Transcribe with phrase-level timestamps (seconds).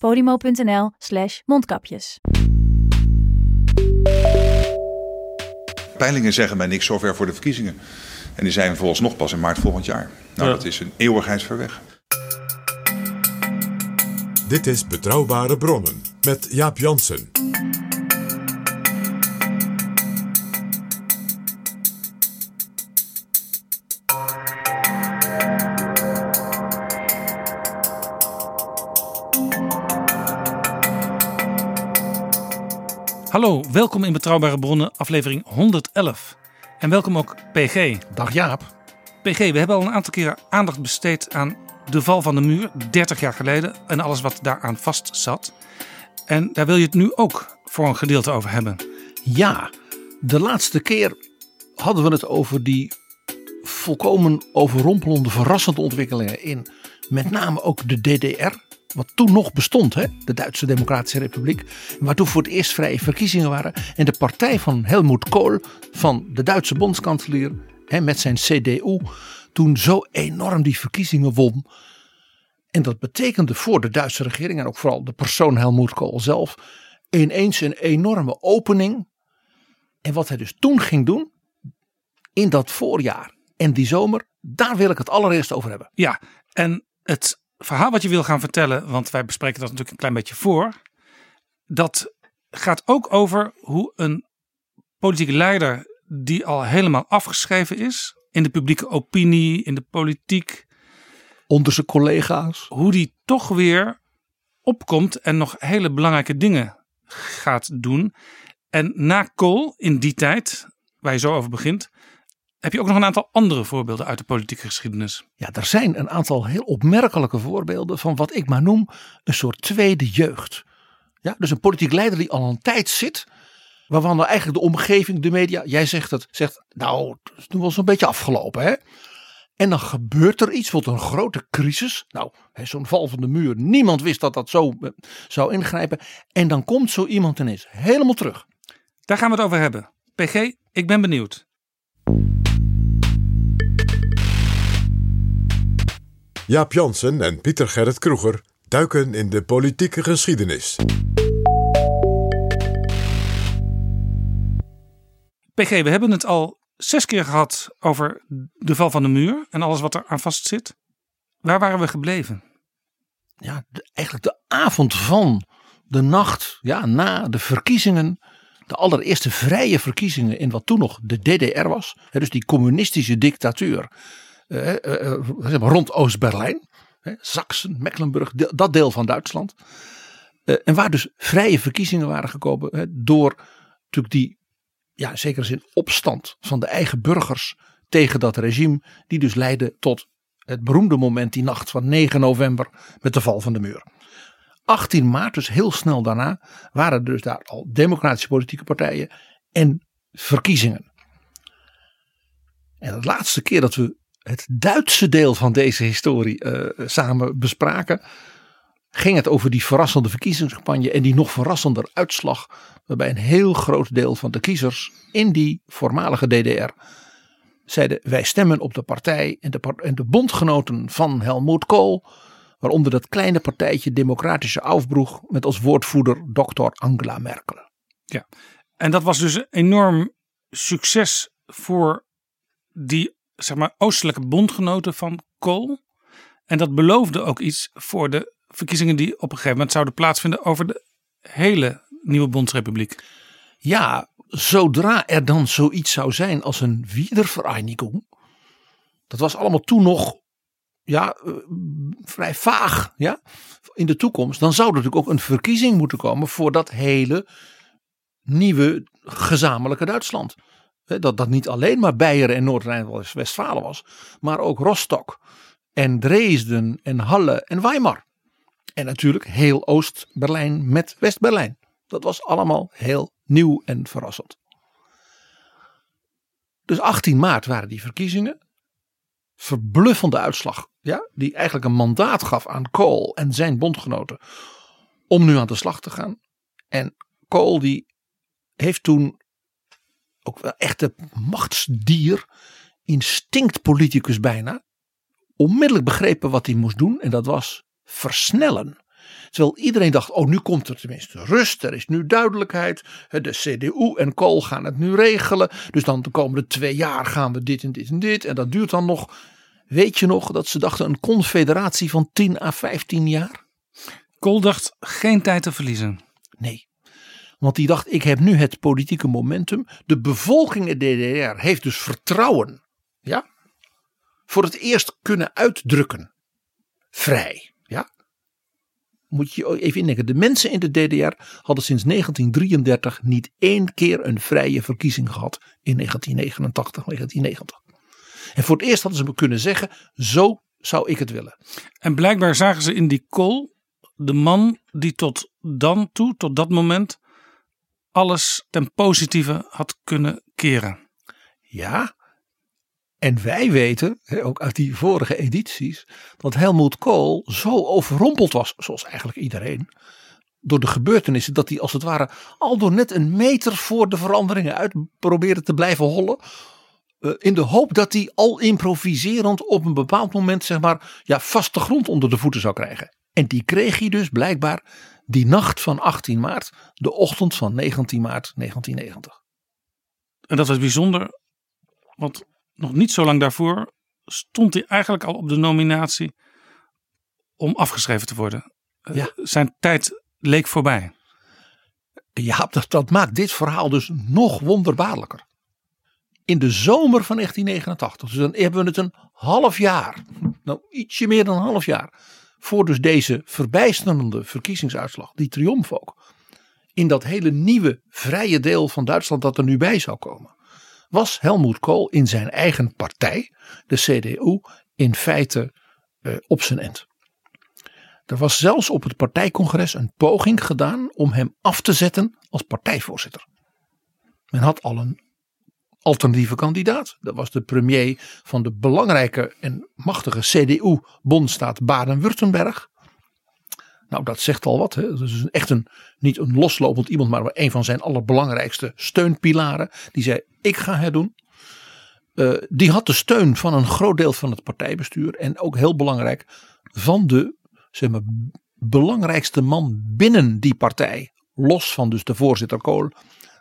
[0.00, 2.18] podimo.nl slash mondkapjes.
[5.96, 7.78] Peilingen zeggen mij niks zover voor de verkiezingen.
[8.34, 10.10] En die zijn vooralsnog pas in maart volgend jaar.
[10.34, 11.80] Nou, dat is een eeuwigheidsver weg.
[14.48, 17.39] Dit is Betrouwbare Bronnen met Jaap Jansen.
[33.40, 36.36] Hallo, welkom in Betrouwbare Bronnen, aflevering 111.
[36.78, 37.98] En welkom ook PG.
[38.14, 38.62] Dag Jaap.
[39.22, 41.56] PG, we hebben al een aantal keren aandacht besteed aan
[41.90, 45.52] de val van de muur, 30 jaar geleden, en alles wat daaraan vast zat.
[46.26, 48.76] En daar wil je het nu ook voor een gedeelte over hebben.
[49.22, 49.70] Ja,
[50.20, 51.16] de laatste keer
[51.74, 52.92] hadden we het over die
[53.62, 56.66] volkomen overrompelende, verrassende ontwikkelingen in
[57.08, 58.68] met name ook de DDR.
[58.94, 60.06] Wat toen nog bestond, hè?
[60.24, 61.62] de Duitse Democratische Republiek.
[62.00, 63.72] Waar toen voor het eerst vrije verkiezingen waren.
[63.96, 65.58] En de partij van Helmut Kohl,
[65.92, 67.52] van de Duitse bondskanselier,
[67.86, 68.98] hè, met zijn CDU,
[69.52, 71.66] toen zo enorm die verkiezingen won.
[72.70, 76.54] En dat betekende voor de Duitse regering en ook vooral de persoon Helmut Kohl zelf
[77.10, 79.08] ineens een enorme opening.
[80.00, 81.30] En wat hij dus toen ging doen,
[82.32, 85.90] in dat voorjaar en die zomer, daar wil ik het allereerst over hebben.
[85.94, 86.20] Ja,
[86.52, 90.14] en het verhaal wat je wil gaan vertellen, want wij bespreken dat natuurlijk een klein
[90.14, 90.82] beetje voor.
[91.66, 92.14] Dat
[92.50, 94.26] gaat ook over hoe een
[94.98, 100.66] politieke leider die al helemaal afgeschreven is in de publieke opinie, in de politiek,
[101.46, 102.66] Onder zijn collega's.
[102.68, 104.00] hoe die toch weer
[104.62, 108.14] opkomt en nog hele belangrijke dingen gaat doen.
[108.70, 110.66] En na Kool in die tijd,
[110.98, 111.89] waar je zo over begint,
[112.60, 115.24] heb je ook nog een aantal andere voorbeelden uit de politieke geschiedenis.
[115.34, 118.88] Ja, er zijn een aantal heel opmerkelijke voorbeelden van wat ik maar noem
[119.24, 120.64] een soort tweede jeugd.
[121.20, 123.26] Ja, dus een politiek leider die al een tijd zit,
[123.86, 127.60] waarvan nou eigenlijk de omgeving, de media, jij zegt het, zegt nou, het is nu
[127.60, 128.74] wel zo'n beetje afgelopen hè.
[129.56, 132.04] En dan gebeurt er iets, wordt een grote crisis.
[132.08, 132.30] Nou,
[132.62, 134.90] zo'n val van de muur, niemand wist dat dat zo eh,
[135.28, 135.98] zou ingrijpen.
[136.32, 138.46] En dan komt zo iemand ineens helemaal terug.
[139.00, 139.90] Daar gaan we het over hebben.
[140.14, 140.34] PG,
[140.72, 141.48] ik ben benieuwd.
[146.50, 150.76] Jaap Jansen en Pieter Gerrit Kroeger duiken in de politieke geschiedenis.
[155.54, 159.62] PG, we hebben het al zes keer gehad over de val van de muur en
[159.62, 160.76] alles wat er aan vast zit.
[161.40, 162.42] Waar waren we gebleven?
[163.36, 165.42] ja, de- eigenlijk de avond van
[165.84, 168.18] de nacht ja, na de verkiezingen.
[168.66, 171.96] De allereerste vrije verkiezingen in wat toen nog de DDR was.
[172.10, 173.88] Hè, dus die communistische dictatuur
[174.50, 175.12] eh, eh,
[175.54, 176.68] eh, rond Oost-Berlijn.
[177.20, 179.54] Sachsen, Mecklenburg, dat deel van Duitsland.
[180.44, 183.34] Eh, en waar dus vrije verkiezingen waren gekomen door
[183.84, 184.38] natuurlijk die,
[184.94, 187.56] ja, zeker zin opstand van de eigen burgers
[187.88, 188.82] tegen dat regime.
[189.06, 190.06] Die dus leidde tot
[190.38, 192.68] het beroemde moment die nacht van 9 november
[193.00, 193.86] met de val van de muur.
[194.64, 199.10] 18 maart, dus heel snel daarna, waren dus daar al democratische politieke partijen
[199.52, 200.92] en verkiezingen.
[202.78, 208.02] En de laatste keer dat we het Duitse deel van deze historie eh, samen bespraken,
[208.90, 212.46] ging het over die verrassende verkiezingscampagne en die nog verrassender uitslag,
[212.86, 216.70] waarbij een heel groot deel van de kiezers in die voormalige DDR
[217.70, 219.50] zeiden wij stemmen op de partij en
[219.94, 222.04] de, bondgenoten van Helmut Kohl,
[222.58, 227.68] waaronder dat kleine partijtje Democratische Aufbruch met als woordvoerder dokter Angela Merkel.
[228.76, 230.12] En dat was dus een enorm
[230.50, 232.04] succes voor
[232.72, 235.80] die zeg maar, oostelijke bondgenoten van Kool.
[236.46, 240.44] En dat beloofde ook iets voor de verkiezingen die op een gegeven moment zouden plaatsvinden
[240.44, 240.84] over de
[241.20, 243.04] hele nieuwe bondsrepubliek.
[243.58, 248.04] Ja, zodra er dan zoiets zou zijn als een Wiedervereinigung.
[249.06, 250.16] Dat was allemaal toen nog
[250.82, 251.32] ja, eh,
[252.00, 253.20] vrij vaag ja,
[253.74, 254.40] in de toekomst.
[254.40, 257.28] Dan zou er natuurlijk ook een verkiezing moeten komen voor dat hele
[258.22, 260.34] nieuwe gezamenlijke Duitsland.
[260.98, 263.84] Dat dat niet alleen maar Beieren en Noord-Rijn-Westfalen was.
[264.20, 265.20] Maar ook Rostock
[265.72, 268.06] en Dresden en Halle en Weimar.
[268.74, 271.58] En natuurlijk heel Oost-Berlijn met West-Berlijn.
[271.86, 274.36] Dat was allemaal heel nieuw en verrassend.
[276.64, 278.38] Dus 18 maart waren die verkiezingen.
[279.36, 280.68] Verbluffende uitslag.
[280.80, 284.18] Ja, die eigenlijk een mandaat gaf aan Kool en zijn bondgenoten.
[285.06, 286.20] Om nu aan de slag te gaan.
[286.68, 286.94] En
[287.28, 287.86] Kool die
[288.54, 289.19] heeft toen
[290.30, 292.24] ook wel echt een machtsdier.
[292.84, 294.62] Instinctpoliticus bijna.
[295.36, 297.00] Onmiddellijk begrepen wat hij moest doen.
[297.00, 298.76] En dat was versnellen.
[299.30, 302.84] Terwijl iedereen dacht, oh nu komt er tenminste rust, er is nu duidelijkheid.
[303.08, 305.50] De CDU en Kool gaan het nu regelen.
[305.70, 308.24] Dus dan de komende twee jaar gaan we dit en dit en dit.
[308.24, 309.16] En dat duurt dan nog,
[309.66, 313.44] weet je nog, dat ze dachten een confederatie van 10 à 15 jaar?
[314.18, 316.00] Kool dacht geen tijd te verliezen.
[316.38, 316.69] Nee.
[317.40, 319.66] Want die dacht, ik heb nu het politieke momentum.
[319.86, 322.62] De bevolking in DDR heeft dus vertrouwen.
[323.00, 323.26] Ja?
[324.26, 326.14] Voor het eerst kunnen uitdrukken.
[326.90, 327.54] Vrij.
[327.62, 327.90] Ja?
[329.08, 330.06] Moet je even indenken.
[330.06, 335.40] De mensen in de DDR hadden sinds 1933 niet één keer een vrije verkiezing gehad.
[335.62, 337.60] In 1989, 1990.
[338.34, 341.36] En voor het eerst hadden ze me kunnen zeggen, zo zou ik het willen.
[341.78, 343.54] En blijkbaar zagen ze in die Kool
[343.96, 346.98] de man die tot dan toe, tot dat moment,
[347.92, 350.88] alles ten positieve had kunnen keren.
[351.40, 351.94] Ja.
[352.98, 358.84] En wij weten, ook uit die vorige edities, dat Helmoet Kool zo overrompeld was, zoals
[358.84, 359.68] eigenlijk iedereen,
[360.40, 363.96] door de gebeurtenissen, dat hij als het ware al door net een meter voor de
[363.96, 366.18] veranderingen uit probeerde te blijven hollen.
[366.98, 371.20] eh, In de hoop dat hij al improviserend op een bepaald moment, zeg maar, ja,
[371.20, 372.96] vaste grond onder de voeten zou krijgen.
[373.12, 374.62] En die kreeg hij dus blijkbaar
[375.10, 379.22] die nacht van 18 maart, de ochtend van 19 maart 1990.
[380.26, 381.18] En dat was bijzonder,
[381.96, 382.24] want
[382.54, 383.72] nog niet zo lang daarvoor
[384.04, 386.14] stond hij eigenlijk al op de nominatie
[387.36, 388.52] om afgeschreven te worden.
[388.80, 389.10] Eh, Ja.
[389.16, 390.92] Zijn tijd leek voorbij.
[392.12, 395.24] Ja, dat, dat maakt dit verhaal dus nog wonderbaarlijker.
[396.24, 400.04] In de zomer van 1989, dus dan hebben we het een half jaar,
[400.42, 401.92] nou ietsje meer dan een half jaar,
[402.40, 406.02] voor dus deze verbijsterende verkiezingsuitslag, die triomf ook,
[406.74, 410.34] in dat hele nieuwe vrije deel van Duitsland dat er nu bij zou komen,
[410.88, 413.32] was Helmoet Kool in zijn eigen partij,
[413.66, 414.40] de CDU,
[414.74, 415.54] in feite
[416.00, 416.86] eh, op zijn end.
[418.06, 422.42] Er was zelfs op het partijcongres een poging gedaan om hem af te zetten als
[422.42, 423.26] partijvoorzitter.
[424.30, 425.00] Men had al een
[425.82, 426.96] alternatieve kandidaat.
[427.00, 432.68] Dat was de premier van de belangrijke en machtige CDU-bondstaat Baden-Württemberg.
[433.88, 434.74] Nou, dat zegt al wat.
[434.74, 434.88] Hè?
[434.88, 435.66] Dat is echt een,
[435.98, 439.70] niet een loslopend iemand, maar een van zijn allerbelangrijkste steunpilaren.
[439.92, 441.14] Die zei: Ik ga het doen.
[442.14, 445.14] Eh, die had de steun van een groot deel van het partijbestuur.
[445.14, 446.24] En ook heel belangrijk
[446.62, 447.34] van de
[447.70, 448.00] zeg maar,
[448.54, 451.12] belangrijkste man binnen die partij.
[451.34, 452.90] Los van dus de voorzitter Kool,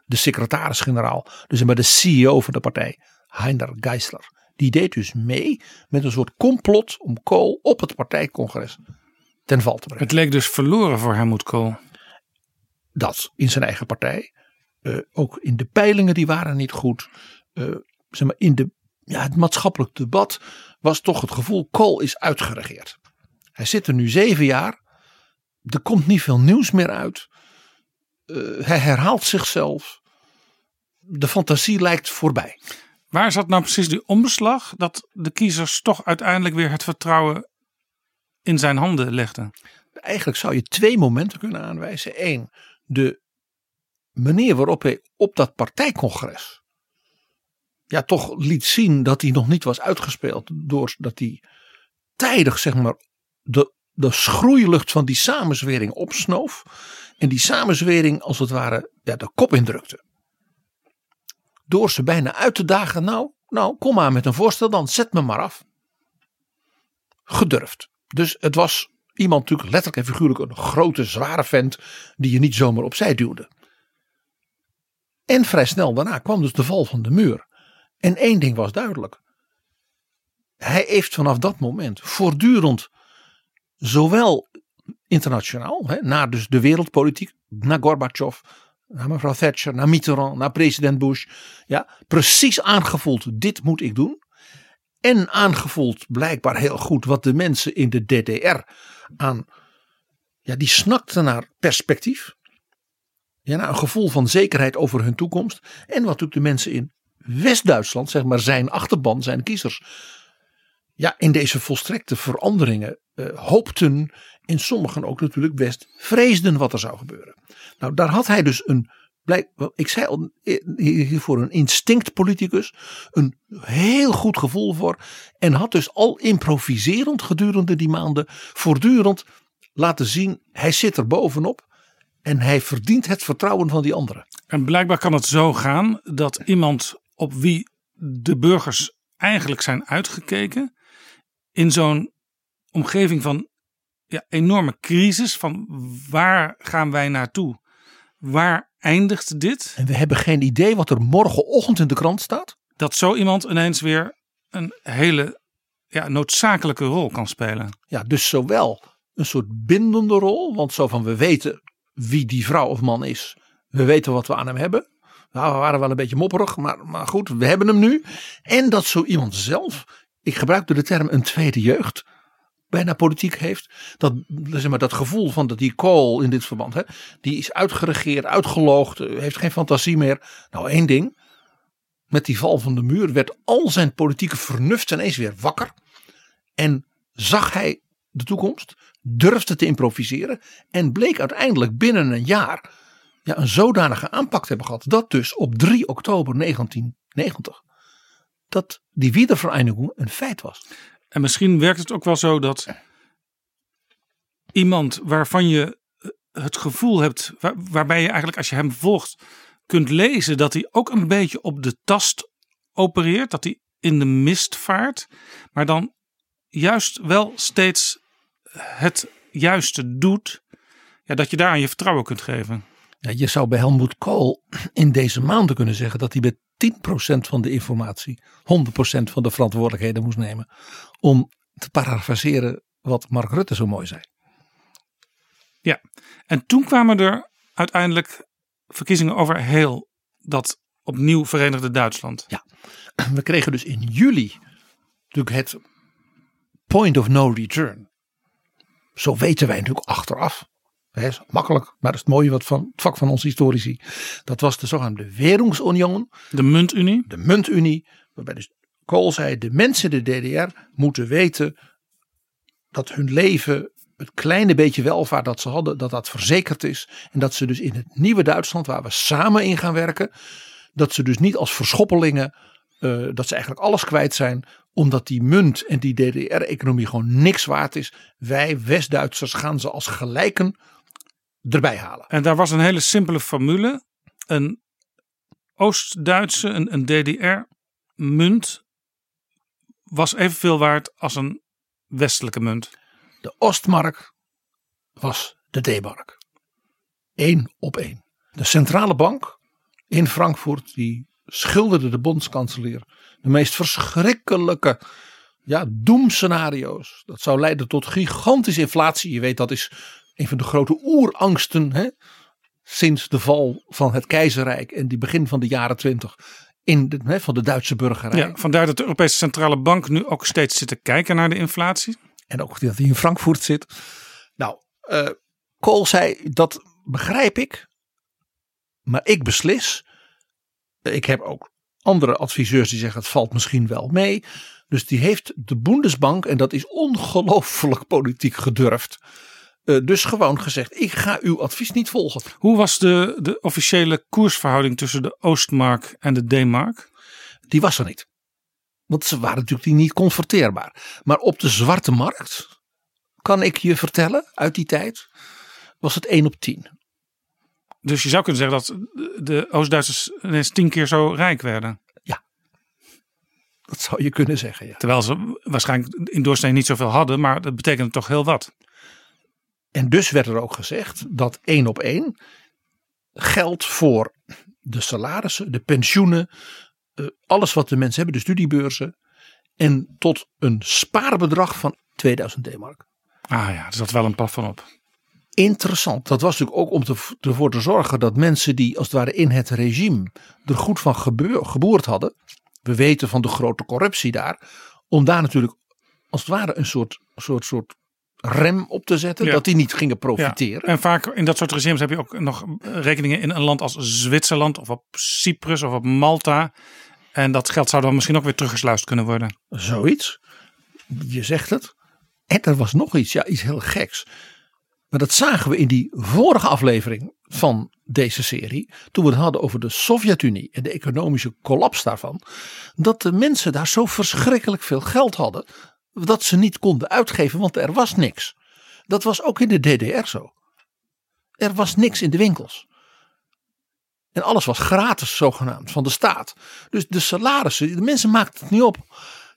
[0.09, 4.37] de secretaris-generaal, dus maar de CEO van de partij, Heiner Geisler.
[4.55, 8.77] Die deed dus mee met een soort complot om Kool op het partijcongres
[9.45, 10.03] ten val te brengen.
[10.03, 11.75] Het leek dus verloren voor Helmut Kool.
[12.93, 14.33] Dat in zijn eigen partij.
[14.81, 17.09] Eh, ook in de peilingen die waren niet goed.
[17.53, 17.75] Eh,
[18.09, 18.71] zeg maar in de,
[19.03, 20.39] ja, het maatschappelijk debat
[20.79, 22.97] was toch het gevoel Kool is uitgeregeerd.
[23.51, 24.81] Hij zit er nu zeven jaar.
[25.63, 27.27] Er komt niet veel nieuws meer uit.
[28.25, 29.98] Eh, hij herhaalt zichzelf.
[31.11, 32.59] De fantasie lijkt voorbij.
[33.07, 37.49] Waar zat nou precies die omslag dat de kiezers toch uiteindelijk weer het vertrouwen
[38.41, 39.51] in zijn handen legden?
[39.93, 42.27] Eigenlijk zou je twee momenten kunnen aanwijzen.
[42.27, 42.49] Eén,
[42.85, 43.21] de
[44.11, 46.59] manier waarop hij op dat partijcongres
[47.89, 50.49] ja, toch liet zien dat hij nog niet was uitgespeeld.
[50.53, 51.43] Doordat hij
[52.15, 52.95] tijdig zeg maar
[53.41, 56.63] de, de schroeilucht van die samenzwering opsnoof.
[57.17, 60.03] En die samenzwering als het ware ja, de kop indrukte.
[61.69, 63.03] Door ze bijna uit te dagen.
[63.03, 64.87] Nou, nou, kom maar met een voorstel dan.
[64.87, 65.65] Zet me maar af.
[67.23, 67.89] Gedurfd.
[68.07, 71.77] Dus het was iemand natuurlijk letterlijk en figuurlijk een grote zware vent.
[72.15, 73.49] Die je niet zomaar opzij duwde.
[75.25, 77.47] En vrij snel daarna kwam dus de val van de muur.
[77.97, 79.21] En één ding was duidelijk.
[80.57, 82.89] Hij heeft vanaf dat moment voortdurend
[83.75, 84.47] zowel
[85.07, 88.39] internationaal, hè, naar dus de wereldpolitiek, naar Gorbachev,
[88.89, 91.25] naar mevrouw Thatcher, naar Mitterrand, naar president Bush.
[91.65, 94.21] Ja, precies aangevoeld, dit moet ik doen.
[94.99, 98.59] En aangevoeld blijkbaar heel goed wat de mensen in de DDR
[99.17, 99.45] aan,
[100.41, 102.35] ja, die snakten naar perspectief.
[103.41, 105.59] Ja, naar een gevoel van zekerheid over hun toekomst.
[105.87, 109.83] En wat natuurlijk de mensen in West-Duitsland, zeg maar zijn achterban, zijn kiezers,
[110.93, 114.11] ja, in deze volstrekte veranderingen uh, hoopten.
[114.49, 117.35] En sommigen ook natuurlijk best vreesden wat er zou gebeuren.
[117.79, 118.89] Nou, daar had hij dus een,
[119.75, 120.31] ik zei al
[120.77, 122.73] hiervoor een instinctpoliticus,
[123.11, 124.97] een heel goed gevoel voor.
[125.39, 129.25] En had dus al improviserend gedurende die maanden voortdurend
[129.73, 131.67] laten zien, hij zit er bovenop.
[132.21, 134.27] En hij verdient het vertrouwen van die anderen.
[134.47, 140.75] En blijkbaar kan het zo gaan dat iemand op wie de burgers eigenlijk zijn uitgekeken,
[141.51, 142.11] in zo'n
[142.71, 143.48] omgeving van
[144.09, 145.67] ja, enorme crisis, van
[146.09, 147.59] waar gaan wij naartoe?
[148.17, 149.73] Waar eindigt dit?
[149.77, 152.57] En we hebben geen idee wat er morgenochtend in de krant staat.
[152.75, 154.17] Dat zo iemand ineens weer
[154.49, 155.41] een hele
[155.87, 157.69] ja, noodzakelijke rol kan spelen.
[157.85, 161.61] Ja, dus zowel een soort bindende rol, want zo van we weten
[161.93, 163.37] wie die vrouw of man is.
[163.67, 164.87] We weten wat we aan hem hebben.
[165.31, 168.03] Nou, we waren wel een beetje mopperig, maar, maar goed, we hebben hem nu.
[168.41, 169.85] En dat zo iemand zelf,
[170.21, 172.05] ik gebruikte de term een tweede jeugd,
[172.69, 173.69] bijna politiek heeft.
[173.97, 174.13] Dat,
[174.49, 176.81] zeg maar, dat gevoel van die Kool in dit verband, hè,
[177.21, 180.47] die is uitgeregeerd, uitgeloogd, heeft geen fantasie meer.
[180.51, 181.17] Nou, één ding.
[182.05, 185.71] Met die val van de muur werd al zijn politieke vernuft ineens weer wakker.
[186.55, 192.69] En zag hij de toekomst, durfde te improviseren en bleek uiteindelijk binnen een jaar
[193.23, 194.83] ja, een zodanige aanpak te hebben gehad.
[194.87, 197.63] Dat dus op 3 oktober 1990
[198.49, 200.67] dat die Wiedervereinigung een feit was.
[201.09, 202.67] En misschien werkt het ook wel zo dat
[204.51, 205.77] iemand waarvan je
[206.31, 209.23] het gevoel hebt, waarbij je eigenlijk als je hem volgt
[209.65, 212.29] kunt lezen dat hij ook een beetje op de tast
[212.73, 215.07] opereert, dat hij in de mist vaart,
[215.51, 215.93] maar dan
[216.47, 217.99] juist wel steeds
[218.57, 220.41] het juiste doet,
[221.03, 222.65] ja, dat je daar aan je vertrouwen kunt geven.
[222.99, 227.27] Ja, je zou bij Helmoet Kool in deze maanden kunnen zeggen dat hij met 10%
[227.27, 230.49] van de informatie 100% van de verantwoordelijkheden moest nemen.
[230.99, 234.01] Om te parafraseren wat Mark Rutte zo mooi zei.
[235.61, 235.81] Ja,
[236.25, 238.27] en toen kwamen er uiteindelijk
[238.67, 242.25] verkiezingen over heel dat opnieuw verenigde Duitsland.
[242.27, 242.45] Ja,
[243.15, 244.33] we kregen dus in juli
[245.07, 245.55] natuurlijk het
[246.67, 247.89] point of no return.
[248.93, 250.47] Zo weten wij natuurlijk achteraf.
[250.93, 253.79] Is makkelijk, maar dat is het mooie wat van het vak van onze historici.
[254.23, 256.09] Dat was de zogenaamde Währungsunion.
[256.29, 257.03] De muntunie.
[257.07, 258.51] De muntunie, waarbij dus
[258.85, 261.57] Kool zei, de mensen in de DDR moeten weten
[262.69, 266.89] dat hun leven, het kleine beetje welvaart dat ze hadden, dat dat verzekerd is.
[267.11, 270.11] En dat ze dus in het nieuwe Duitsland, waar we samen in gaan werken,
[270.73, 272.35] dat ze dus niet als verschoppelingen,
[272.79, 274.43] uh, dat ze eigenlijk alles kwijt zijn,
[274.73, 277.93] omdat die munt en die DDR-economie gewoon niks waard is.
[278.17, 280.59] Wij West-Duitsers gaan ze als gelijken
[281.49, 282.07] erbij halen.
[282.07, 283.83] En daar was een hele simpele formule.
[284.27, 284.61] Een
[285.55, 288.63] Oost-Duitse, een, een DDR-munt
[289.83, 291.41] was evenveel waard als een
[291.87, 292.69] westelijke munt.
[293.21, 294.13] De Ostmark
[294.93, 296.17] was de D-mark.
[297.15, 298.03] Eén op één.
[298.31, 299.39] De centrale bank
[299.87, 302.83] in Frankfurt die schilderde de bondskanselier
[303.21, 304.79] de meest verschrikkelijke
[305.43, 307.03] ja, doemscenario's.
[307.05, 309.11] Dat zou leiden tot gigantische inflatie.
[309.11, 309.71] Je weet dat is
[310.19, 311.89] een van de grote oerangsten hè,
[312.63, 316.15] sinds de val van het keizerrijk en die begin van de jaren twintig
[316.63, 318.19] in de, hè, van de Duitse burgerij.
[318.19, 321.35] Ja, vandaar dat de Europese Centrale Bank nu ook steeds zit te kijken naar de
[321.35, 321.97] inflatie.
[322.27, 323.65] En ook dat hij in Frankfurt zit.
[324.35, 324.57] Nou,
[324.89, 325.07] uh,
[325.59, 327.67] Kool zei dat begrijp ik,
[328.81, 329.85] maar ik beslis.
[330.81, 334.23] Ik heb ook andere adviseurs die zeggen het valt misschien wel mee.
[334.67, 338.97] Dus die heeft de Bundesbank, en dat is ongelooflijk politiek gedurfd.
[339.69, 342.21] Uh, dus gewoon gezegd: ik ga uw advies niet volgen.
[342.37, 346.89] Hoe was de, de officiële koersverhouding tussen de Oostmark en de D-mark?
[347.47, 348.07] Die was er niet.
[348.85, 350.99] Want ze waren natuurlijk niet converteerbaar.
[351.03, 352.61] Maar op de zwarte markt,
[353.21, 355.09] kan ik je vertellen, uit die tijd,
[355.79, 356.69] was het 1 op 10.
[357.81, 358.87] Dus je zou kunnen zeggen dat
[359.25, 361.81] de Oost-Duitsers ineens tien keer zo rijk werden.
[362.03, 362.23] Ja,
[363.61, 364.67] dat zou je kunnen zeggen.
[364.67, 364.75] Ja.
[364.77, 368.51] Terwijl ze waarschijnlijk in doorsnee niet zoveel hadden, maar dat betekent toch heel wat.
[369.71, 372.19] En dus werd er ook gezegd dat één op één
[373.13, 374.13] geldt voor
[374.59, 376.29] de salarissen, de pensioenen,
[376.93, 378.97] eh, alles wat de mensen hebben, de studiebeurzen.
[379.55, 382.85] En tot een spaarbedrag van 2000 D-mark.
[383.21, 384.63] Ah ja, er zat wel een plafond op.
[385.29, 386.07] Interessant.
[386.07, 389.13] Dat was natuurlijk ook om te, ervoor te zorgen dat mensen die als het ware
[389.13, 390.11] in het regime
[390.45, 392.15] er goed van gebeur, geboerd hadden.
[392.61, 394.49] We weten van de grote corruptie daar.
[394.87, 395.53] Om daar natuurlijk
[396.09, 397.75] als het ware een soort, soort, soort
[398.21, 399.25] rem op te zetten.
[399.25, 399.31] Ja.
[399.31, 400.61] Dat die niet gingen profiteren.
[400.61, 403.75] En vaak in dat soort regimes heb je ook nog rekeningen in een land als
[403.75, 406.53] Zwitserland of op Cyprus of op Malta.
[407.11, 409.37] En dat geld zou dan misschien ook weer teruggesluist kunnen worden.
[409.49, 410.19] Zoiets.
[411.07, 411.75] Je zegt het.
[412.25, 414.05] En er was nog iets, ja, iets heel geks.
[414.89, 418.73] Maar dat zagen we in die vorige aflevering van deze serie.
[418.91, 422.21] Toen we het hadden over de Sovjet-Unie en de economische kollaps daarvan.
[422.75, 425.45] Dat de mensen daar zo verschrikkelijk veel geld hadden.
[425.93, 428.35] Dat ze niet konden uitgeven, want er was niks.
[428.85, 430.33] Dat was ook in de DDR zo.
[431.35, 432.67] Er was niks in de winkels.
[434.11, 436.35] En alles was gratis zogenaamd van de staat.
[436.69, 438.77] Dus de salarissen, de mensen maakten het niet op.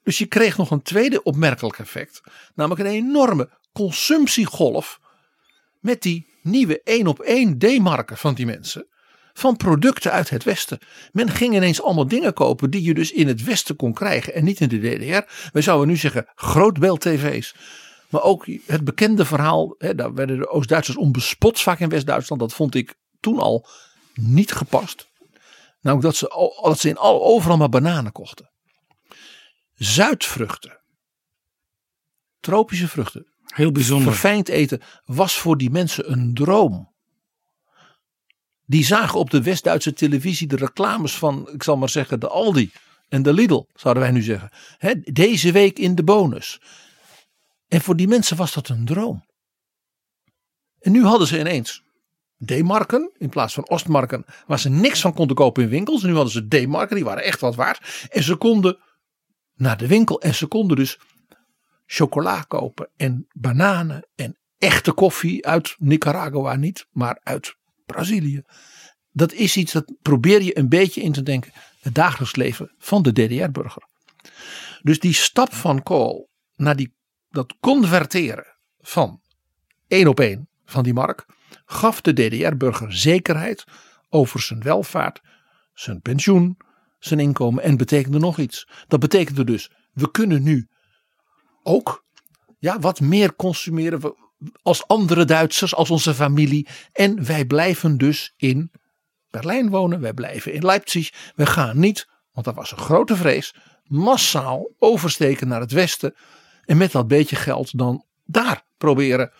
[0.02, 2.20] Dus je kreeg nog een tweede opmerkelijk effect.
[2.54, 5.00] Namelijk een enorme consumptiegolf.
[5.80, 8.86] Met die nieuwe één op één D-marken van die mensen.
[9.32, 10.78] Van producten uit het Westen.
[11.12, 14.44] Men ging ineens allemaal dingen kopen die je dus in het Westen kon krijgen en
[14.44, 15.32] niet in de DDR.
[15.52, 17.54] Wij zouden nu zeggen grootbeeld tv's.
[18.08, 22.40] Maar ook het bekende verhaal, hè, daar werden de Oost-Duitsers onbespot vaak in West-Duitsland.
[22.40, 23.66] Dat vond ik toen al
[24.14, 25.10] niet gepast.
[25.80, 28.50] Namelijk dat ze, dat ze in al, overal maar bananen kochten.
[29.74, 30.80] Zuidvruchten,
[32.40, 34.12] tropische vruchten, Heel bijzonder.
[34.12, 36.91] verfijnd eten was voor die mensen een droom.
[38.66, 42.72] Die zagen op de West-Duitse televisie de reclames van, ik zal maar zeggen, de Aldi
[43.08, 44.50] en de Lidl, zouden wij nu zeggen.
[45.12, 46.60] Deze week in de bonus.
[47.68, 49.24] En voor die mensen was dat een droom.
[50.80, 51.82] En nu hadden ze ineens
[52.44, 56.02] D-marken in plaats van Ostmarken, waar ze niks van konden kopen in winkels.
[56.02, 58.08] Nu hadden ze D-marken, die waren echt wat waard.
[58.10, 58.78] En ze konden
[59.54, 60.98] naar de winkel en ze konden dus
[61.86, 67.56] chocola kopen en bananen en echte koffie uit Nicaragua niet, maar uit
[67.92, 68.42] Brazilië.
[69.12, 71.52] Dat is iets dat probeer je een beetje in te denken.
[71.80, 73.82] Het dagelijks leven van de DDR-burger.
[74.82, 76.94] Dus die stap van Kool naar die,
[77.30, 79.20] dat converteren van
[79.88, 81.26] één op één van die mark
[81.64, 83.64] gaf de DDR-burger zekerheid
[84.08, 85.20] over zijn welvaart,
[85.74, 86.56] zijn pensioen,
[86.98, 88.68] zijn inkomen en betekende nog iets.
[88.88, 90.68] Dat betekende dus, we kunnen nu
[91.62, 92.04] ook
[92.58, 94.14] ja, wat meer consumeren
[94.62, 96.68] als andere Duitsers, als onze familie.
[96.92, 98.70] En wij blijven dus in
[99.30, 101.32] Berlijn wonen, wij blijven in Leipzig.
[101.34, 106.14] We gaan niet, want dat was een grote vrees, massaal oversteken naar het westen.
[106.64, 109.32] En met dat beetje geld dan daar proberen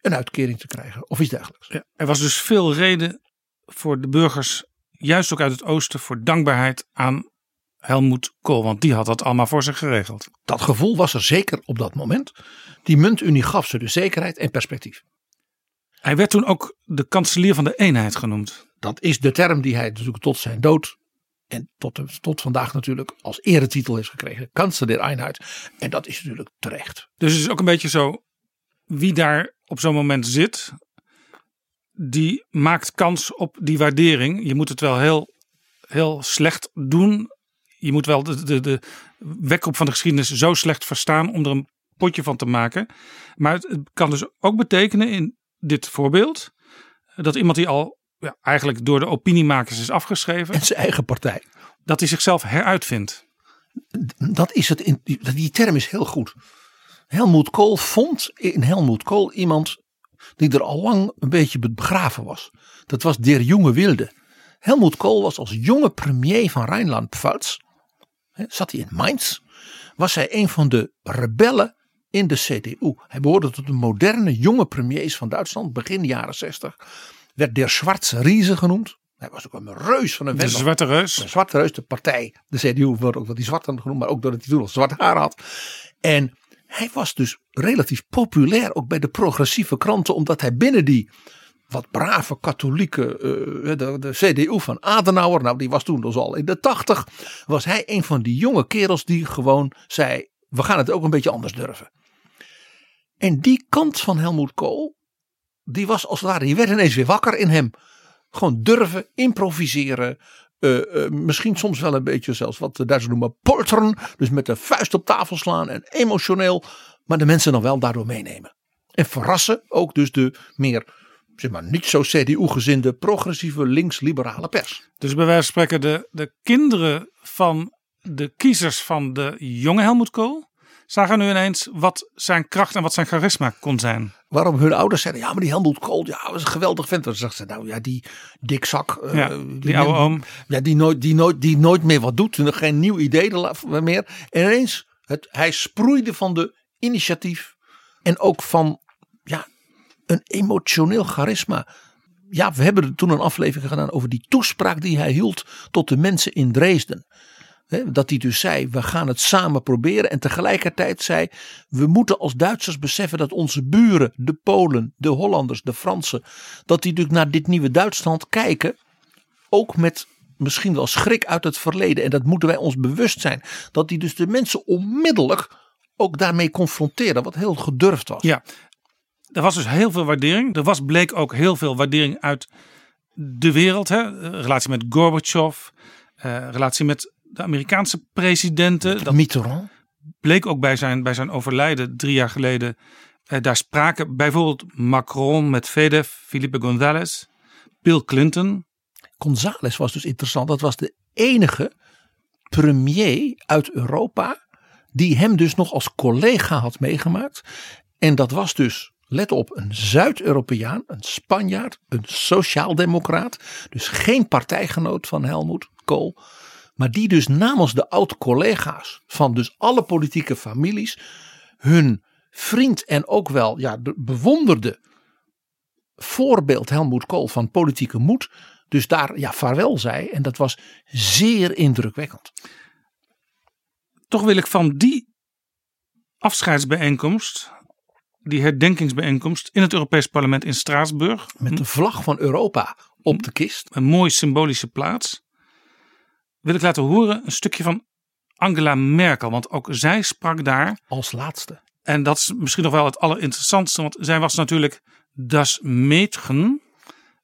[0.00, 1.68] een uitkering te krijgen of iets dergelijks.
[1.68, 3.20] Ja, er was dus veel reden
[3.66, 7.30] voor de burgers, juist ook uit het oosten, voor dankbaarheid aan
[7.78, 8.62] Helmoet Kool.
[8.62, 10.28] Want die had dat allemaal voor zich geregeld.
[10.44, 12.32] Dat gevoel was er zeker op dat moment.
[12.86, 15.02] Die muntunie gaf ze dus zekerheid en perspectief.
[15.90, 18.66] Hij werd toen ook de kanselier van de eenheid genoemd.
[18.78, 20.96] Dat is de term die hij natuurlijk tot zijn dood
[21.48, 24.50] en tot, tot vandaag natuurlijk als eretitel heeft gekregen.
[24.52, 25.44] Kanselier Einheit.
[25.78, 27.08] En dat is natuurlijk terecht.
[27.16, 28.22] Dus het is ook een beetje zo,
[28.84, 30.72] wie daar op zo'n moment zit,
[31.92, 34.46] die maakt kans op die waardering.
[34.46, 35.34] Je moet het wel heel,
[35.80, 37.30] heel slecht doen.
[37.78, 38.80] Je moet wel de, de, de
[39.18, 42.86] wekroep van de geschiedenis zo slecht verstaan om er een potje van te maken.
[43.34, 46.50] Maar het kan dus ook betekenen in dit voorbeeld
[47.16, 51.42] dat iemand die al ja, eigenlijk door de opiniemakers is afgeschreven, En zijn eigen partij.
[51.84, 53.26] dat hij zichzelf heruitvindt.
[54.16, 56.34] Dat is het, in, die, die term is heel goed.
[57.06, 59.76] Helmoet Kool vond in Helmoet Kool iemand
[60.36, 62.50] die er al lang een beetje begraven was.
[62.84, 64.12] Dat was der jonge wilde.
[64.58, 67.56] Helmoet Kool was als jonge premier van Rijnland-Pfalz.
[68.32, 69.38] Zat hij in Mainz.
[69.94, 71.76] Was hij een van de rebellen
[72.10, 72.94] in de CDU.
[73.06, 75.72] Hij behoorde tot de moderne jonge premiers van Duitsland.
[75.72, 76.76] Begin jaren 60.
[77.34, 78.96] Werd der Schwarze Riese genoemd.
[79.16, 80.52] Hij was ook een reus van een De vent.
[80.52, 81.14] Zwarte Reus.
[81.14, 84.22] De Zwarte Reus, de partij, de CDU wordt ook wel die zwarte genoemd, maar ook
[84.22, 85.42] doordat hij toen al zwart haar had.
[86.00, 91.10] En hij was dus relatief populair ook bij de progressieve kranten, omdat hij binnen die
[91.68, 96.34] wat brave katholieke, eh, de, de CDU van Adenauer, nou die was toen dus al
[96.34, 97.08] in de tachtig,
[97.46, 101.10] was hij een van die jonge kerels die gewoon zei, we gaan het ook een
[101.10, 101.90] beetje anders durven.
[103.18, 104.96] En die kant van Helmoet Kool,
[105.64, 107.70] die was als het ware, die werd ineens weer wakker in hem.
[108.30, 110.18] Gewoon durven, improviseren.
[110.58, 113.96] eh, eh, misschien soms wel een beetje zelfs wat de Duitsers noemen polteren.
[114.16, 116.64] Dus met de vuist op tafel slaan en emotioneel.
[117.04, 118.54] Maar de mensen dan wel daardoor meenemen.
[118.90, 120.86] En verrassen ook dus de meer,
[121.36, 124.90] zeg maar, niet zo CDU-gezinde progressieve links-liberale pers.
[124.98, 130.10] Dus bij wijze van spreken de, de kinderen van de kiezers van de jonge Helmut
[130.10, 130.48] Kool.
[130.86, 134.12] Zagen nu ineens wat zijn kracht en wat zijn charisma kon zijn.
[134.28, 137.04] Waarom hun ouders zeiden, ja maar die Helmut Kool, ja was een geweldig vent.
[137.04, 138.04] Dan zegt ze, nou ja die
[138.40, 138.98] dikzak.
[139.12, 140.22] Ja, die oude oom.
[140.48, 142.38] Ja, die nooit, die, nooit, die nooit meer wat doet.
[142.38, 143.30] en Geen nieuw idee
[143.82, 144.26] meer.
[144.30, 147.54] En ineens, het, hij sproeide van de initiatief.
[148.02, 148.80] En ook van
[149.22, 149.46] ja,
[150.06, 151.68] een emotioneel charisma.
[152.30, 155.96] Ja, we hebben toen een aflevering gedaan over die toespraak die hij hield tot de
[155.96, 157.06] mensen in Dresden.
[157.86, 160.10] Dat hij dus zei, we gaan het samen proberen.
[160.10, 161.26] En tegelijkertijd zei,
[161.68, 166.22] we moeten als Duitsers beseffen dat onze buren, de Polen, de Hollanders, de Fransen,
[166.64, 168.76] dat die natuurlijk naar dit nieuwe Duitsland kijken.
[169.48, 172.04] Ook met misschien wel schrik uit het verleden.
[172.04, 173.42] En dat moeten wij ons bewust zijn.
[173.72, 175.50] Dat die dus de mensen onmiddellijk
[175.96, 177.22] ook daarmee confronteren.
[177.22, 178.22] Wat heel gedurfd was.
[178.22, 178.42] Ja,
[179.32, 180.56] er was dus heel veel waardering.
[180.56, 182.48] Er was, bleek ook heel veel waardering uit
[183.14, 183.88] de wereld.
[183.88, 184.30] Hè?
[184.40, 185.68] Relatie met Gorbachev,
[186.16, 189.04] eh, relatie met de Amerikaanse presidenten.
[189.04, 189.70] Dat Mitterrand.
[190.20, 192.76] bleek ook bij zijn, bij zijn overlijden drie jaar geleden.
[193.24, 197.24] Eh, daar spraken bijvoorbeeld Macron met Vedev, Felipe González,
[197.80, 198.64] Bill Clinton.
[199.18, 200.48] González was dus interessant.
[200.48, 201.72] Dat was de enige
[202.48, 204.46] premier uit Europa
[204.92, 207.40] die hem dus nog als collega had meegemaakt.
[207.98, 213.38] En dat was dus, let op, een Zuid-Europeaan, een Spanjaard, een sociaaldemocraat.
[213.70, 216.18] Dus geen partijgenoot van Helmut Kool.
[216.76, 220.98] Maar die dus namens de oud-collega's van dus alle politieke families
[221.56, 224.78] hun vriend en ook wel ja, de bewonderde
[225.94, 228.30] voorbeeld Helmut Kool van politieke moed
[228.68, 230.08] dus daar ja, vaarwel zei.
[230.08, 232.32] En dat was zeer indrukwekkend.
[234.08, 235.14] Toch wil ik van die
[236.18, 237.50] afscheidsbijeenkomst,
[238.22, 243.32] die herdenkingsbijeenkomst in het Europees Parlement in Straatsburg, Met de vlag van Europa op de
[243.32, 243.68] kist.
[243.70, 245.25] een mooi symbolische plaats,
[246.46, 247.84] wil ik laten horen een stukje van
[248.36, 249.30] Angela Merkel.
[249.30, 250.80] Want ook zij sprak daar.
[250.88, 251.60] Als laatste.
[251.82, 254.80] En dat is misschien nog wel het allerinteressantste, want zij was natuurlijk
[255.12, 256.62] das Mädchen.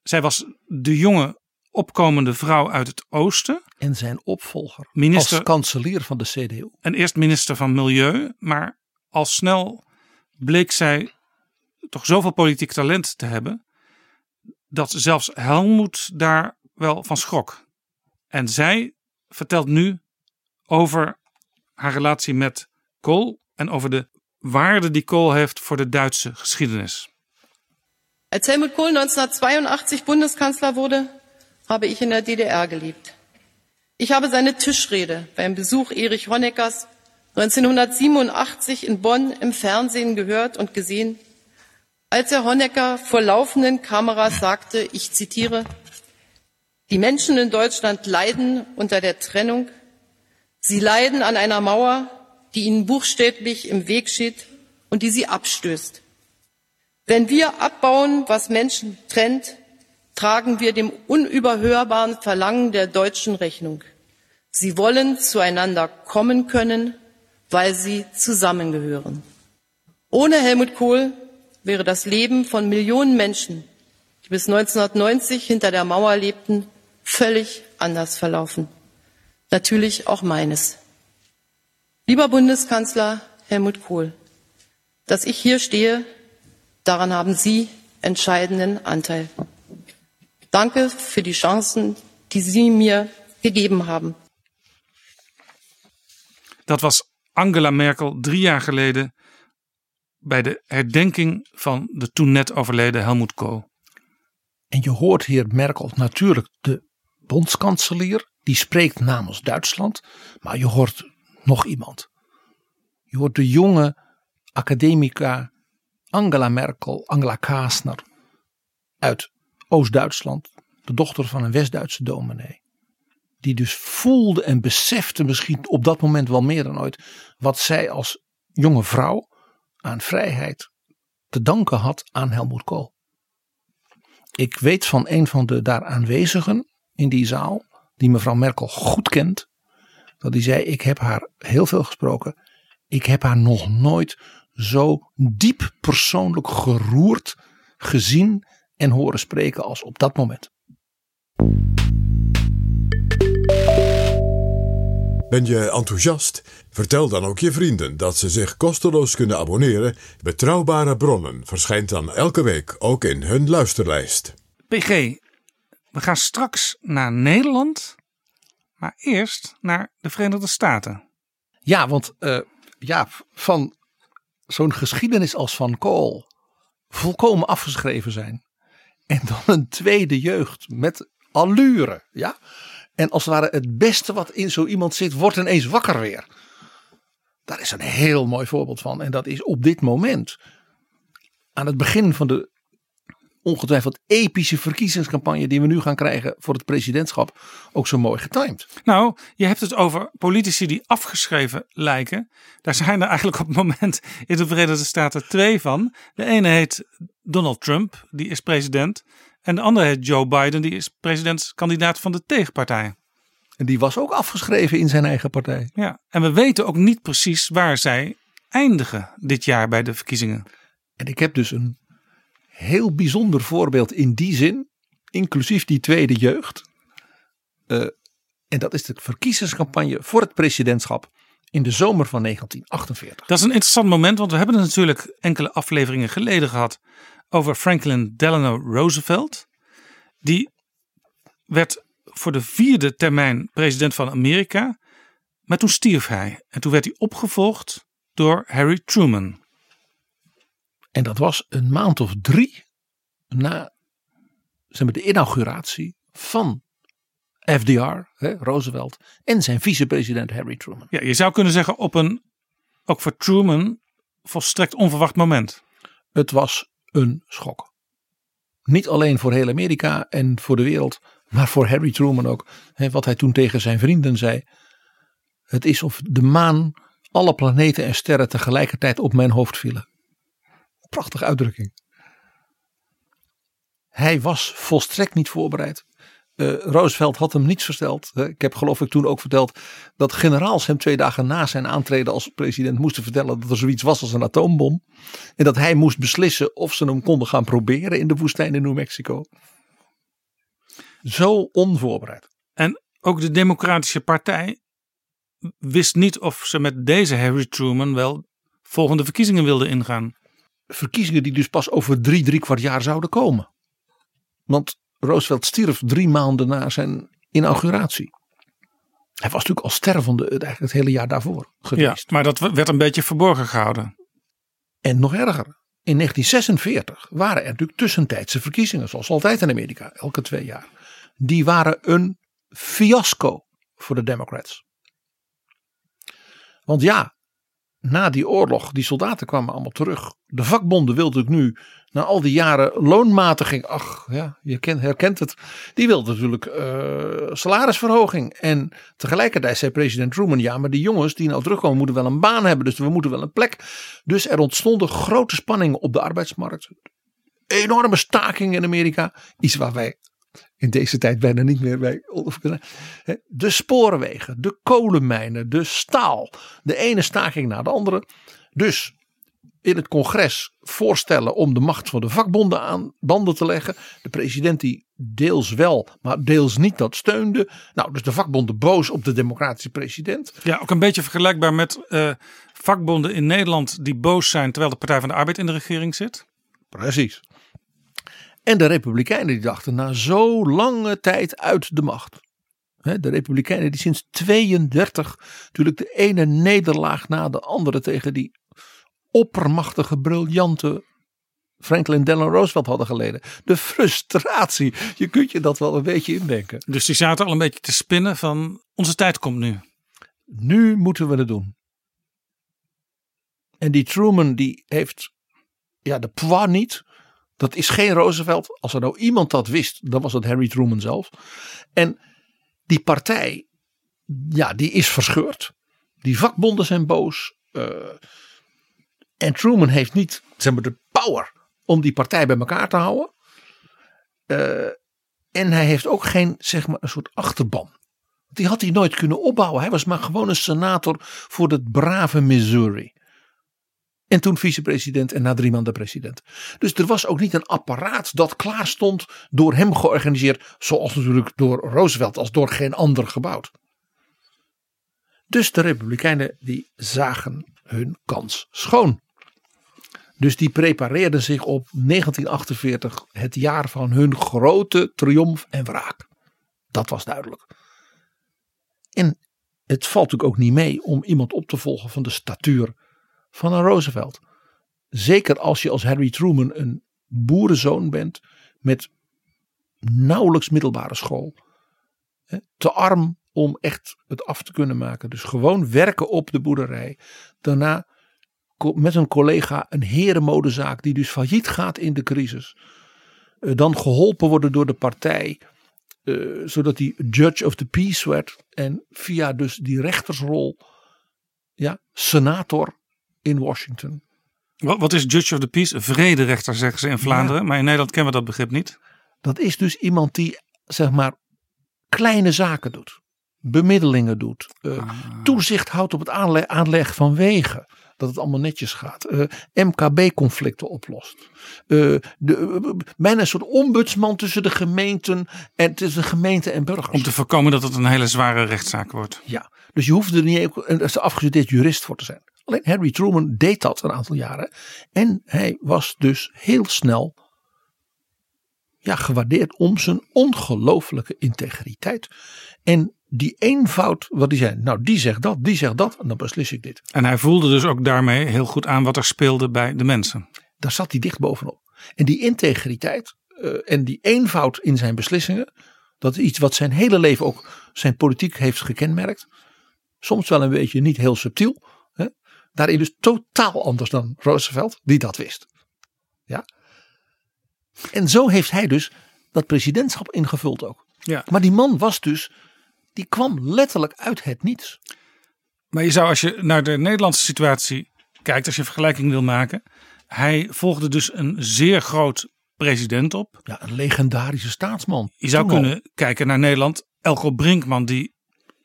[0.03, 1.39] Zij was de jonge
[1.71, 3.63] opkomende vrouw uit het oosten.
[3.77, 4.89] En zijn opvolger.
[4.91, 6.69] Minister- Als kanselier van de CDU.
[6.81, 9.83] En eerst minister van Milieu, maar al snel
[10.37, 11.11] bleek zij
[11.89, 13.65] toch zoveel politiek talent te hebben.
[14.67, 17.65] dat zelfs Helmoet daar wel van schrok.
[18.27, 18.93] En zij
[19.33, 19.99] vertelt nu
[20.65, 21.17] over
[21.73, 22.67] haar relatie met
[22.99, 24.07] Kool en over de
[24.39, 27.09] waarde die Kool heeft voor de Duitse geschiedenis.
[28.29, 31.09] Als Helmut Kohl 1982 Bundeskanzler wurde,
[31.67, 33.13] habe ich in der DDR gelebt.
[33.97, 36.87] Ich habe seine Tischrede beim Besuch Erich Honeckers
[37.35, 41.19] 1987 in Bonn im Fernsehen gehört und gesehen,
[42.09, 45.63] als Herr Honecker vor laufenden Kameras sagte, ich zitiere,
[46.89, 49.69] die Menschen in Deutschland leiden unter der Trennung.
[50.59, 52.09] Sie leiden an einer Mauer,
[52.55, 54.45] die ihnen buchstäblich im Weg steht
[54.89, 56.01] und die sie abstößt.
[57.05, 59.57] Wenn wir abbauen, was Menschen trennt,
[60.15, 63.83] tragen wir dem unüberhörbaren Verlangen der Deutschen Rechnung.
[64.51, 66.95] Sie wollen zueinander kommen können,
[67.49, 69.23] weil sie zusammengehören.
[70.11, 71.11] Ohne Helmut Kohl
[71.63, 73.63] wäre das Leben von Millionen Menschen,
[74.23, 76.67] die bis 1990 hinter der Mauer lebten,
[77.03, 78.67] völlig anders verlaufen.
[79.51, 80.77] Natürlich auch meines.
[82.07, 84.13] Lieber Bundeskanzler Helmut Kohl,
[85.05, 86.05] dass ich hier stehe,
[86.83, 87.69] daran haben Sie
[88.01, 89.29] entscheidenden Anteil.
[90.51, 91.95] Danke für die Chancen,
[92.31, 93.09] die Sie mir
[93.41, 94.15] gegeben haben.
[96.65, 99.13] Dat was Angela Merkel drie jaar geleden
[100.19, 103.71] bij de herdenking van de toen net overleden Helmut Kohl.
[104.67, 106.83] En je hoort hier Merkel natuurlijk de
[107.25, 108.31] bondskanselier.
[108.43, 110.01] Die spreekt namens Duitsland.
[110.39, 111.09] Maar je hoort
[111.43, 112.07] nog iemand.
[113.03, 113.97] Je hoort de jonge
[114.51, 115.51] academica
[116.09, 118.03] Angela Merkel, Angela Kasner.
[118.99, 119.31] Uit
[119.67, 120.49] Oost-Duitsland.
[120.81, 122.61] De dochter van een West-Duitse dominee.
[123.39, 127.03] Die dus voelde en besefte misschien op dat moment wel meer dan ooit.
[127.37, 129.27] Wat zij als jonge vrouw
[129.77, 130.71] aan vrijheid
[131.29, 132.93] te danken had aan Helmut Kohl.
[134.31, 139.09] Ik weet van een van de daar aanwezigen in die zaal, die mevrouw Merkel goed
[139.09, 139.47] kent,
[140.17, 142.35] dat die zei: Ik heb haar heel veel gesproken.
[142.87, 144.17] Ik heb haar nog nooit
[144.53, 147.35] zo diep persoonlijk geroerd
[147.77, 148.43] gezien
[148.75, 150.51] en horen spreken als op dat moment.
[155.29, 156.43] Ben je enthousiast?
[156.69, 159.95] Vertel dan ook je vrienden dat ze zich kosteloos kunnen abonneren.
[160.21, 164.33] Betrouwbare bronnen verschijnt dan elke week ook in hun luisterlijst.
[164.67, 165.15] PG,
[165.93, 167.95] we gaan straks naar Nederland,
[168.75, 171.09] maar eerst naar de Verenigde Staten.
[171.59, 172.39] Ja, want eh,
[172.79, 173.75] ja, van
[174.45, 176.25] zo'n geschiedenis als Van Kool
[176.87, 178.43] volkomen afgeschreven zijn.
[179.05, 182.07] En dan een tweede jeugd met allure.
[182.11, 182.37] Ja?
[182.95, 186.27] En als het ware het beste wat in zo iemand zit, wordt ineens wakker weer.
[187.43, 189.01] Daar is een heel mooi voorbeeld van.
[189.01, 190.37] En dat is op dit moment.
[191.53, 192.51] Aan het begin van de
[193.43, 197.39] ongetwijfeld epische verkiezingscampagne die we nu gaan krijgen voor het presidentschap
[197.71, 198.67] ook zo mooi getimed.
[198.83, 202.29] Nou, je hebt het over politici die afgeschreven lijken.
[202.61, 205.93] Daar zijn er eigenlijk op het moment in de Verenigde Staten twee van.
[206.15, 206.83] De ene heet
[207.23, 209.03] Donald Trump, die is president.
[209.41, 212.95] En de andere heet Joe Biden, die is presidentskandidaat van de tegenpartij.
[213.57, 215.69] En die was ook afgeschreven in zijn eigen partij.
[215.73, 218.15] Ja, en we weten ook niet precies waar zij
[218.49, 220.43] eindigen dit jaar bij de verkiezingen.
[220.95, 221.77] En ik heb dus een
[222.53, 224.69] heel bijzonder voorbeeld in die zin,
[225.09, 226.61] inclusief die tweede jeugd.
[227.67, 227.87] Uh,
[228.47, 231.11] en dat is de verkiezingscampagne voor het presidentschap
[231.49, 233.27] in de zomer van 1948.
[233.27, 236.79] Dat is een interessant moment, want we hebben het natuurlijk enkele afleveringen geleden gehad
[237.29, 239.47] over Franklin Delano Roosevelt.
[240.19, 240.49] Die
[241.45, 244.79] werd voor de vierde termijn president van Amerika.
[245.41, 246.43] Maar toen stierf hij.
[246.49, 249.42] En toen werd hij opgevolgd door Harry Truman.
[250.93, 252.65] En dat was een maand of drie
[253.27, 253.73] na
[254.67, 256.63] zeg maar, de inauguratie van
[257.39, 260.87] FDR, hè, Roosevelt, en zijn vicepresident Harry Truman.
[260.89, 262.21] Ja, je zou kunnen zeggen op een,
[262.85, 263.79] ook voor Truman,
[264.23, 265.63] volstrekt onverwacht moment.
[266.11, 267.73] Het was een schok.
[268.63, 272.47] Niet alleen voor heel Amerika en voor de wereld, maar voor Harry Truman ook.
[272.73, 274.43] Hè, wat hij toen tegen zijn vrienden zei.
[275.43, 276.71] Het is of de maan,
[277.11, 279.87] alle planeten en sterren tegelijkertijd op mijn hoofd vielen.
[280.93, 281.73] Prachtige uitdrukking.
[283.89, 285.85] Hij was volstrekt niet voorbereid.
[286.35, 288.11] Uh, Roosevelt had hem niets verteld.
[288.13, 289.59] Ik heb geloof ik toen ook verteld
[289.95, 293.81] dat generaals hem twee dagen na zijn aantreden als president moesten vertellen dat er zoiets
[293.81, 294.83] was als een atoombom.
[295.35, 298.61] En dat hij moest beslissen of ze hem konden gaan proberen in de woestijn in
[298.61, 299.23] New Mexico.
[301.01, 302.27] Zo onvoorbereid.
[302.53, 304.59] En ook de Democratische Partij
[305.57, 308.25] wist niet of ze met deze Harry Truman wel
[308.61, 310.13] volgende verkiezingen wilden ingaan.
[310.75, 313.49] Verkiezingen die dus pas over drie, drie kwart jaar zouden komen.
[314.43, 318.09] Want Roosevelt stierf drie maanden na zijn inauguratie.
[319.13, 322.09] Hij was natuurlijk al stervende eigenlijk het hele jaar daarvoor geweest.
[322.09, 323.95] Ja, maar dat werd een beetje verborgen gehouden.
[324.81, 325.61] En nog erger.
[325.83, 330.67] In 1946 waren er natuurlijk tussentijdse verkiezingen, zoals altijd in Amerika, elke twee jaar.
[331.15, 332.17] Die waren een
[332.49, 334.65] fiasco voor de Democrats.
[336.63, 337.12] Want ja,
[337.83, 340.13] na die oorlog, die soldaten kwamen allemaal terug.
[340.25, 341.57] De vakbonden wilden nu,
[341.91, 345.35] na al die jaren loonmatiging, ach ja, je kent, herkent het.
[345.73, 348.33] Die wilden natuurlijk uh, salarisverhoging.
[348.33, 352.19] En tegelijkertijd zei president Truman, ja maar die jongens die nou terugkomen moeten wel een
[352.19, 352.65] baan hebben.
[352.65, 353.57] Dus we moeten wel een plek.
[354.03, 356.69] Dus er ontstonden grote spanningen op de arbeidsmarkt.
[357.47, 359.13] Enorme stakingen in Amerika.
[359.39, 359.97] Iets waar wij
[360.63, 362.01] in deze tijd bijna niet meer bij.
[363.27, 366.29] De spoorwegen, de kolenmijnen, de staal.
[366.63, 368.03] De ene staking na de andere.
[368.51, 368.93] Dus
[369.61, 373.75] in het congres voorstellen om de macht van de vakbonden aan banden te leggen.
[374.01, 377.49] De president die deels wel, maar deels niet dat steunde.
[377.73, 380.33] Nou, dus de vakbonden boos op de democratische president.
[380.43, 382.11] Ja, ook een beetje vergelijkbaar met uh,
[382.53, 385.95] vakbonden in Nederland die boos zijn terwijl de Partij van de Arbeid in de regering
[385.95, 386.25] zit.
[386.69, 387.21] Precies.
[388.43, 392.19] En de Republikeinen die dachten na zo lange tijd uit de macht.
[392.77, 398.31] De Republikeinen die sinds 32 natuurlijk de ene nederlaag na de andere tegen die
[399.11, 400.83] oppermachtige, briljante
[401.57, 403.21] Franklin Delano Roosevelt hadden geleden.
[403.43, 406.63] De frustratie, je kunt je dat wel een beetje indenken.
[406.65, 409.59] Dus die zaten al een beetje te spinnen van onze tijd komt nu.
[410.25, 411.55] Nu moeten we het doen.
[413.57, 415.11] En die Truman die heeft
[415.81, 416.83] ja, de poids niet
[417.37, 418.59] dat is geen Roosevelt.
[418.61, 421.09] Als er nou iemand dat wist, dan was het Harry Truman zelf.
[421.73, 421.99] En
[422.65, 423.47] die partij,
[424.29, 425.53] ja, die is verscheurd.
[426.01, 427.35] Die vakbonden zijn boos.
[427.51, 427.65] Uh,
[429.17, 431.31] en Truman heeft niet zeg maar, de power
[431.65, 433.13] om die partij bij elkaar te houden.
[434.27, 434.65] Uh,
[435.31, 437.75] en hij heeft ook geen, zeg maar, een soort achterban.
[438.29, 439.61] Die had hij nooit kunnen opbouwen.
[439.61, 442.92] Hij was maar gewoon een senator voor het brave Missouri.
[444.13, 446.21] En toen vicepresident en na drie maanden president.
[446.57, 450.55] Dus er was ook niet een apparaat dat klaar stond door hem georganiseerd.
[450.59, 453.51] Zoals natuurlijk door Roosevelt als door geen ander gebouwd.
[455.27, 459.01] Dus de Republikeinen die zagen hun kans schoon.
[460.17, 466.07] Dus die prepareerden zich op 1948, het jaar van hun grote triomf en wraak.
[466.71, 467.47] Dat was duidelijk.
[468.91, 469.17] En
[469.65, 472.82] het valt natuurlijk ook niet mee om iemand op te volgen van de statuur
[473.33, 474.19] van een Roosevelt.
[474.89, 478.21] Zeker als je als Harry Truman een boerenzoon bent
[478.59, 478.89] met
[479.79, 481.35] nauwelijks middelbare school.
[482.57, 485.09] Te arm om echt het af te kunnen maken.
[485.09, 486.97] Dus gewoon werken op de boerderij.
[487.41, 487.87] Daarna
[488.75, 492.57] met een collega een herenmodezaak die dus failliet gaat in de crisis.
[493.39, 495.39] Eh, dan geholpen worden door de partij.
[496.03, 498.43] Uh, zodat hij judge of the peace werd.
[498.49, 500.57] En via dus die rechtersrol.
[501.53, 502.81] Ja, senator
[503.23, 504.01] in Washington.
[504.57, 505.81] Wat, wat is judge of the peace?
[505.81, 507.45] Vrederechter zeggen ze in Vlaanderen.
[507.45, 508.79] Maar in Nederland kennen we dat begrip niet.
[509.21, 511.13] Dat is dus iemand die zeg maar
[511.89, 513.01] kleine zaken doet.
[513.39, 514.47] Bemiddelingen doet.
[514.61, 514.89] Uh,
[515.23, 517.65] Toezicht houdt op het aanleg, aanleg van wegen
[517.97, 519.11] dat het allemaal netjes gaat.
[519.11, 521.29] Uh, MKB-conflicten oplost.
[521.67, 526.95] Uh, de, bijna een soort ombudsman tussen de gemeenten en tussen de gemeente en burgers.
[526.95, 529.21] Om te voorkomen dat het een hele zware rechtszaak wordt.
[529.25, 530.49] Ja, dus je hoeft er niet
[530.81, 532.21] als afgestudeerd jurist voor te zijn.
[532.43, 534.51] Alleen Harry Truman deed dat een aantal jaren.
[534.91, 537.15] En hij was dus heel snel
[538.79, 542.07] ja, gewaardeerd om zijn ongelooflijke integriteit.
[542.63, 544.55] En die eenvoud wat hij zei.
[544.55, 545.97] Nou, die zegt dat, die zegt dat.
[546.01, 546.81] En dan beslis ik dit.
[546.91, 550.29] En hij voelde dus ook daarmee heel goed aan wat er speelde bij de mensen.
[550.57, 551.59] Daar zat hij dicht bovenop.
[551.95, 555.53] En die integriteit uh, en die eenvoud in zijn beslissingen.
[555.97, 559.27] Dat is iets wat zijn hele leven ook zijn politiek heeft gekenmerkt.
[559.99, 561.63] Soms wel een beetje niet heel subtiel.
[562.53, 565.45] Daarin dus totaal anders dan Roosevelt, die dat wist.
[566.25, 566.45] Ja.
[567.91, 568.91] En zo heeft hij dus
[569.31, 570.85] dat presidentschap ingevuld ook.
[570.99, 571.25] Ja.
[571.29, 572.31] Maar die man was dus
[572.93, 574.79] die kwam letterlijk uit het niets.
[575.69, 579.63] Maar je zou als je naar de Nederlandse situatie kijkt, als je vergelijking wil maken.
[580.07, 583.39] Hij volgde dus een zeer groot president op.
[583.43, 585.11] Ja, een legendarische staatsman.
[585.15, 586.83] Je zou kunnen kijken naar Nederland.
[587.01, 588.15] Elko Brinkman die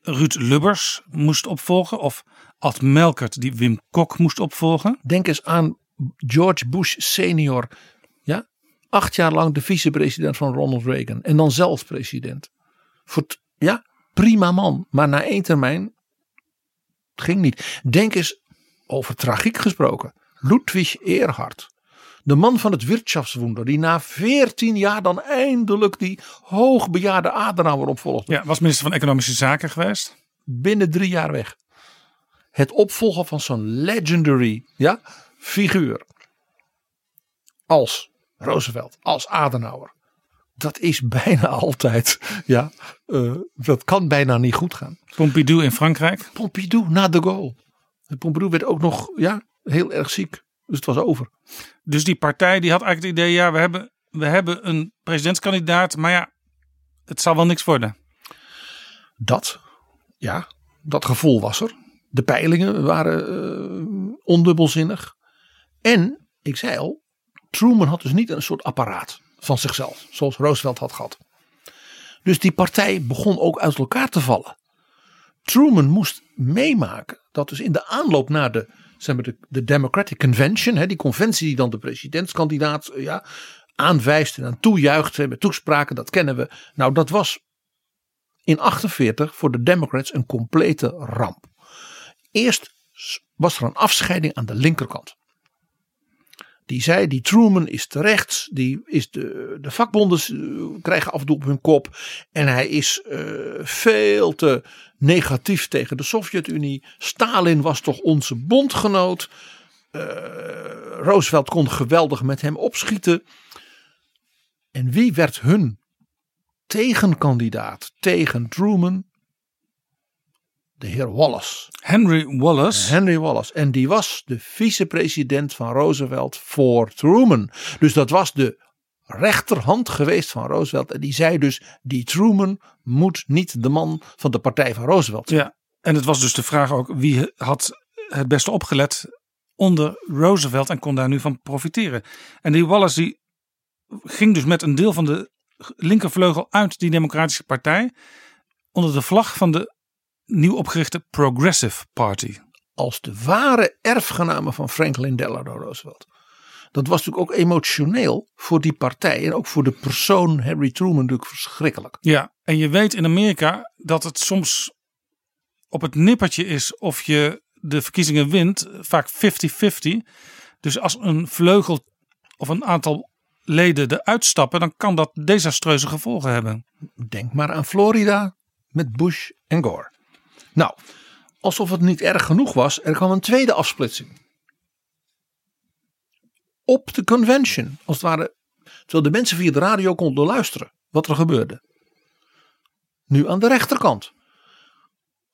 [0.02, 2.00] Ruud Lubbers moest opvolgen.
[2.00, 2.22] Of
[2.58, 4.98] Ad Melkert die Wim Kok moest opvolgen.
[5.02, 5.76] Denk eens aan
[6.16, 7.68] George Bush senior.
[8.22, 8.48] Ja,
[8.88, 11.22] acht jaar lang de vicepresident van Ronald Reagan.
[11.22, 12.50] En dan zelf president.
[13.04, 13.26] Voor
[13.58, 14.86] ja, prima man.
[14.90, 15.94] Maar na één termijn
[17.14, 17.80] ging niet.
[17.90, 18.40] Denk eens
[18.86, 20.12] over tragiek gesproken.
[20.34, 21.68] Ludwig Erhard.
[22.22, 23.64] De man van het Wirtschaftswunder.
[23.64, 28.32] Die na 14 jaar dan eindelijk die hoogbejaarde Adenauer opvolgde.
[28.32, 30.16] Ja, was minister van Economische Zaken geweest.
[30.44, 31.56] Binnen drie jaar weg.
[32.58, 35.00] Het opvolgen van zo'n legendary ja,
[35.38, 36.06] figuur.
[37.66, 39.96] Als Roosevelt, als Adenauer
[40.58, 42.70] dat is bijna altijd, ja,
[43.06, 44.98] uh, dat kan bijna niet goed gaan.
[45.14, 46.30] Pompidou in Frankrijk?
[46.32, 47.54] Pompidou na de Gaulle.
[48.18, 50.30] Pompidou werd ook nog, ja, heel erg ziek.
[50.66, 51.30] Dus het was over.
[51.82, 55.96] Dus die partij die had eigenlijk het idee, ja, we hebben, we hebben een presidentskandidaat,
[55.96, 56.32] maar ja,
[57.04, 57.96] het zal wel niks worden.
[59.16, 59.60] Dat,
[60.16, 60.46] ja,
[60.82, 61.74] dat gevoel was er.
[62.10, 65.14] De peilingen waren uh, ondubbelzinnig.
[65.80, 67.02] En, ik zei al,
[67.50, 71.18] Truman had dus niet een soort apparaat van zichzelf, zoals Roosevelt had gehad.
[72.22, 74.56] Dus die partij begon ook uit elkaar te vallen.
[75.42, 80.18] Truman moest meemaken dat dus in de aanloop naar de, zeg maar de, de Democratic
[80.18, 83.24] Convention, hè, die conventie die dan de presidentskandidaat eh, ja,
[83.74, 86.50] aanwijst en aan toejuicht met toespraken, dat kennen we.
[86.74, 87.38] Nou, dat was
[88.42, 91.46] in 48 voor de Democrats een complete ramp.
[92.38, 92.74] Eerst
[93.34, 95.16] was er een afscheiding aan de linkerkant.
[96.66, 98.48] Die zei, die Truman is terecht.
[98.52, 101.96] Die is de, de vakbonden uh, krijgen af en toe op hun kop.
[102.32, 104.62] En hij is uh, veel te
[104.98, 106.84] negatief tegen de Sovjet-Unie.
[106.98, 109.30] Stalin was toch onze bondgenoot.
[109.92, 110.02] Uh,
[111.00, 113.22] Roosevelt kon geweldig met hem opschieten.
[114.70, 115.78] En wie werd hun
[116.66, 119.07] tegenkandidaat tegen Truman?
[120.78, 121.70] De heer Wallace.
[121.82, 122.92] Henry Wallace.
[122.92, 123.52] Henry Wallace.
[123.52, 127.50] En die was de vicepresident van Roosevelt voor Truman.
[127.78, 128.66] Dus dat was de
[129.04, 130.92] rechterhand geweest van Roosevelt.
[130.92, 135.30] En die zei dus: die Truman moet niet de man van de partij van Roosevelt
[135.30, 137.70] Ja, en het was dus de vraag ook: wie had
[138.08, 139.04] het beste opgelet
[139.54, 142.02] onder Roosevelt en kon daar nu van profiteren?
[142.40, 143.20] En die Wallace die
[144.02, 145.30] ging dus met een deel van de
[145.76, 147.92] linkervleugel uit die Democratische Partij.
[148.72, 149.76] Onder de vlag van de
[150.28, 152.36] nieuw opgerichte Progressive Party.
[152.74, 156.06] Als de ware erfgename van Franklin Delano Roosevelt.
[156.70, 160.96] Dat was natuurlijk ook emotioneel voor die partij en ook voor de persoon Harry Truman
[160.96, 161.96] natuurlijk verschrikkelijk.
[162.00, 164.72] Ja, en je weet in Amerika dat het soms
[165.68, 169.14] op het nippertje is of je de verkiezingen wint, vaak 50-50.
[170.60, 171.84] Dus als een vleugel
[172.36, 173.10] of een aantal
[173.42, 176.66] leden eruit stappen, dan kan dat desastreuze gevolgen hebben.
[177.08, 178.36] Denk maar aan Florida
[178.68, 179.96] met Bush en Gore.
[180.58, 180.74] Nou,
[181.40, 184.20] alsof het niet erg genoeg was, er kwam een tweede afsplitsing.
[186.64, 191.08] Op de convention, als het ware, terwijl de mensen via de radio konden luisteren wat
[191.08, 191.62] er gebeurde.
[193.06, 194.12] Nu aan de rechterkant.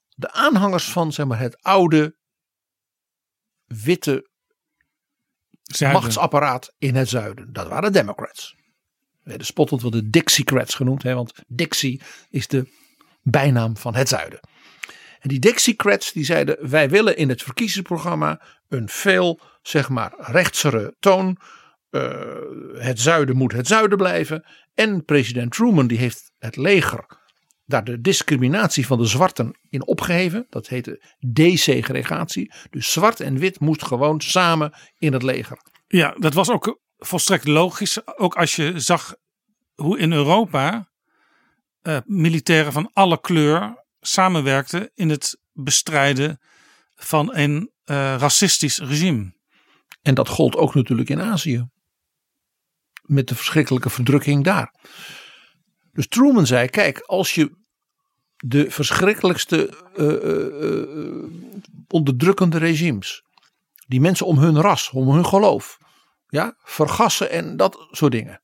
[0.08, 2.16] De aanhangers van zeg maar, het oude
[3.64, 4.30] witte
[5.62, 6.00] Zuiden.
[6.00, 7.52] machtsapparaat in het zuiden.
[7.52, 8.54] Dat waren Democrats.
[9.22, 12.72] We werden spottend wel de Dixiecrats genoemd, hè, want Dixie is de
[13.22, 14.40] bijnaam van het zuiden.
[15.24, 20.94] En die Dixiecrats die zeiden: wij willen in het verkiezingsprogramma een veel zeg maar rechtsere
[21.00, 21.36] toon.
[21.90, 22.12] Eh,
[22.74, 24.44] het zuiden moet het zuiden blijven.
[24.74, 27.06] En president Truman die heeft het leger
[27.66, 30.46] daar de discriminatie van de zwarten in opgeheven.
[30.50, 32.52] Dat heette desegregatie.
[32.70, 35.58] Dus zwart en wit moest gewoon samen in het leger.
[35.86, 38.16] Ja, dat was ook volstrekt logisch.
[38.18, 39.14] Ook als je zag
[39.74, 40.88] hoe in Europa
[41.82, 46.40] eh, militairen van alle kleur samenwerkten in het bestrijden
[46.94, 49.32] van een eh, racistisch regime.
[50.02, 51.68] En dat gold ook natuurlijk in Azië.
[53.02, 54.74] Met de verschrikkelijke verdrukking daar.
[55.92, 57.57] Dus Truman zei: kijk, als je
[58.36, 61.28] de verschrikkelijkste eh,
[61.88, 63.22] onderdrukkende regimes,
[63.86, 65.78] die mensen om hun ras, om hun geloof,
[66.28, 68.42] ja, vergassen en dat soort dingen.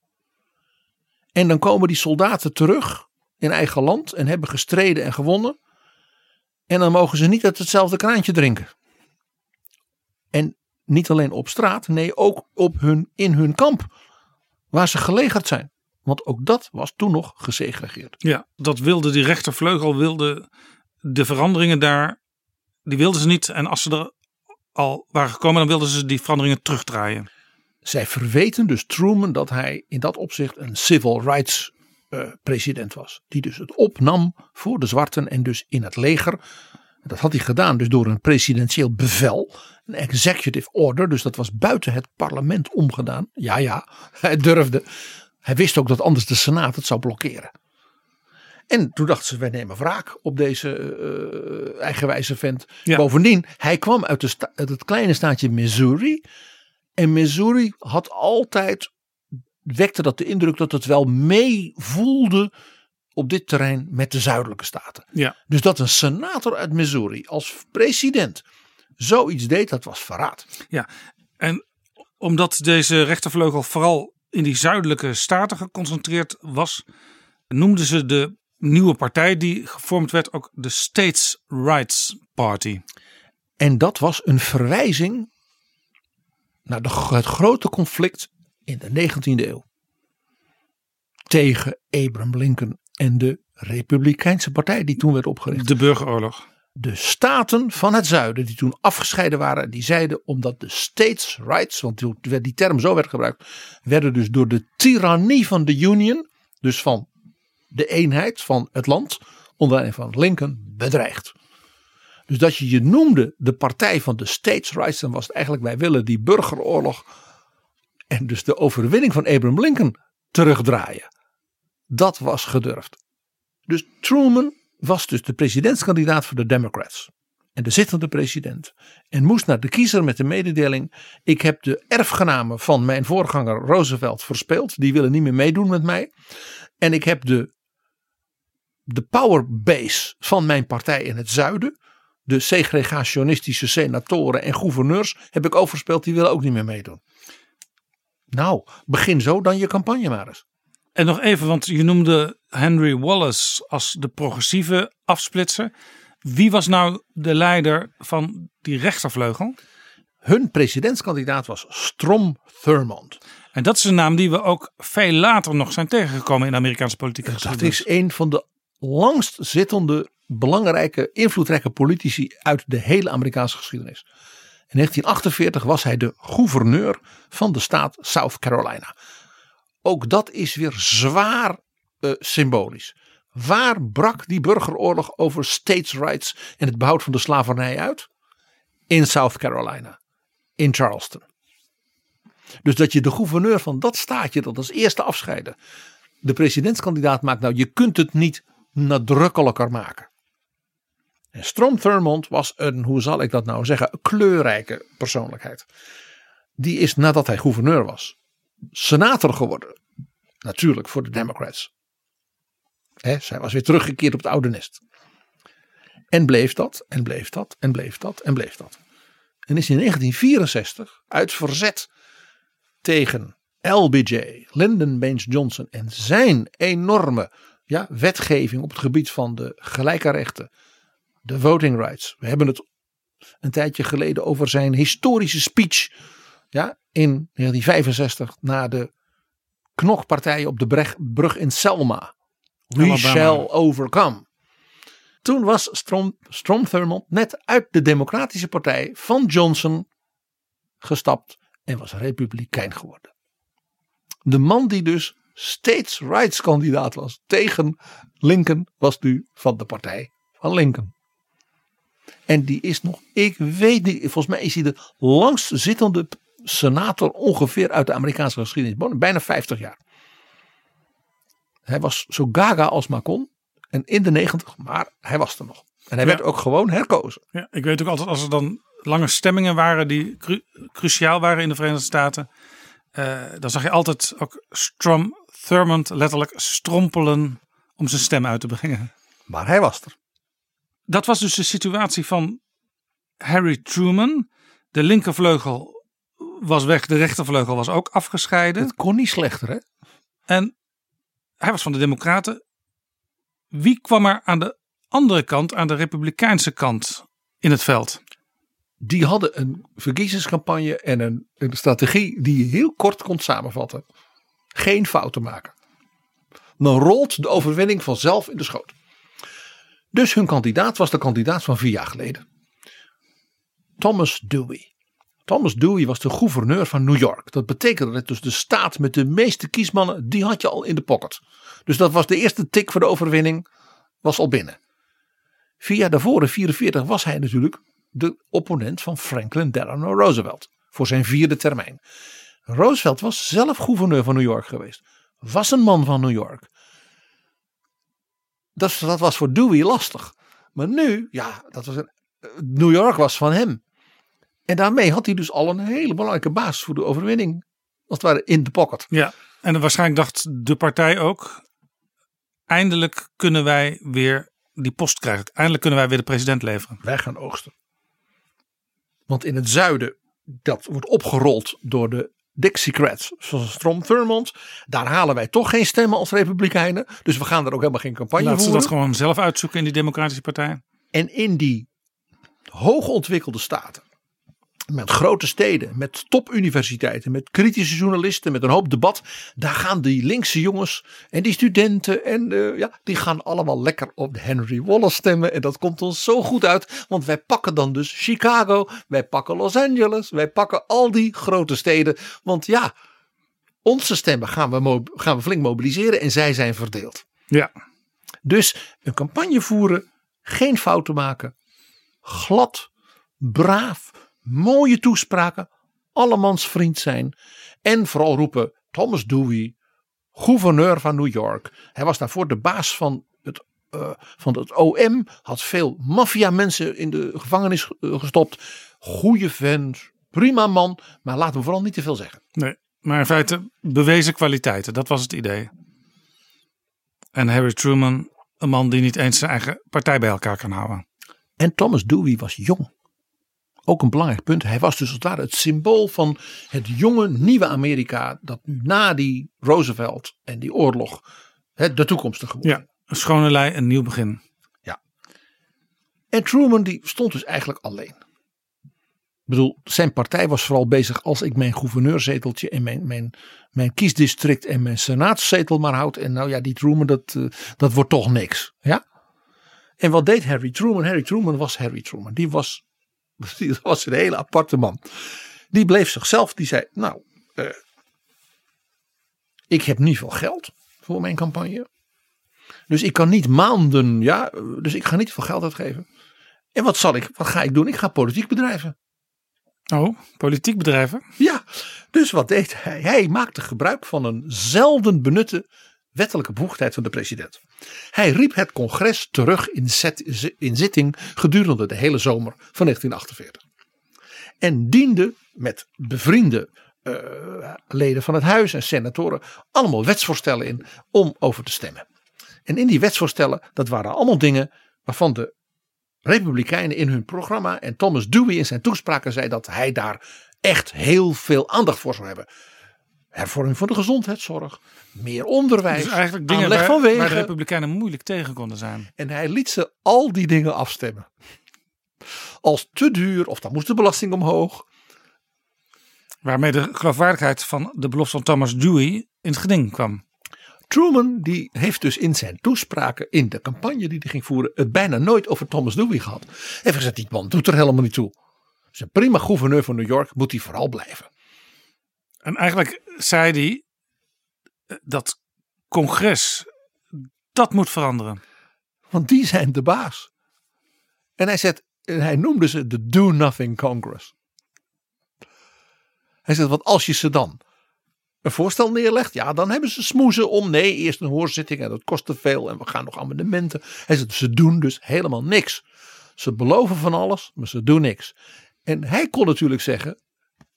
[1.33, 3.09] En dan komen die soldaten terug
[3.41, 5.59] in eigen land en hebben gestreden en gewonnen.
[6.67, 8.69] En dan mogen ze niet uit hetzelfde kraantje drinken.
[10.31, 13.87] En niet alleen op straat, nee, ook op hun, in hun kamp,
[14.69, 15.71] waar ze gelegerd zijn.
[16.03, 18.15] Want ook dat was toen nog gesegregeerd.
[18.19, 20.49] Ja, dat wilde die rechtervleugel, wilde
[21.01, 22.21] de veranderingen daar,
[22.83, 23.49] die wilden ze niet.
[23.49, 24.13] En als ze er
[24.73, 27.31] al waren gekomen, dan wilden ze die veranderingen terugdraaien.
[27.81, 31.73] Zij verweten dus Truman dat hij in dat opzicht een civil rights
[32.11, 33.23] uh, president was.
[33.29, 36.41] Die dus het opnam voor de zwarten en dus in het leger.
[37.03, 39.55] Dat had hij gedaan dus door een presidentieel bevel.
[39.87, 41.09] Een executive order.
[41.09, 43.27] Dus dat was buiten het parlement omgedaan.
[43.35, 43.89] Ja ja,
[44.21, 44.83] hij durfde.
[45.41, 47.51] Hij wist ook dat anders de Senaat het zou blokkeren.
[48.67, 52.67] En toen dachten ze, wij nemen wraak op deze uh, eigenwijze vent.
[52.85, 52.97] Ja.
[52.97, 56.23] Bovendien, hij kwam uit, de sta- uit het kleine staatje Missouri.
[56.95, 58.91] En Missouri had altijd,
[59.77, 62.53] wekte dat de indruk dat het wel meevoelde
[63.13, 65.05] op dit terrein met de zuidelijke staten.
[65.13, 65.37] Ja.
[65.47, 68.43] Dus dat een senator uit Missouri als president
[68.97, 70.47] zoiets deed, dat was verraad.
[70.69, 70.89] Ja,
[71.37, 71.67] en
[72.17, 76.85] omdat deze rechtervleugel vooral in die zuidelijke staten geconcentreerd was,
[77.49, 82.81] noemden ze de nieuwe partij die gevormd werd ook de States Rights Party.
[83.57, 85.33] En dat was een verwijzing
[86.63, 88.29] naar de, het grote conflict
[88.71, 89.65] in de 19e eeuw.
[91.23, 95.69] Tegen Abraham Lincoln en de Republikeinse partij die toen werd opgericht.
[95.69, 96.49] De burgeroorlog.
[96.73, 101.81] De staten van het zuiden die toen afgescheiden waren, die zeiden omdat de states rights,
[101.81, 103.45] want die, die term zo werd gebruikt,
[103.83, 106.29] werden dus door de tirannie van de Union,
[106.61, 107.09] dus van
[107.69, 109.19] de eenheid van het land,
[109.57, 111.33] onder leiding van Lincoln, bedreigd.
[112.27, 115.65] Dus dat je je noemde de partij van de states rights, dan was het eigenlijk
[115.65, 117.05] wij willen die burgeroorlog
[118.11, 119.97] en dus de overwinning van Abraham Lincoln
[120.31, 121.09] terugdraaien.
[121.87, 122.97] Dat was gedurfd.
[123.61, 127.11] Dus Truman was dus de presidentskandidaat voor de Democrats.
[127.53, 128.73] En de zittende president.
[129.09, 133.67] En moest naar de kiezer met de mededeling: Ik heb de erfgenamen van mijn voorganger
[133.67, 134.81] Roosevelt verspeeld.
[134.81, 136.13] Die willen niet meer meedoen met mij.
[136.79, 137.55] En ik heb de,
[138.83, 141.79] de powerbase van mijn partij in het zuiden.
[142.23, 146.05] De segregationistische senatoren en gouverneurs heb ik overspeeld.
[146.05, 147.01] Die willen ook niet meer meedoen.
[148.31, 150.45] Nou, begin zo dan je campagne maar eens.
[150.93, 155.73] En nog even, want je noemde Henry Wallace als de progressieve afsplitser.
[156.19, 159.55] Wie was nou de leider van die rechtervleugel?
[160.19, 163.19] Hun presidentskandidaat was Strom Thurmond.
[163.53, 166.59] En dat is een naam die we ook veel later nog zijn tegengekomen in de
[166.59, 167.81] Amerikaanse politieke Dat geschiedenis.
[167.81, 168.45] is een van de
[168.79, 174.07] langst zittende, belangrijke, invloedrijke politici uit de hele Amerikaanse geschiedenis.
[174.71, 176.99] In 1948 was hij de gouverneur
[177.29, 178.97] van de staat South Carolina.
[179.83, 181.59] Ook dat is weer zwaar
[182.01, 182.97] uh, symbolisch.
[183.33, 188.09] Waar brak die burgeroorlog over states' rights en het behoud van de slavernij uit?
[188.87, 190.01] In South Carolina,
[190.55, 191.23] in Charleston.
[192.63, 195.57] Dus dat je de gouverneur van dat staatje dat als eerste afscheiden,
[196.21, 200.10] de presidentskandidaat maakt, nou je kunt het niet nadrukkelijker maken.
[201.31, 205.67] En Strom Thurmond was een, hoe zal ik dat nou zeggen, kleurrijke persoonlijkheid.
[206.55, 208.19] Die is nadat hij gouverneur was,
[208.71, 209.81] senator geworden.
[210.39, 211.75] Natuurlijk voor de Democrats.
[212.95, 214.81] He, zij was weer teruggekeerd op het oude nest.
[216.09, 218.79] En bleef dat, en bleef dat, en bleef dat, en bleef dat.
[219.41, 221.89] En is in 1964 uit verzet
[222.81, 227.33] tegen LBJ, Lyndon Baines Johnson en zijn enorme
[227.65, 230.51] ja, wetgeving op het gebied van de gelijke rechten,
[231.21, 232.17] de voting rights.
[232.19, 232.67] We hebben het
[233.41, 235.89] een tijdje geleden over zijn historische speech
[236.49, 238.93] ja, in 1965 na de
[239.75, 242.15] knokpartijen op de brug in Selma.
[242.67, 242.97] We Alabama.
[242.97, 244.29] shall overcome.
[245.23, 249.89] Toen was Strom, Strom Thurmond net uit de Democratische Partij van Johnson
[250.79, 253.15] gestapt en was republikein geworden.
[254.23, 257.79] De man die dus states rights kandidaat was tegen
[258.15, 260.95] Lincoln was nu van de partij van Lincoln.
[262.27, 266.09] En die is nog, ik weet niet, volgens mij is hij de langst zittende
[266.43, 268.99] senator ongeveer uit de Amerikaanse geschiedenis.
[268.99, 269.79] Bijna 50 jaar.
[271.63, 273.31] Hij was zo gaga als maar kon.
[273.71, 275.65] En in de 90, maar hij was er nog.
[275.89, 277.23] En hij werd ook gewoon herkozen.
[277.31, 280.17] Ja, ik weet ook altijd als er dan lange stemmingen waren die
[280.73, 282.31] cruciaal waren in de Verenigde Staten.
[282.93, 285.15] Uh, dan zag je altijd ook Strom
[285.47, 287.41] Thurmond letterlijk strompelen
[287.77, 288.93] om zijn stem uit te brengen.
[289.25, 289.97] Maar hij was er.
[290.91, 292.41] Dat was dus de situatie van
[293.17, 294.29] Harry Truman.
[294.71, 295.85] De linkervleugel
[296.41, 298.63] was weg, de rechtervleugel was ook afgescheiden.
[298.63, 299.59] Het kon niet slechter, hè?
[300.25, 300.57] En
[301.37, 302.45] hij was van de Democraten.
[303.49, 307.05] Wie kwam er aan de andere kant, aan de Republikeinse kant
[307.39, 308.03] in het veld?
[308.77, 313.85] Die hadden een verkiezingscampagne en een, een strategie die je heel kort kon samenvatten.
[314.49, 315.55] Geen fouten maken.
[316.59, 318.79] Dan rolt de overwinning vanzelf in de schoot.
[319.91, 322.29] Dus hun kandidaat was de kandidaat van vier jaar geleden.
[323.79, 324.75] Thomas Dewey.
[325.25, 327.33] Thomas Dewey was de gouverneur van New York.
[327.33, 330.75] Dat betekende dat dus de staat met de meeste kiesmannen, die had je al in
[330.75, 331.21] de pocket.
[331.65, 333.47] Dus dat was de eerste tik voor de overwinning,
[334.01, 334.59] was al binnen.
[335.59, 337.61] Vier jaar daarvoor, in 44, was hij natuurlijk
[337.91, 340.49] de opponent van Franklin Delano Roosevelt.
[340.71, 341.81] Voor zijn vierde termijn.
[342.43, 344.83] Roosevelt was zelf gouverneur van New York geweest.
[345.19, 346.49] Was een man van New York.
[348.61, 350.15] Dat, dat was voor Dewey lastig.
[350.53, 351.91] Maar nu, ja, dat was een,
[352.45, 353.63] New York was van hem.
[354.45, 357.45] En daarmee had hij dus al een hele belangrijke basis voor de overwinning.
[357.87, 358.87] Als het ware in de pocket.
[358.89, 361.45] Ja, en waarschijnlijk dacht de partij ook.
[362.47, 365.25] Eindelijk kunnen wij weer die post krijgen.
[365.33, 366.79] Eindelijk kunnen wij weer de president leveren.
[366.83, 367.55] Wij gaan oogsten.
[369.07, 372.11] Want in het zuiden, dat wordt opgerold door de
[372.41, 374.33] Dixiecrats, zoals Strom Thurmond.
[374.67, 376.87] Daar halen wij toch geen stemmen als republikeinen.
[377.03, 378.61] Dus we gaan er ook helemaal geen campagne Laten voeren.
[378.63, 380.63] ze dat gewoon zelf uitzoeken in die democratische partij.
[380.91, 381.69] En in die
[382.51, 383.83] hoogontwikkelde staten
[384.73, 389.03] met grote steden, met topuniversiteiten, met kritische journalisten, met een hoop debat.
[389.35, 393.93] Daar gaan die linkse jongens en die studenten en uh, ja, die gaan allemaal lekker
[393.95, 395.33] op Henry Wallace stemmen.
[395.33, 399.37] En dat komt ons zo goed uit, want wij pakken dan dus Chicago, wij pakken
[399.37, 401.97] Los Angeles, wij pakken al die grote steden.
[402.23, 402.75] Want ja,
[403.63, 407.07] onze stemmen gaan we, gaan we flink mobiliseren en zij zijn verdeeld.
[407.27, 407.53] Ja.
[408.23, 409.91] Dus een campagne voeren,
[410.23, 411.37] geen fouten maken,
[412.01, 412.71] glad,
[413.17, 413.91] braaf,
[414.31, 415.49] mooie toespraken,
[415.93, 417.15] allemans vriend zijn
[417.63, 419.55] en vooral roepen Thomas Dewey,
[420.13, 421.71] gouverneur van New York.
[421.73, 426.77] Hij was daarvoor de baas van het, uh, van het OM, had veel maffia mensen
[426.77, 428.43] in de gevangenis eh, gestopt.
[428.79, 432.23] Goeie vent, prima man, maar laten we vooral niet te veel zeggen.
[432.33, 435.51] Nee, maar in feite bewezen kwaliteiten, dat was het idee.
[437.11, 438.09] En Harry Truman,
[438.39, 440.87] een man die niet eens zijn eigen partij bij elkaar kan houden.
[441.37, 442.71] En Thomas Dewey was jong
[443.71, 444.43] ook een belangrijk punt.
[444.43, 446.17] Hij was dus als het ware het symbool van
[446.49, 448.19] het jonge nieuwe Amerika.
[448.23, 451.01] Dat nu na die Roosevelt en die oorlog
[451.55, 452.49] de toekomstige wordt.
[452.49, 454.21] Ja, een schone lei, een nieuw begin.
[454.63, 454.83] Ja.
[456.09, 457.95] En Truman die stond dus eigenlijk alleen.
[459.25, 463.11] Ik bedoel, zijn partij was vooral bezig als ik mijn gouverneurzeteltje en mijn, mijn,
[463.51, 465.97] mijn kiesdistrict en mijn senaatszetel maar houd.
[465.97, 468.55] En nou ja, die Truman, dat, uh, dat wordt toch niks.
[468.61, 468.85] Ja?
[469.77, 470.85] En wat deed Harry Truman?
[470.85, 472.15] Harry Truman was Harry Truman.
[472.15, 472.69] Die was
[473.39, 474.81] Dat was een hele aparte man.
[475.49, 477.03] Die bleef zichzelf, die zei: Nou,
[477.35, 477.47] uh,
[479.47, 480.51] ik heb niet veel geld
[480.81, 481.69] voor mijn campagne.
[482.67, 485.87] Dus ik kan niet maanden, ja, dus ik ga niet veel geld uitgeven.
[486.53, 487.69] En wat zal ik, wat ga ik doen?
[487.69, 488.79] Ik ga politiek bedrijven.
[489.73, 491.03] Oh, politiek bedrijven?
[491.17, 491.45] Ja,
[491.91, 492.81] dus wat deed hij?
[492.81, 495.49] Hij maakte gebruik van een zelden benutte
[495.93, 497.41] wettelijke bevoegdheid van de president.
[497.91, 499.69] Hij riep het congres terug in,
[500.39, 503.43] in zitting gedurende de hele zomer van 1948.
[504.39, 506.49] En diende met bevriende
[506.83, 509.21] uh, leden van het huis en senatoren
[509.51, 511.87] allemaal wetsvoorstellen in om over te stemmen.
[512.45, 514.51] En in die wetsvoorstellen, dat waren allemaal dingen
[514.85, 515.35] waarvan de
[516.01, 517.61] Republikeinen in hun programma.
[517.61, 520.07] En Thomas Dewey in zijn toespraken zei dat hij daar
[520.41, 522.27] echt heel veel aandacht voor zou hebben.
[523.11, 524.61] Hervorming van de gezondheidszorg,
[524.93, 526.99] meer onderwijs, Dus eigenlijk dingen aanleg waar, van wegen.
[526.99, 528.91] waar de Republikeinen moeilijk tegen konden zijn.
[528.95, 531.09] En hij liet ze al die dingen afstemmen.
[532.41, 534.67] Als te duur, of dan moest de belasting omhoog.
[536.21, 538.87] Waarmee de geloofwaardigheid van de belofte van Thomas Dewey
[539.21, 540.05] in het geding kwam.
[540.69, 544.73] Truman die heeft dus in zijn toespraken in de campagne die hij ging voeren het
[544.73, 546.25] bijna nooit over Thomas Dewey gehad.
[546.25, 548.13] Hij heeft gezegd die man doet er helemaal niet toe.
[548.71, 551.07] Een prima gouverneur van New York, moet hij vooral blijven.
[552.21, 553.63] En eigenlijk zei hij
[554.67, 555.21] eh, dat
[555.69, 556.45] congres,
[557.33, 558.23] dat moet veranderen.
[558.91, 560.11] Want die zijn de baas.
[561.15, 564.15] En hij, zegt, en hij noemde ze de Do Nothing Congress.
[566.23, 567.41] Hij zegt, want als je ze dan
[568.23, 571.85] een voorstel neerlegt, ja, dan hebben ze smoezen om nee, eerst een hoorzitting en dat
[571.85, 573.61] kost te veel en we gaan nog amendementen.
[573.87, 575.65] Hij zegt, ze doen dus helemaal niks.
[576.15, 578.17] Ze beloven van alles, maar ze doen niks.
[578.63, 580.01] En hij kon natuurlijk zeggen,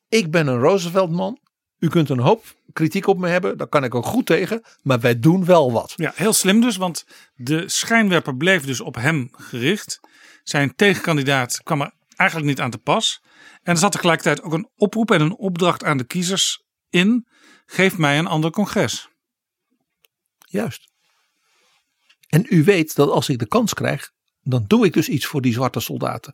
[0.07, 1.39] ik ben een Roosevelt-man.
[1.83, 4.99] U kunt een hoop kritiek op me hebben, daar kan ik ook goed tegen, maar
[4.99, 5.93] wij doen wel wat.
[5.95, 7.05] Ja, heel slim dus, want
[7.35, 9.99] de schijnwerper bleef dus op hem gericht.
[10.43, 13.21] Zijn tegenkandidaat kwam er eigenlijk niet aan te pas.
[13.63, 17.27] En er zat tegelijkertijd ook een oproep en een opdracht aan de kiezers in.
[17.65, 19.09] Geef mij een ander congres.
[20.37, 20.91] Juist.
[22.27, 24.11] En u weet dat als ik de kans krijg,
[24.41, 26.33] dan doe ik dus iets voor die zwarte soldaten.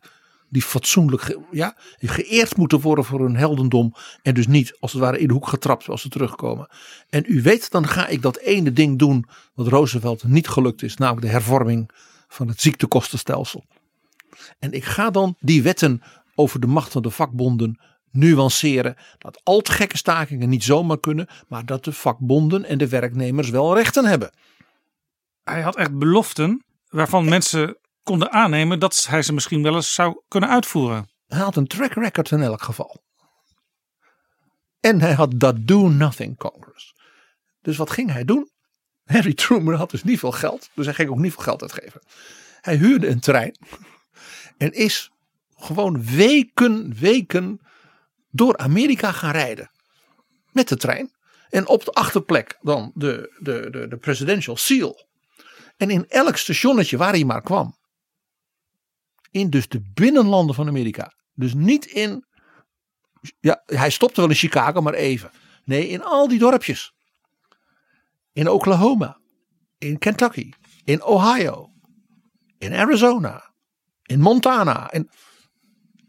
[0.52, 3.94] Die fatsoenlijk ge- ja, geëerd moeten worden voor hun heldendom.
[4.22, 6.68] En dus niet als het ware in de hoek getrapt als ze terugkomen.
[7.08, 10.96] En u weet, dan ga ik dat ene ding doen wat Roosevelt niet gelukt is.
[10.96, 11.90] Namelijk de hervorming
[12.28, 13.64] van het ziektekostenstelsel.
[14.58, 16.02] En ik ga dan die wetten
[16.34, 17.80] over de macht van de vakbonden
[18.10, 18.96] nuanceren.
[19.18, 21.28] Dat al te gekke stakingen niet zomaar kunnen.
[21.48, 24.30] Maar dat de vakbonden en de werknemers wel rechten hebben.
[25.44, 27.76] Hij had echt beloften waarvan mensen
[28.10, 31.08] konden aannemen dat hij ze misschien wel eens zou kunnen uitvoeren.
[31.26, 33.02] Hij had een track record in elk geval.
[34.80, 36.94] En hij had dat Do Nothing Congress.
[37.60, 38.50] Dus wat ging hij doen?
[39.14, 40.70] Harry Truman had dus niet veel geld.
[40.74, 42.02] Dus hij ging ook niet veel geld uitgeven.
[42.60, 43.56] Hij huurde een trein.
[44.56, 45.10] En is
[45.56, 47.60] gewoon weken, weken
[48.30, 49.70] door Amerika gaan rijden.
[50.52, 51.10] Met de trein.
[51.50, 55.08] En op de achterplek dan de, de, de, de Presidential Seal.
[55.76, 57.78] En in elk stationnetje waar hij maar kwam.
[59.30, 61.12] In dus de binnenlanden van Amerika.
[61.34, 62.24] Dus niet in.
[63.40, 65.30] Ja, hij stopte wel in Chicago, maar even.
[65.64, 66.94] Nee, in al die dorpjes.
[68.32, 69.20] In Oklahoma.
[69.78, 70.52] In Kentucky.
[70.84, 71.72] In Ohio.
[72.58, 73.54] In Arizona.
[74.02, 74.90] In Montana.
[74.90, 75.08] En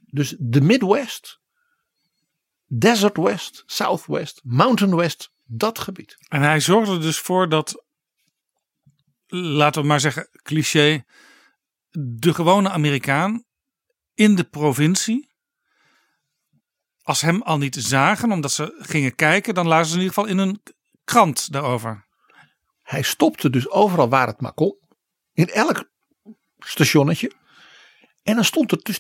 [0.06, 1.40] dus de Midwest.
[2.66, 3.64] Desert West.
[3.66, 4.42] Southwest.
[4.44, 5.32] Mountain West.
[5.44, 6.16] Dat gebied.
[6.28, 7.86] En hij zorgde dus voor dat,
[9.28, 11.04] laten we maar zeggen, cliché,
[11.92, 13.44] de gewone Amerikaan
[14.14, 15.30] in de provincie,
[17.02, 20.30] als hem al niet zagen, omdat ze gingen kijken, dan lazen ze in ieder geval
[20.30, 20.62] in een
[21.04, 22.06] krant daarover.
[22.82, 24.78] Hij stopte dus overal waar het maar kon.
[25.34, 25.90] In elk
[26.60, 27.32] stationnetje.
[28.24, 29.00] En dan stond er dus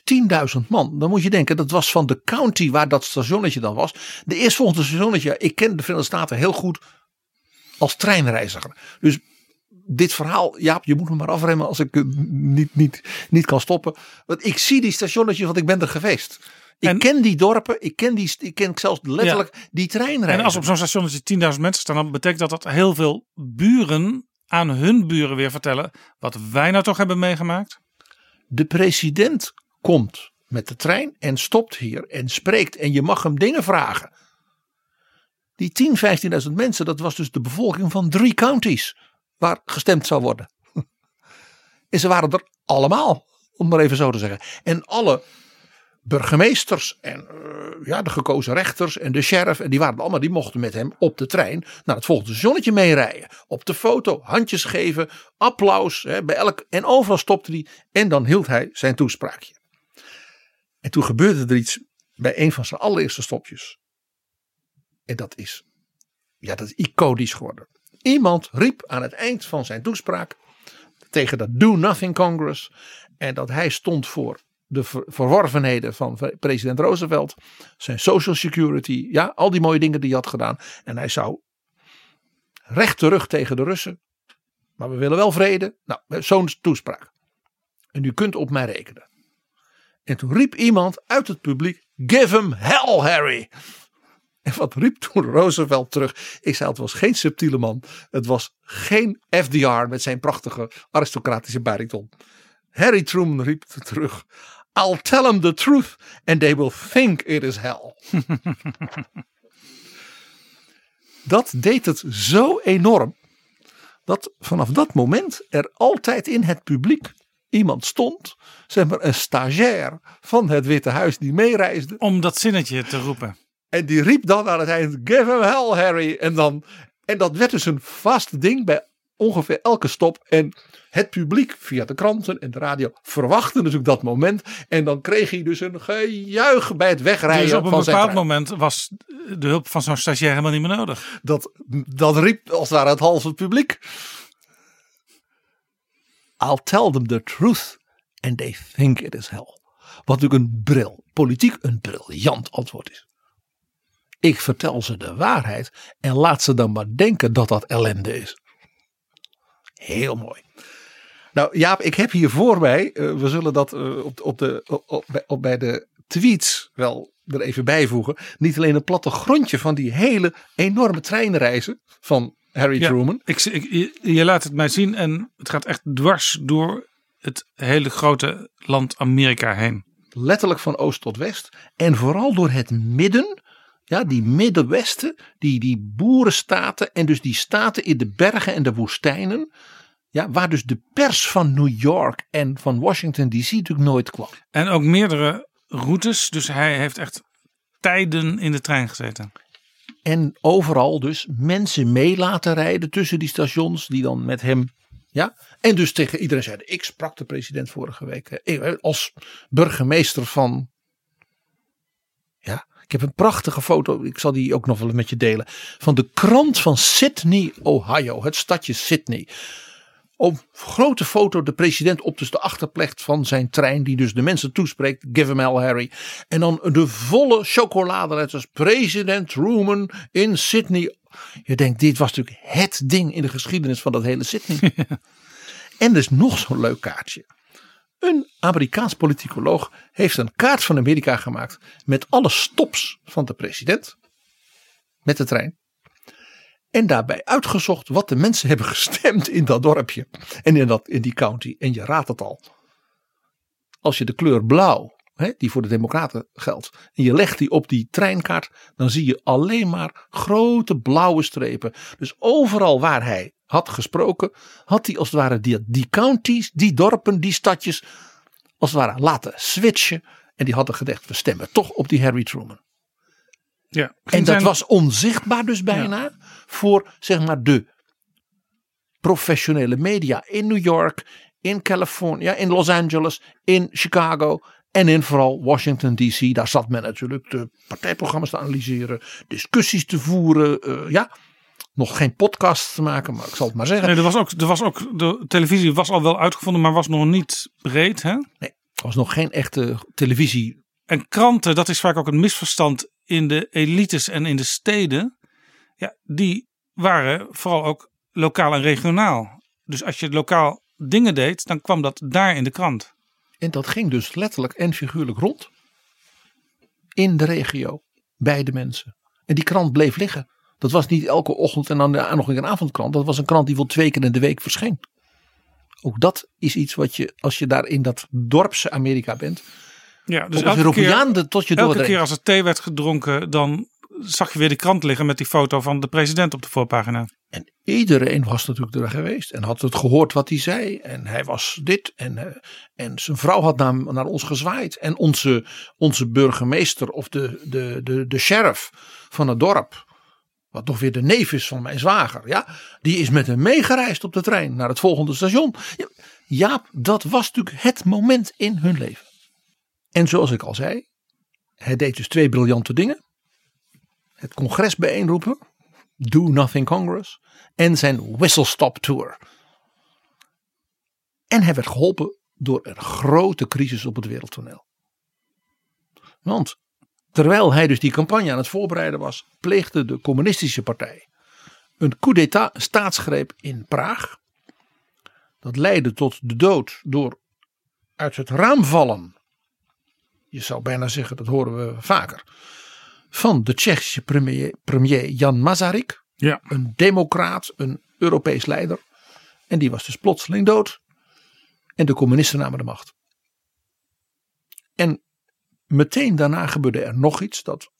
[0.61, 0.99] 10.000 man.
[0.99, 4.21] Dan moet je denken, dat was van de county waar dat stationnetje dan was.
[4.25, 6.79] De eerstvolgende stationnetje, ik ken de Verenigde Staten heel goed
[7.77, 8.97] als treinreiziger.
[8.99, 9.19] Dus
[9.85, 13.61] dit verhaal, Jaap, je moet me maar afremmen als ik het niet, niet, niet kan
[13.61, 13.95] stoppen.
[14.25, 16.39] Want ik zie die stationnetjes, want ik ben er geweest.
[16.79, 20.39] Ik En- ken die dorpen, ik ken, die, ik ken zelfs letterlijk die treinreizen.
[20.39, 24.27] En als op zo'n stationnetje 10.000 mensen staan, dan betekent dat dat heel veel buren
[24.47, 27.79] aan hun buren weer vertellen wat wij nou toch hebben meegemaakt.
[28.47, 33.39] de president komt met de trein en stopt hier en spreekt en je mag hem
[33.39, 34.11] dingen vragen.
[35.55, 35.97] Die 10,
[36.47, 38.97] 15.000 mensen, dat was dus de bevolking van drie counties
[39.41, 40.51] waar gestemd zou worden.
[41.89, 43.25] En ze waren er allemaal,
[43.55, 44.39] om maar even zo te zeggen.
[44.63, 45.23] En alle
[46.01, 50.29] burgemeesters en eh, ja, de gekozen rechters en de sheriff, en die waren allemaal, die
[50.29, 53.29] mochten met hem op de trein naar het volgende zonnetje meerijden.
[53.47, 58.25] Op de foto, handjes geven, applaus, hè, bij elk, en overal stopte hij en dan
[58.25, 59.53] hield hij zijn toespraakje.
[60.79, 61.79] En toen gebeurde er iets
[62.15, 63.79] bij een van zijn allereerste stopjes.
[65.05, 65.63] En dat is,
[66.37, 67.67] ja, dat is iconisch geworden.
[68.01, 70.37] Iemand riep aan het eind van zijn toespraak
[71.09, 72.71] tegen dat Do Nothing Congress.
[73.17, 77.33] En dat hij stond voor de ver- verworvenheden van president Roosevelt.
[77.77, 79.07] Zijn social security.
[79.11, 80.57] Ja, al die mooie dingen die hij had gedaan.
[80.83, 81.39] En hij zou
[82.63, 83.99] recht terug tegen de Russen.
[84.75, 85.75] Maar we willen wel vrede.
[85.85, 87.11] Nou, zo'n toespraak.
[87.91, 89.09] En u kunt op mij rekenen.
[90.03, 93.49] En toen riep iemand uit het publiek: Give him hell, Harry.
[94.47, 96.39] En wat riep toen Roosevelt terug?
[96.41, 97.83] Ik zei: Het was geen subtiele man.
[98.09, 102.09] Het was geen FDR met zijn prachtige aristocratische bariton.
[102.69, 104.25] Harry Truman riep terug.
[104.73, 107.95] I'll tell them the truth and they will think it is hell.
[111.23, 113.15] dat deed het zo enorm
[114.03, 117.11] dat vanaf dat moment er altijd in het publiek
[117.49, 118.35] iemand stond,
[118.67, 121.97] zeg maar een stagiair van het Witte Huis die meereisde.
[121.97, 123.37] Om dat zinnetje te roepen.
[123.71, 126.17] En die riep dan aan het eind, give him hell Harry.
[126.19, 126.63] En, dan,
[127.05, 130.25] en dat werd dus een vast ding bij ongeveer elke stop.
[130.27, 130.53] En
[130.89, 134.41] het publiek via de kranten en de radio verwachtte natuurlijk dat moment.
[134.67, 137.45] En dan kreeg hij dus een gejuich bij het wegrijden.
[137.45, 138.91] Dus op een van bepaald moment was
[139.37, 141.19] de hulp van zo'n stagiair helemaal niet meer nodig.
[141.23, 141.51] Dat,
[141.95, 143.79] dat riep als het ware het halve publiek.
[146.37, 147.77] I'll tell them the truth
[148.19, 149.59] and they think it is hell.
[150.05, 153.09] Wat natuurlijk een bril, politiek een briljant antwoord is.
[154.21, 158.37] Ik vertel ze de waarheid en laat ze dan maar denken dat dat ellende is.
[159.73, 160.41] Heel mooi.
[161.33, 164.63] Nou Jaap, ik heb hier voor mij, eh, we zullen dat eh, op, op de,
[164.85, 168.15] op, bij- op, bij de tweets wel er even bijvoegen.
[168.37, 173.21] Niet alleen een plattegrondje van die hele enorme treinreizen van Harry Ja, Truman.
[173.23, 173.39] Ik,
[174.01, 178.97] je laat het mij zien en het gaat echt dwars door het hele grote land
[178.97, 179.83] Amerika heen.
[180.09, 181.49] letterlijk van oost tot west.
[181.75, 183.40] En vooral door het midden,
[183.91, 188.73] ja, die middenwesten, die, die boerenstaten en dus die staten in de bergen en de
[188.73, 189.51] woestijnen.
[190.09, 194.29] Ja, waar dus de pers van New York en van Washington DC natuurlijk nooit kwam.
[194.51, 197.21] En ook meerdere routes, dus hij heeft echt
[197.79, 199.31] tijden in de trein gezeten.
[200.01, 204.69] En overal dus mensen mee laten rijden tussen die stations die dan met hem.
[205.09, 209.13] Ja, en dus tegen iedereen zeiden: Ik sprak de president vorige week eh, als
[209.49, 210.69] burgemeester van.
[212.39, 215.45] Ja, ik heb een prachtige foto, ik zal die ook nog wel met je delen.
[215.77, 219.27] Van de krant van Sydney, Ohio, het stadje Sydney.
[220.15, 224.21] Op grote foto de president op dus de achterplecht van zijn trein, die dus de
[224.21, 225.05] mensen toespreekt.
[225.13, 225.91] Give him hell, Harry.
[226.27, 228.45] En dan de volle chocoladeletters.
[228.45, 230.95] President Truman in Sydney.
[231.43, 234.73] Je denkt, dit was natuurlijk het ding in de geschiedenis van dat hele Sydney.
[235.77, 237.25] en er is nog zo'n leuk kaartje.
[238.01, 243.97] Een Amerikaans politicoloog heeft een kaart van Amerika gemaakt met alle stops van de president.
[245.03, 245.57] Met de trein.
[246.69, 250.07] En daarbij uitgezocht wat de mensen hebben gestemd in dat dorpje.
[250.43, 251.55] En in, dat, in die county.
[251.59, 252.41] En je raadt het al.
[253.79, 256.69] Als je de kleur blauw, hè, die voor de democraten geldt.
[256.93, 258.49] En je legt die op die treinkaart.
[258.75, 261.73] Dan zie je alleen maar grote blauwe strepen.
[261.97, 264.31] Dus overal waar hij had gesproken.
[264.65, 267.83] Had hij als het ware die, die counties, die dorpen, die stadjes.
[268.57, 270.03] Als het ware laten switchen.
[270.35, 272.59] En die hadden gedacht we stemmen toch op die Harry Truman.
[273.69, 276.11] Ja, En dat zijn- was onzichtbaar dus bijna
[276.45, 277.65] voor zeg maar de
[278.99, 281.05] professionele media in New York,
[281.41, 284.39] in California, in Los Angeles, in Chicago
[284.71, 286.33] en in vooral Washington DC.
[286.33, 291.11] Daar zat men natuurlijk de partijprogramma's te analyseren, discussies te voeren, eh, ja,
[291.73, 293.87] nog geen podcast te maken, maar ik zal het maar zeggen.
[293.87, 296.87] Nee, er was ook, er was ook, de televisie was al wel uitgevonden, maar was
[296.87, 298.01] nog niet breed.
[298.01, 298.13] Hè?
[298.13, 300.65] Nee, er was nog geen echte televisie.
[300.85, 305.17] En kranten, dat is vaak ook een misverstand in de elites en in de steden.
[305.75, 309.41] Ja, die waren vooral ook lokaal en regionaal.
[309.63, 312.93] Dus als je lokaal dingen deed, dan kwam dat daar in de krant.
[313.37, 315.49] En dat ging dus letterlijk en figuurlijk rond.
[316.93, 317.83] In de regio,
[318.17, 318.95] bij de mensen.
[319.25, 320.29] En die krant bleef liggen.
[320.61, 322.93] Dat was niet elke ochtend en dan nog een avondkrant.
[322.93, 324.79] Dat was een krant die wel twee keer in de week verscheen.
[325.81, 329.43] Ook dat is iets wat je, als je daar in dat dorpse Amerika bent.
[330.05, 333.67] Ja, dus elke Europeaan keer, tot je elke keer als er thee werd gedronken, dan
[333.99, 337.07] zag je weer de krant liggen met die foto van de president op de voorpagina.
[337.29, 340.77] En iedereen was natuurlijk er geweest en had het gehoord wat hij zei.
[340.77, 342.25] En hij was dit en, eh,
[342.75, 344.77] en zijn vrouw had naar, naar ons gezwaaid.
[344.77, 345.45] En onze,
[345.77, 348.69] onze burgemeester of de, de, de, de sheriff
[349.09, 349.89] van het dorp,
[350.51, 352.47] wat toch weer de neef is van mijn zwager, ja,
[352.81, 355.55] die is met hem meegereisd op de trein naar het volgende station.
[355.77, 355.89] Ja,
[356.25, 359.05] Jaap, dat was natuurlijk het moment in hun leven.
[359.91, 360.87] En zoals ik al zei,
[361.55, 363.03] hij deed dus twee briljante dingen.
[364.13, 365.37] Het congres bijeenroepen,
[365.95, 367.19] Do Nothing Congress
[367.55, 369.17] en zijn Whistle Stop Tour.
[371.27, 374.65] En hij werd geholpen door een grote crisis op het wereldtoneel.
[376.21, 376.55] Want
[377.11, 381.09] terwijl hij dus die campagne aan het voorbereiden was, pleegde de communistische partij
[381.81, 384.19] een coup d'état, staatsgreep in Praag.
[385.39, 387.19] Dat leidde tot de dood door
[387.95, 389.15] uit het raam vallen.
[390.29, 392.23] Je zou bijna zeggen, dat horen we vaker.
[393.09, 396.03] Van de Tsjechische premier, premier Jan Masaryk.
[396.15, 396.39] Ja.
[396.43, 398.79] Een democraat, een Europees leider.
[399.47, 400.81] En die was dus plotseling dood.
[401.75, 402.93] En de communisten namen de macht.
[404.75, 405.01] En
[405.71, 407.71] meteen daarna gebeurde er nog iets dat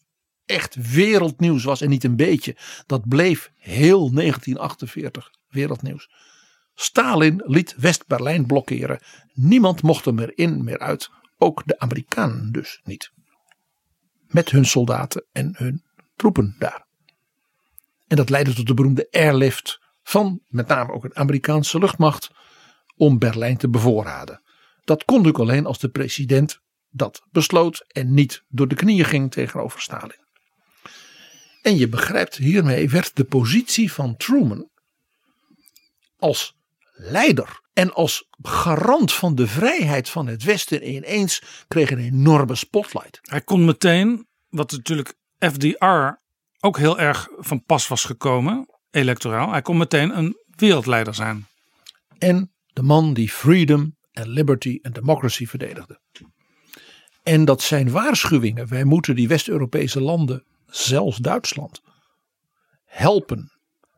[0.45, 2.55] echt wereldnieuws was en niet een beetje.
[2.85, 6.09] Dat bleef heel 1948 wereldnieuws.
[6.75, 8.99] Stalin liet West-Berlijn blokkeren.
[9.33, 11.09] Niemand mocht er meer in, meer uit.
[11.37, 13.11] Ook de Amerikanen dus niet.
[14.27, 15.83] Met hun soldaten en hun
[16.15, 16.85] troepen daar.
[18.07, 22.31] En dat leidde tot de beroemde airlift van met name ook een Amerikaanse luchtmacht
[22.95, 24.41] om Berlijn te bevoorraden.
[24.83, 26.61] Dat kon natuurlijk alleen als de president
[26.91, 30.19] dat besloot en niet door de knieën ging tegenover Stalin.
[31.61, 34.69] En je begrijpt, hiermee werd de positie van Truman
[36.17, 36.55] als
[36.91, 43.19] leider en als garant van de vrijheid van het Westen ineens kreeg een enorme spotlight.
[43.21, 46.19] Hij kon meteen, wat natuurlijk FDR
[46.59, 51.47] ook heel erg van pas was gekomen, electoraal, hij kon meteen een wereldleider zijn.
[52.17, 55.99] En de man die freedom en liberty en democracy verdedigde.
[57.23, 58.67] En dat zijn waarschuwingen.
[58.67, 61.81] Wij moeten die West-Europese landen, zelfs Duitsland,
[62.85, 63.51] helpen.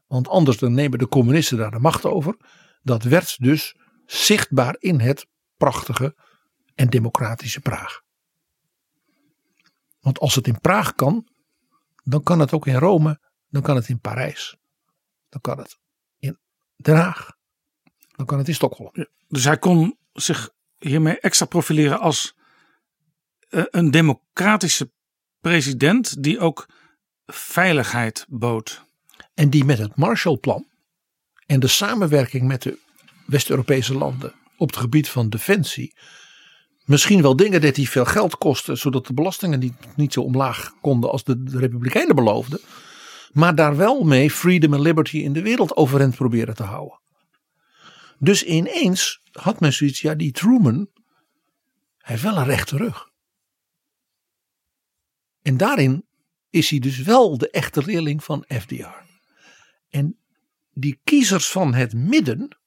[0.07, 2.37] Want anders dan nemen de communisten daar de macht over.
[2.81, 6.15] Dat werd dus zichtbaar in het prachtige
[6.75, 8.01] en democratische Praag.
[9.99, 11.27] Want als het in Praag kan,
[12.03, 13.19] dan kan het ook in Rome,
[13.49, 14.57] dan kan het in Parijs,
[15.29, 15.77] dan kan het
[16.17, 16.39] in
[16.75, 17.31] Den Haag,
[18.15, 18.91] dan kan het in Stockholm.
[19.27, 22.35] dus hij kon zich hiermee extra profileren als
[23.53, 24.91] een democratische
[25.41, 26.67] president die ook
[27.25, 28.83] veiligheid bood.
[29.33, 30.67] En die met het Marshallplan
[31.45, 32.77] en de samenwerking met de
[33.25, 35.93] West-Europese landen op het gebied van defensie
[36.85, 41.11] misschien wel dingen deed die veel geld kosten, zodat de belastingen niet, zo omlaag konden
[41.11, 42.59] als de, de Republikeinen beloofden.
[43.31, 46.99] Maar daar wel mee freedom en liberty in de wereld overeind proberen te houden.
[48.19, 50.89] Dus ineens had men zoiets, ja, die Truman,
[51.97, 53.11] hij heeft wel een rechte rug.
[55.43, 56.05] En daarin
[56.49, 59.03] is hij dus wel de echte leerling van FDR.
[59.89, 60.17] En
[60.73, 62.57] die kiezers van het midden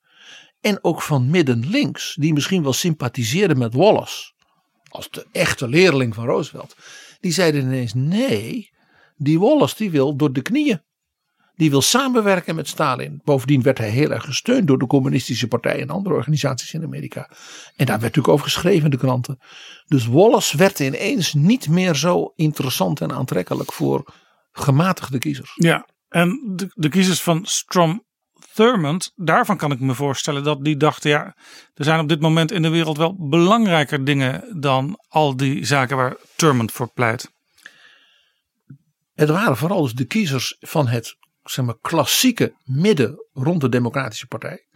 [0.61, 4.33] en ook van midden links, die misschien wel sympathiseerden met Wallace,
[4.89, 6.77] als de echte leerling van Roosevelt,
[7.20, 8.70] die zeiden ineens nee,
[9.16, 10.83] die Wallace die wil door de knieën.
[11.57, 13.21] Die wil samenwerken met Stalin.
[13.25, 17.31] Bovendien werd hij heel erg gesteund door de communistische partij en andere organisaties in Amerika.
[17.77, 19.39] En daar werd natuurlijk over geschreven in de kranten.
[19.87, 24.13] Dus Wallace werd ineens niet meer zo interessant en aantrekkelijk voor
[24.53, 25.53] gematigde kiezers.
[25.55, 28.05] Ja, en de, de kiezers van Strom
[28.53, 31.37] Thurmond, daarvan kan ik me voorstellen dat die dachten, ja,
[31.75, 35.97] er zijn op dit moment in de wereld wel belangrijker dingen dan al die zaken
[35.97, 37.33] waar Thurmond voor pleit.
[39.15, 41.17] Het waren vooral dus de kiezers van het
[41.51, 44.67] zeg maar, klassieke midden rond de Democratische Partij.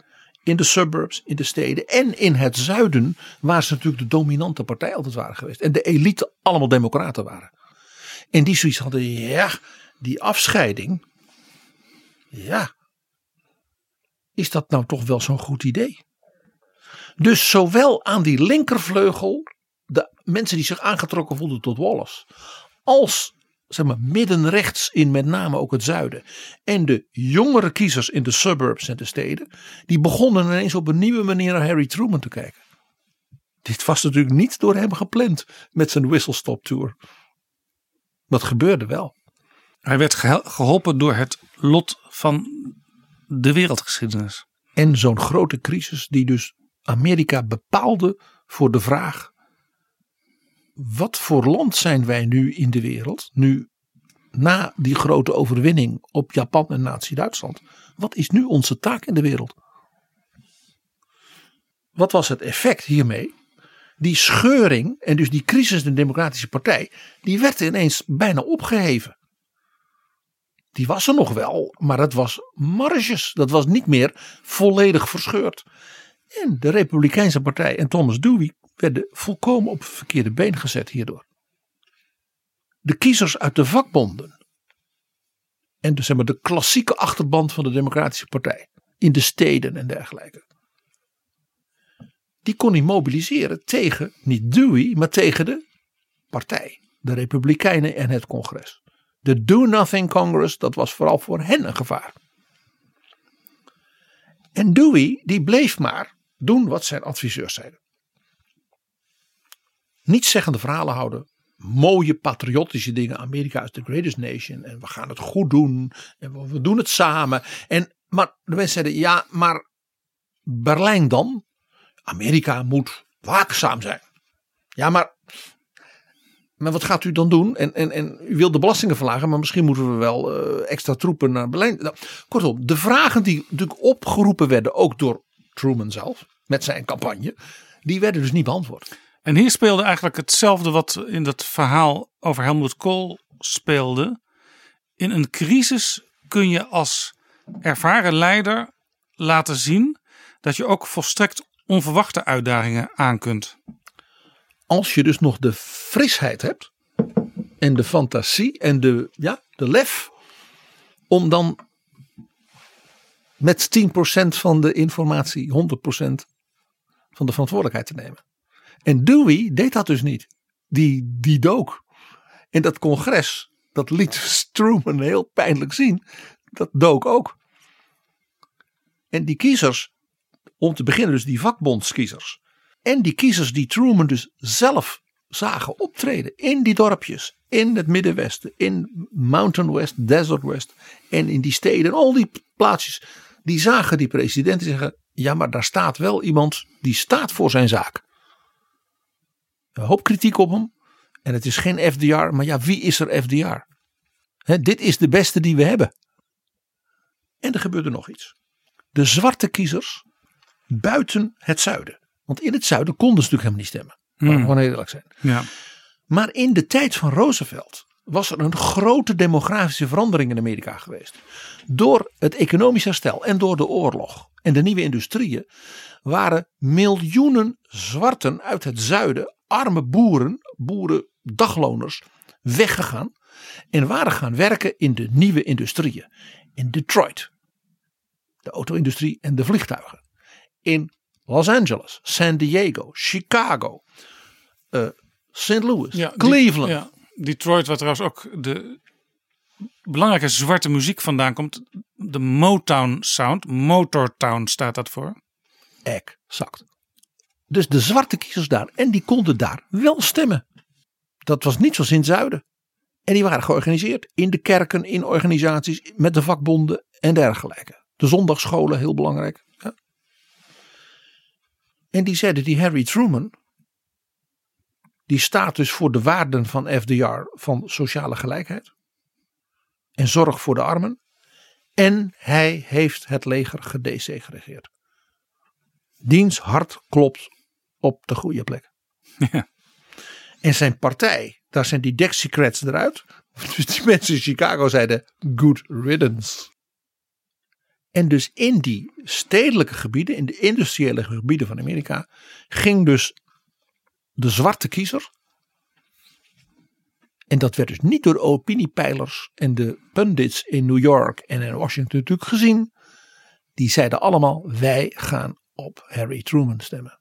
[0.43, 4.63] In de suburbs, in de steden en in het zuiden, waar ze natuurlijk de dominante
[4.63, 5.61] partij altijd waren geweest.
[5.61, 7.51] En de elite allemaal democraten waren.
[8.29, 9.51] En die zoiets hadden, ja,
[9.99, 11.05] die afscheiding.
[12.29, 12.75] Ja,
[14.33, 15.99] is dat nou toch wel zo'n goed idee?
[17.15, 19.43] Dus zowel aan die linkervleugel,
[19.85, 22.25] de mensen die zich aangetrokken voelden tot Wallace,
[22.83, 23.33] als
[23.73, 26.23] zeg maar, middenrechts in met name ook het zuiden.
[26.63, 29.51] En de jongere kiezers in de suburbs en de steden.
[29.85, 32.61] Die begonnen ineens op een nieuwe manier naar Harry Truman te kijken.
[33.61, 36.95] Dit was natuurlijk niet door hem gepland met zijn whistle stop tour.
[38.27, 39.15] Dat gebeurde wel.
[39.79, 42.47] Hij werd geholpen door het lot van
[43.27, 44.45] de wereldgeschiedenis.
[44.73, 49.31] En zo'n grote crisis die dus Amerika bepaalde voor de vraag
[50.83, 53.29] wat voor land zijn wij nu in de wereld?
[53.33, 53.69] Nu
[54.31, 57.61] na die grote overwinning op Japan en Nazi-Duitsland.
[57.95, 59.53] Wat is nu onze taak in de wereld?
[61.91, 63.33] Wat was het effect hiermee?
[63.97, 69.17] Die scheuring en dus die crisis in de Democratische Partij, die werd ineens bijna opgeheven.
[70.71, 73.31] Die was er nog wel, maar dat was marges.
[73.33, 74.11] Dat was niet meer
[74.41, 75.63] volledig verscheurd.
[76.27, 81.25] En de Republikeinse Partij en Thomas Dewey werden volkomen op het verkeerde been gezet hierdoor.
[82.79, 84.45] De kiezers uit de vakbonden
[85.79, 88.67] en de, zeg maar, de klassieke achterband van de Democratische Partij
[88.97, 90.45] in de steden en dergelijke.
[92.39, 95.65] Die kon hij mobiliseren tegen niet Dewey, maar tegen de
[96.29, 98.81] partij, de Republikeinen en het congres.
[99.19, 102.13] De Do Nothing Congress, dat was vooral voor hen een gevaar.
[104.51, 107.80] En Dewey, die bleef maar doen wat zijn adviseurs zeiden
[110.19, 111.29] zeggende verhalen houden.
[111.55, 113.17] Mooie patriotische dingen.
[113.17, 114.63] Amerika is the greatest nation.
[114.63, 115.91] En we gaan het goed doen.
[116.19, 117.41] En we doen het samen.
[117.67, 119.69] En, maar de mensen zeiden ja, maar
[120.43, 121.43] Berlijn dan?
[122.03, 123.99] Amerika moet waakzaam zijn.
[124.69, 125.15] Ja, maar,
[126.55, 127.55] maar wat gaat u dan doen?
[127.55, 130.95] En, en, en u wilt de belastingen verlagen, maar misschien moeten we wel uh, extra
[130.95, 131.77] troepen naar Berlijn.
[131.79, 131.95] Nou,
[132.27, 137.35] kortom, de vragen die natuurlijk opgeroepen werden, ook door Truman zelf, met zijn campagne,
[137.81, 138.97] die werden dus niet beantwoord.
[139.21, 144.19] En hier speelde eigenlijk hetzelfde wat in dat verhaal over Helmut Kohl speelde.
[144.95, 147.13] In een crisis kun je als
[147.61, 148.71] ervaren leider
[149.11, 149.99] laten zien
[150.39, 153.57] dat je ook volstrekt onverwachte uitdagingen aan kunt.
[154.65, 156.71] Als je dus nog de frisheid hebt
[157.59, 160.09] en de fantasie en de, ja, de lef
[161.07, 161.59] om dan
[163.35, 165.53] met 10% van de informatie 100%
[167.11, 168.29] van de verantwoordelijkheid te nemen.
[168.83, 170.27] En Dewey deed dat dus niet.
[170.67, 171.83] Die, die dook.
[172.49, 176.03] En dat congres, dat liet Truman heel pijnlijk zien.
[176.51, 177.37] Dat dook ook.
[179.09, 179.93] En die kiezers,
[180.57, 182.39] om te beginnen dus die vakbondskiezers.
[182.81, 188.53] En die kiezers die Truman dus zelf zagen optreden in die dorpjes, in het Middenwesten,
[188.57, 190.73] in Mountain West, Desert West
[191.09, 193.03] en in die steden, al die plaatsjes.
[193.43, 197.51] Die zagen die president die zeggen, ja maar daar staat wel iemand die staat voor
[197.51, 198.03] zijn zaak.
[199.73, 200.73] Een hoop kritiek op hem.
[201.21, 203.69] En het is geen FDR, maar ja, wie is er FDR?
[204.61, 205.93] dit is de beste die we hebben.
[207.39, 208.35] En er gebeurde nog iets.
[208.89, 210.05] De zwarte kiezers
[210.67, 211.99] buiten het zuiden.
[212.25, 213.99] Want in het zuiden konden ze natuurlijk helemaal niet stemmen.
[214.17, 214.41] Hmm.
[214.41, 215.03] Gewoon eerlijk zijn.
[215.21, 215.43] Ja.
[216.05, 221.15] Maar in de tijd van Roosevelt was er een grote demografische verandering in Amerika geweest.
[221.65, 225.45] Door het economisch herstel en door de oorlog en de nieuwe industrieën
[226.01, 232.03] waren miljoenen zwarten uit het zuiden arme boeren, boeren, dagloners,
[232.41, 233.11] weggegaan.
[233.69, 236.13] En waren gaan werken in de nieuwe industrieën.
[236.53, 237.29] In Detroit,
[238.41, 239.99] de auto-industrie en de vliegtuigen.
[240.61, 240.91] In
[241.25, 243.83] Los Angeles, San Diego, Chicago,
[244.69, 244.89] uh,
[245.31, 245.63] St.
[245.63, 246.71] Louis, Cleveland.
[246.71, 246.89] ja.
[247.15, 248.79] Detroit, waar trouwens ook de
[249.81, 251.61] belangrijke zwarte muziek vandaan komt.
[251.93, 253.45] De Motown Sound.
[253.45, 255.21] Motortown staat dat voor.
[255.83, 256.63] Exact.
[257.51, 258.69] Dus de zwarte kiezers daar.
[258.75, 260.47] En die konden daar wel stemmen.
[261.17, 262.43] Dat was niet zoals in het zuiden.
[263.03, 267.83] En die waren georganiseerd in de kerken, in organisaties, met de vakbonden en dergelijke.
[267.95, 269.45] De zondagsscholen, heel belangrijk.
[271.89, 273.33] En die zeiden die Harry Truman,
[275.05, 278.73] die staat dus voor de waarden van FDR van sociale gelijkheid
[279.91, 280.99] en zorg voor de armen.
[281.73, 284.69] En hij heeft het leger gedesegregeerd.
[285.97, 287.39] Diens hart klopt
[287.81, 288.71] op de goede plek.
[289.31, 289.49] Ja.
[290.39, 293.03] En zijn partij, daar zijn die Dixiecrats eruit.
[293.55, 296.49] Dus die mensen in Chicago zeiden good riddance.
[297.91, 302.09] En dus in die stedelijke gebieden, in de industriële gebieden van Amerika,
[302.47, 303.13] ging dus
[304.11, 305.09] de zwarte kiezer.
[307.27, 311.41] En dat werd dus niet door de opiniepeilers en de pundits in New York en
[311.41, 312.71] in Washington natuurlijk gezien.
[313.53, 317.00] Die zeiden allemaal: wij gaan op Harry Truman stemmen.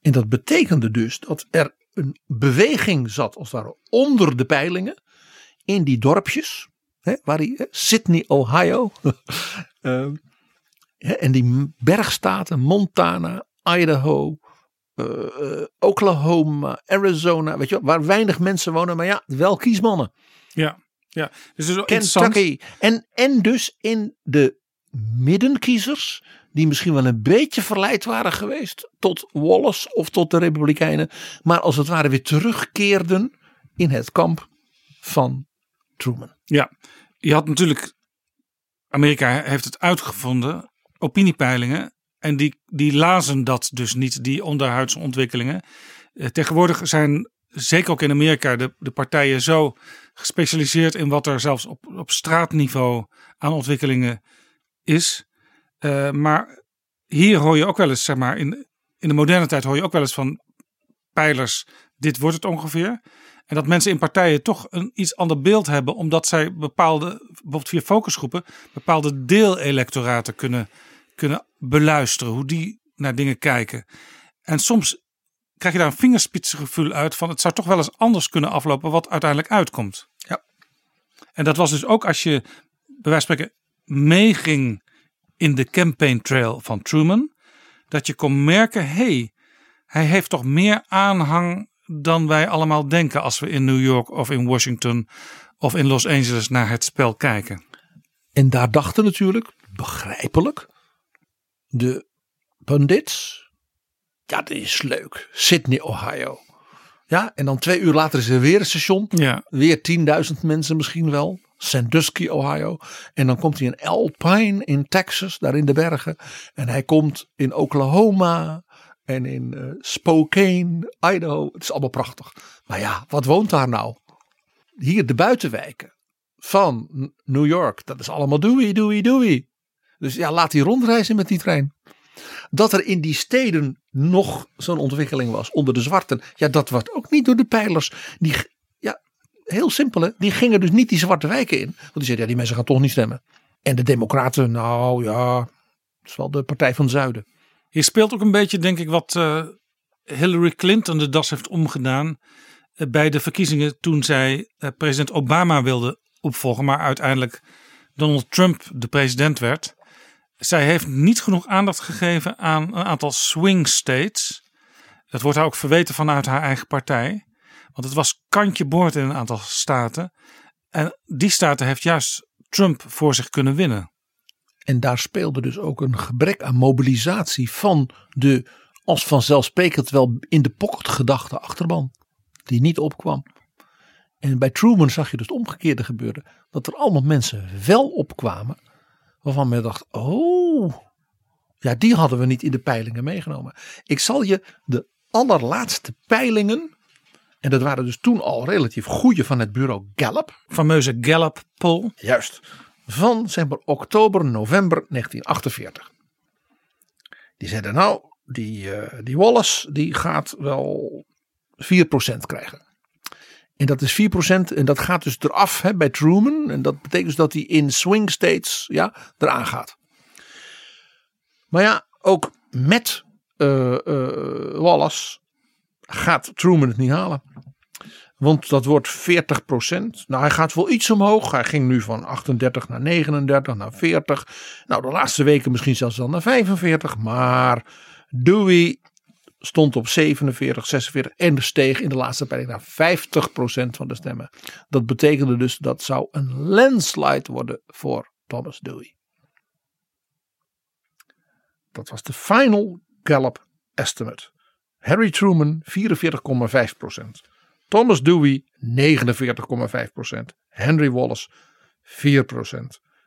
[0.00, 5.02] En dat betekende dus dat er een beweging zat, als het ware, onder de peilingen.
[5.64, 6.68] In die dorpjes.
[7.00, 8.92] Hè, waar die, Sydney, Ohio.
[9.82, 10.08] uh,
[10.98, 14.38] en die bergstaten, Montana, Idaho,
[14.94, 17.58] uh, Oklahoma, Arizona.
[17.58, 20.12] Weet je wel, waar weinig mensen wonen, maar ja, wel kiesmannen.
[20.48, 21.30] Ja, ja.
[21.54, 22.58] Dus is Kentucky.
[22.78, 24.56] En, en dus in de
[25.16, 26.24] middenkiezers
[26.56, 31.08] die misschien wel een beetje verleid waren geweest tot Wallace of tot de Republikeinen,
[31.42, 33.38] maar als het ware weer terugkeerden
[33.74, 34.48] in het kamp
[35.00, 35.46] van
[35.96, 36.34] Truman.
[36.44, 36.70] Ja,
[37.18, 37.92] je had natuurlijk,
[38.88, 45.62] Amerika heeft het uitgevonden, opiniepeilingen, en die, die lazen dat dus niet, die onderhuidse ontwikkelingen.
[46.12, 49.76] Eh, tegenwoordig zijn, zeker ook in Amerika, de, de partijen zo
[50.14, 53.04] gespecialiseerd in wat er zelfs op, op straatniveau
[53.38, 54.22] aan ontwikkelingen
[54.84, 55.26] is
[55.80, 56.62] uh, maar
[57.06, 58.66] hier hoor je ook wel eens, zeg maar, in,
[58.98, 60.40] in de moderne tijd hoor je ook wel eens van
[61.12, 61.66] pijlers,
[61.96, 63.00] dit wordt het ongeveer.
[63.46, 67.68] En dat mensen in partijen toch een iets ander beeld hebben, omdat zij bepaalde, bijvoorbeeld
[67.68, 70.68] via focusgroepen, bepaalde deelelectoraten kunnen,
[71.14, 73.84] kunnen beluisteren, hoe die naar dingen kijken.
[74.42, 75.02] En soms
[75.56, 78.90] krijg je daar een vingerspitsengevoel uit van het zou toch wel eens anders kunnen aflopen
[78.90, 80.08] wat uiteindelijk uitkomt.
[80.16, 80.44] Ja.
[81.32, 82.40] En dat was dus ook als je
[82.86, 83.52] bij wijze van spreken
[83.84, 84.82] meeging
[85.36, 87.32] in de campaign trail van Truman.
[87.88, 89.32] Dat je kon merken, hey,
[89.86, 94.30] hij heeft toch meer aanhang dan wij allemaal denken als we in New York of
[94.30, 95.08] in Washington
[95.58, 97.64] of in Los Angeles naar het spel kijken.
[98.32, 100.68] En daar dachten natuurlijk, begrijpelijk,
[101.66, 102.06] de
[102.64, 103.44] pundits
[104.26, 105.28] Ja, dat is leuk.
[105.32, 106.38] Sydney, Ohio.
[107.06, 109.06] Ja, en dan twee uur later is er weer een station.
[109.08, 109.44] Ja.
[109.48, 109.80] Weer
[110.34, 111.40] 10.000 mensen misschien wel.
[111.56, 112.76] Sandusky, Ohio.
[113.14, 116.16] En dan komt hij in Alpine in Texas, daar in de bergen.
[116.54, 118.64] En hij komt in Oklahoma
[119.04, 121.48] en in eh, Spokane, Idaho.
[121.52, 122.32] Het is allemaal prachtig.
[122.66, 123.96] Maar ja, wat woont daar nou?
[124.76, 125.94] Hier de buitenwijken
[126.36, 126.88] van
[127.24, 127.86] New York.
[127.86, 129.48] Dat is allemaal doei, doei, doei.
[129.98, 131.74] Dus ja, laat hij rondreizen met die trein.
[132.50, 136.20] Dat er in die steden nog zo'n ontwikkeling was onder de zwarten.
[136.34, 137.92] Ja, dat wordt ook niet door de pijlers.
[138.18, 138.34] Die,
[139.46, 140.10] heel simpel hè.
[140.18, 141.74] Die gingen dus niet die zwarte wijken in.
[141.78, 143.22] Want die zeiden, ja, die mensen gaan toch niet stemmen.
[143.62, 145.38] En de democraten, nou ja,
[146.00, 147.26] het is wel de partij van het zuiden.
[147.70, 149.44] Hier speelt ook een beetje, denk ik, wat eh,
[150.04, 152.18] Hillary Clinton de das heeft omgedaan.
[152.74, 156.64] eh, bij de verkiezingen toen zij eh, president Obama wilde opvolgen.
[156.64, 157.42] Maar uiteindelijk
[157.94, 159.74] Donald Trump de president werd.
[160.36, 164.42] Zij heeft niet genoeg aandacht gegeven aan een aantal swing states.
[165.06, 167.26] Dat wordt haar ook verweten vanuit haar eigen partij.
[167.76, 170.12] Want het was kantje boord in een aantal staten.
[170.70, 173.92] En die staten heeft juist Trump voor zich kunnen winnen.
[174.64, 178.50] En daar speelde dus ook een gebrek aan mobilisatie van de
[178.84, 181.90] als vanzelfsprekend wel in de pocket gedachte achterban.
[182.44, 183.22] Die niet opkwam.
[184.18, 186.26] En bij Truman zag je dus het omgekeerde gebeuren.
[186.50, 188.58] Dat er allemaal mensen wel opkwamen.
[189.20, 190.76] Waarvan men dacht, oh.
[191.58, 193.54] Ja, die hadden we niet in de peilingen meegenomen.
[193.84, 196.75] Ik zal je de allerlaatste peilingen.
[197.46, 200.44] En dat waren dus toen al relatief goede van het bureau Gallup.
[200.48, 201.90] Fameuze Gallup poll.
[201.94, 202.40] Juist.
[202.86, 205.90] Van zeg maar oktober, november 1948.
[207.36, 211.04] Die zeiden nou, die, eh, die Wallace die gaat wel
[211.56, 212.66] 4% krijgen.
[213.56, 216.50] En dat is 4% en dat gaat dus eraf hè, bij Truman.
[216.50, 219.76] En dat betekent dus dat hij in swing states ja, eraan gaat.
[221.48, 223.04] Maar ja, ook met
[223.36, 223.76] eh,
[224.52, 225.18] Wallace
[225.86, 227.22] gaat Truman het niet halen.
[228.16, 231.30] Want dat wordt 40% Nou, hij gaat wel iets omhoog.
[231.30, 234.26] Hij ging nu van 38 naar 39, naar 40.
[234.66, 236.96] Nou, de laatste weken misschien zelfs wel naar 45.
[236.96, 237.64] Maar
[238.08, 238.80] Dewey
[239.38, 242.96] stond op 47, 46 en steeg in de laatste peiling naar
[243.66, 244.30] 50% van de stemmen.
[244.68, 248.94] Dat betekende dus dat zou een landslide worden voor Thomas Dewey.
[251.72, 254.30] Dat was de final Gallup estimate.
[254.86, 257.28] Harry Truman 44,5%
[257.68, 260.34] Thomas Dewey 49,5%.
[260.48, 261.28] Henry Wallace
[261.82, 262.22] 4%.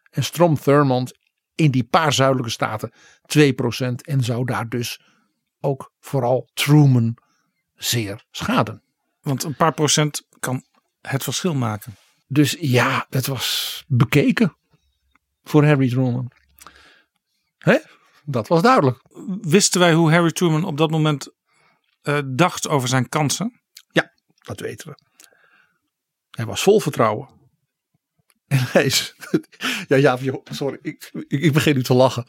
[0.10, 1.18] En Strom Thurmond
[1.56, 2.96] in die paar zuidelijke staten 2%.
[3.96, 5.02] En zou daar dus
[5.60, 7.18] ook vooral Truman
[7.76, 8.84] zeer schaden.
[9.22, 10.64] Want een paar procent kan
[11.02, 11.96] het verschil maken.
[12.28, 14.56] Dus ja, het was bekeken
[15.44, 16.32] voor Harry Truman.
[17.58, 17.78] Hè?
[18.26, 19.02] Dat was duidelijk.
[19.42, 21.38] Wisten wij hoe Harry Truman op dat moment
[22.02, 23.60] eh, dacht over zijn kansen?
[24.50, 24.98] Dat weten we.
[26.30, 27.28] Hij was vol vertrouwen.
[28.48, 29.16] En hij is.
[29.88, 30.18] Ja, ja,
[30.52, 30.80] sorry.
[30.82, 32.26] Ik, ik, begin nu te lachen.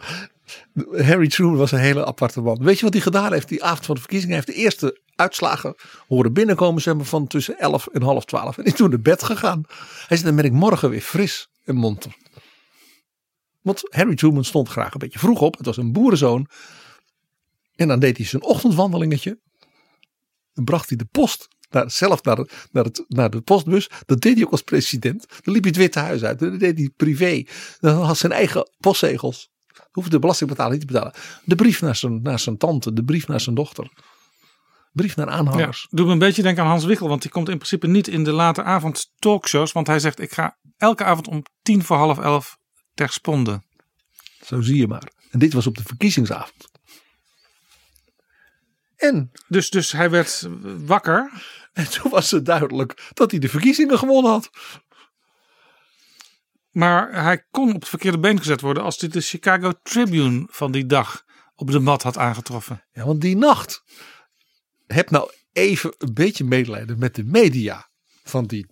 [0.91, 2.65] Harry Truman was een hele aparte man.
[2.65, 4.35] Weet je wat hij gedaan heeft die avond van de verkiezingen?
[4.35, 5.75] Heeft de eerste uitslagen
[6.09, 8.59] horen binnenkomen zeg maar, van tussen 11 en half 12.
[8.59, 9.63] En is toen naar bed gegaan.
[10.07, 12.17] Hij zei: Dan ben ik morgen weer fris en monter.
[13.61, 15.57] Want Harry Truman stond graag een beetje vroeg op.
[15.57, 16.49] Het was een boerenzoon.
[17.75, 19.39] En dan deed hij zijn ochtendwandelingetje.
[20.53, 23.91] Dan bracht hij de post naar, zelf naar, naar, het, naar de postbus.
[24.07, 25.27] Dat deed hij ook als president.
[25.43, 26.39] Dan liep hij het Witte Huis uit.
[26.39, 27.45] Dat deed hij privé.
[27.81, 29.49] Dan had zijn eigen postzegels.
[29.91, 31.15] Hoefde de belastingbetaler niet te betalen.
[31.45, 32.93] De brief naar zijn, naar zijn tante.
[32.93, 33.91] De brief naar zijn dochter.
[34.93, 35.87] Brief naar Ja, aanhangers.
[35.91, 37.09] doe me een beetje denken aan Hans Wigel.
[37.09, 39.73] Want die komt in principe niet in de late avond talkshows.
[39.73, 42.57] Want hij zegt ik ga elke avond om tien voor half elf
[42.95, 43.63] ter sponde.
[44.45, 45.13] Zo zie je maar.
[45.31, 46.70] En dit was op de verkiezingsavond.
[49.01, 50.47] En, Dus, dus hij werd
[50.85, 51.31] wakker.
[51.73, 54.51] en toen was het duidelijk dat hij de verkiezingen gewonnen had.
[56.71, 58.83] Maar hij kon op het verkeerde been gezet worden.
[58.83, 61.25] Als hij de Chicago Tribune van die dag
[61.55, 62.85] op de mat had aangetroffen.
[62.93, 63.83] Ja, want die nacht.
[64.87, 67.91] Heb nou even een beetje medelijden met de media
[68.23, 68.67] van die,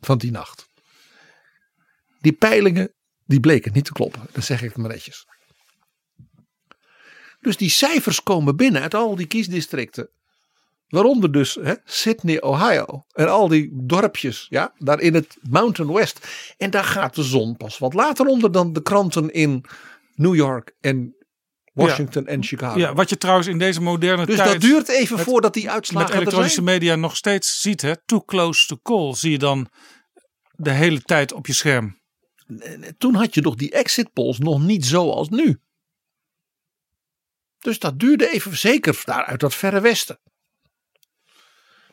[0.00, 0.68] van die nacht.
[2.20, 2.94] Die peilingen,
[3.24, 4.26] die bleken niet te kloppen.
[4.32, 5.26] Dat zeg ik maar netjes.
[7.42, 10.08] Dus die cijfers komen binnen uit al die kiesdistricten.
[10.88, 13.04] Waaronder dus hè, Sydney, Ohio.
[13.12, 16.26] En al die dorpjes, ja, daar in het Mountain West.
[16.56, 19.64] En daar gaat de zon pas wat later onder dan de kranten in
[20.14, 21.16] New York en
[21.72, 22.78] Washington en Chicago.
[22.78, 24.52] Ja, wat je trouwens in deze moderne Dus tijd...
[24.52, 27.82] dat duurt even met- voordat die met uitslagen er elektronische media nog steeds ziet.
[27.82, 29.68] Hè, too close to call zie je dan
[30.50, 32.00] de hele tijd op je scherm.
[32.98, 35.60] Toen had je nog die exit polls nog niet zo als nu.
[37.62, 40.18] Dus dat duurde even zeker daar uit dat verre westen.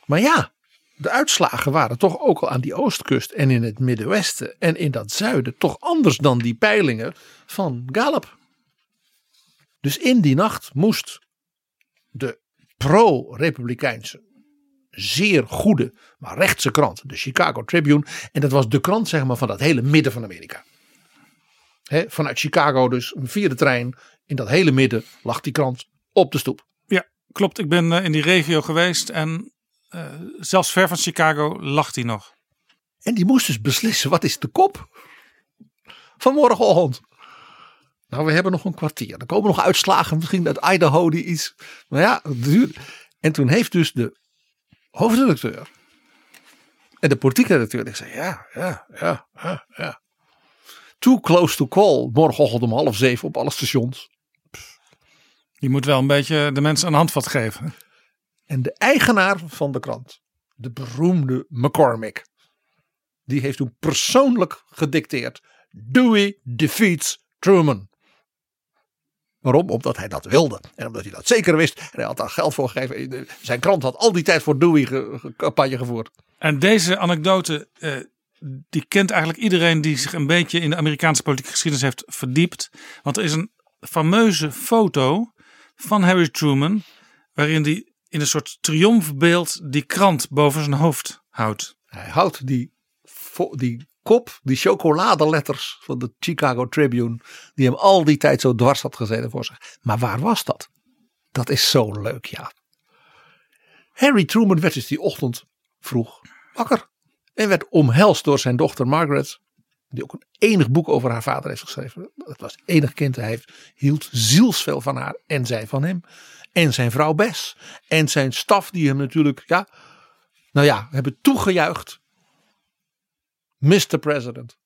[0.04, 0.52] Maar ja,
[0.96, 4.90] de uitslagen waren toch ook al aan die oostkust en in het Middenwesten en in
[4.90, 7.14] dat zuiden toch anders dan die peilingen
[7.46, 8.38] van Gallup.
[9.80, 11.18] Dus in die nacht moest
[12.10, 12.40] de
[12.76, 14.22] pro-republikeinse,
[14.90, 19.36] zeer goede, maar rechtse krant, de Chicago Tribune, en dat was de krant zeg maar
[19.36, 20.64] van dat hele midden van Amerika.
[22.06, 23.94] Vanuit Chicago dus via de trein
[24.30, 26.66] in dat hele midden lag die krant op de stoep.
[26.86, 27.58] Ja, klopt.
[27.58, 29.52] Ik ben eh, in die regio geweest en
[29.90, 30.04] uh,
[30.38, 32.34] zelfs ver van Chicago lag hij nog.
[33.02, 34.88] En die moest dus beslissen, wat is de kop
[36.16, 37.00] van morgenochtend?
[38.08, 39.16] Nou, we hebben nog een kwartier.
[39.18, 41.54] Er komen nog uitslagen, misschien uit Idaho die iets.
[41.88, 42.76] Maar ja, het duurt.
[43.20, 44.16] En toen heeft dus de
[44.90, 45.68] hoofdredacteur
[47.00, 50.00] en de politieke redacteur die zei: ja, ja, ja, ja, ja.
[50.98, 52.10] Too close to call.
[52.12, 54.10] Morgenochtend om half zeven op alle stations.
[55.60, 57.74] Je moet wel een beetje de mensen een handvat geven.
[58.46, 60.20] En de eigenaar van de krant,
[60.54, 62.26] de beroemde McCormick,
[63.24, 67.88] die heeft toen persoonlijk gedicteerd: Dewey defeats Truman.
[69.38, 69.70] Waarom?
[69.70, 70.60] Omdat hij dat wilde.
[70.74, 71.78] En omdat hij dat zeker wist.
[71.78, 73.28] En hij had daar geld voor gegeven.
[73.42, 76.10] Zijn krant had al die tijd voor Dewey ge campagne gevoerd.
[76.38, 77.96] En deze anekdote, uh,
[78.68, 82.70] die kent eigenlijk iedereen die zich een beetje in de Amerikaanse politieke geschiedenis heeft verdiept.
[83.02, 83.50] Want er is een
[83.80, 85.32] fameuze foto
[85.80, 86.82] van Harry Truman.
[87.32, 91.76] Waarin hij in een soort triomfbeeld die krant boven zijn hoofd houdt.
[91.86, 92.72] Hij houdt die,
[93.50, 97.18] die kop, die chocoladeletters van de Chicago Tribune,
[97.54, 99.78] die hem al die tijd zo dwars had gezeten voor zich.
[99.80, 100.68] Maar waar was dat?
[101.30, 102.52] Dat is zo leuk, ja.
[103.92, 105.44] Harry Truman werd dus die ochtend
[105.80, 106.20] vroeg
[106.52, 106.88] wakker
[107.34, 109.40] en werd omhelst door zijn dochter Margaret,
[109.90, 112.10] die ook een enig boek over haar vader heeft geschreven.
[112.16, 116.00] Het was enig kind, hij heeft, hield zielsveel van haar en zij van hem.
[116.52, 117.56] En zijn vrouw Bess.
[117.88, 119.68] En zijn staf die hem natuurlijk, ja,
[120.52, 122.00] nou ja, hebben toegejuicht.
[123.58, 123.98] Mr.
[124.00, 124.58] President.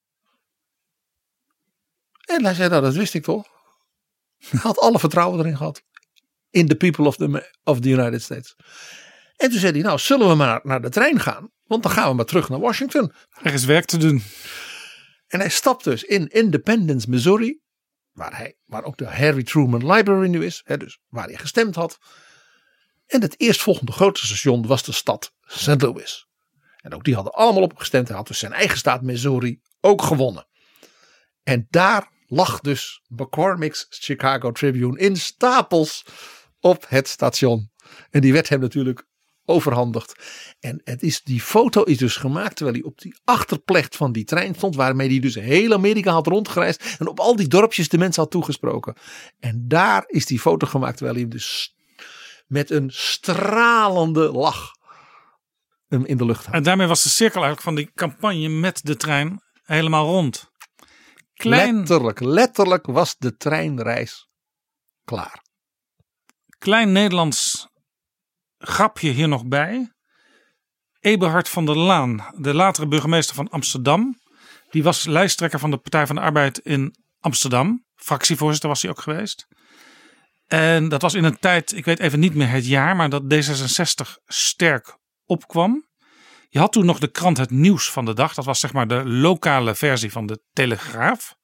[2.24, 3.46] En hij zei, nou dat wist ik toch.
[4.38, 5.82] Hij had alle vertrouwen erin gehad.
[6.50, 8.56] In the people of the, of the United States.
[9.36, 11.50] En toen zei hij, nou zullen we maar naar de trein gaan.
[11.66, 13.12] Want dan gaan we maar terug naar Washington.
[13.42, 14.22] Er is werk te doen.
[15.34, 17.60] En hij stapt dus in Independence, Missouri
[18.12, 21.74] waar, hij, waar ook de Harry Truman Library nu is, hè, dus waar hij gestemd
[21.74, 21.98] had.
[23.06, 25.82] En het eerstvolgende grote station was de stad St.
[25.82, 26.28] Louis.
[26.76, 28.08] En ook die hadden allemaal op gestemd.
[28.08, 30.48] Hij had dus zijn eigen staat Missouri ook gewonnen.
[31.42, 36.04] En daar lag dus McCormick's Chicago Tribune in stapels
[36.60, 37.70] op het station.
[38.10, 39.06] En die werd hem natuurlijk
[39.44, 40.14] overhandigd.
[40.60, 44.24] En het is, die foto is dus gemaakt terwijl hij op die achterplecht van die
[44.24, 44.76] trein stond.
[44.76, 46.96] Waarmee hij dus heel Amerika had rondgereisd.
[46.98, 48.94] En op al die dorpjes de mensen had toegesproken.
[49.40, 51.76] En daar is die foto gemaakt terwijl hij dus
[52.46, 54.72] met een stralende lach
[55.88, 56.54] hem in de lucht had.
[56.54, 60.52] En daarmee was de cirkel eigenlijk van die campagne met de trein helemaal rond.
[61.34, 64.28] Klein, letterlijk, letterlijk was de treinreis
[65.04, 65.42] klaar.
[66.58, 67.68] Klein Nederlands
[68.66, 69.92] grapje hier nog bij.
[71.00, 74.18] Eberhard van der Laan, de latere burgemeester van Amsterdam.
[74.70, 77.84] Die was lijsttrekker van de Partij van de Arbeid in Amsterdam.
[77.94, 79.46] Fractievoorzitter was hij ook geweest.
[80.46, 83.22] En dat was in een tijd, ik weet even niet meer het jaar, maar dat
[83.22, 85.86] D66 sterk opkwam.
[86.48, 88.34] Je had toen nog de krant Het Nieuws van de Dag.
[88.34, 91.34] Dat was zeg maar de lokale versie van de Telegraaf.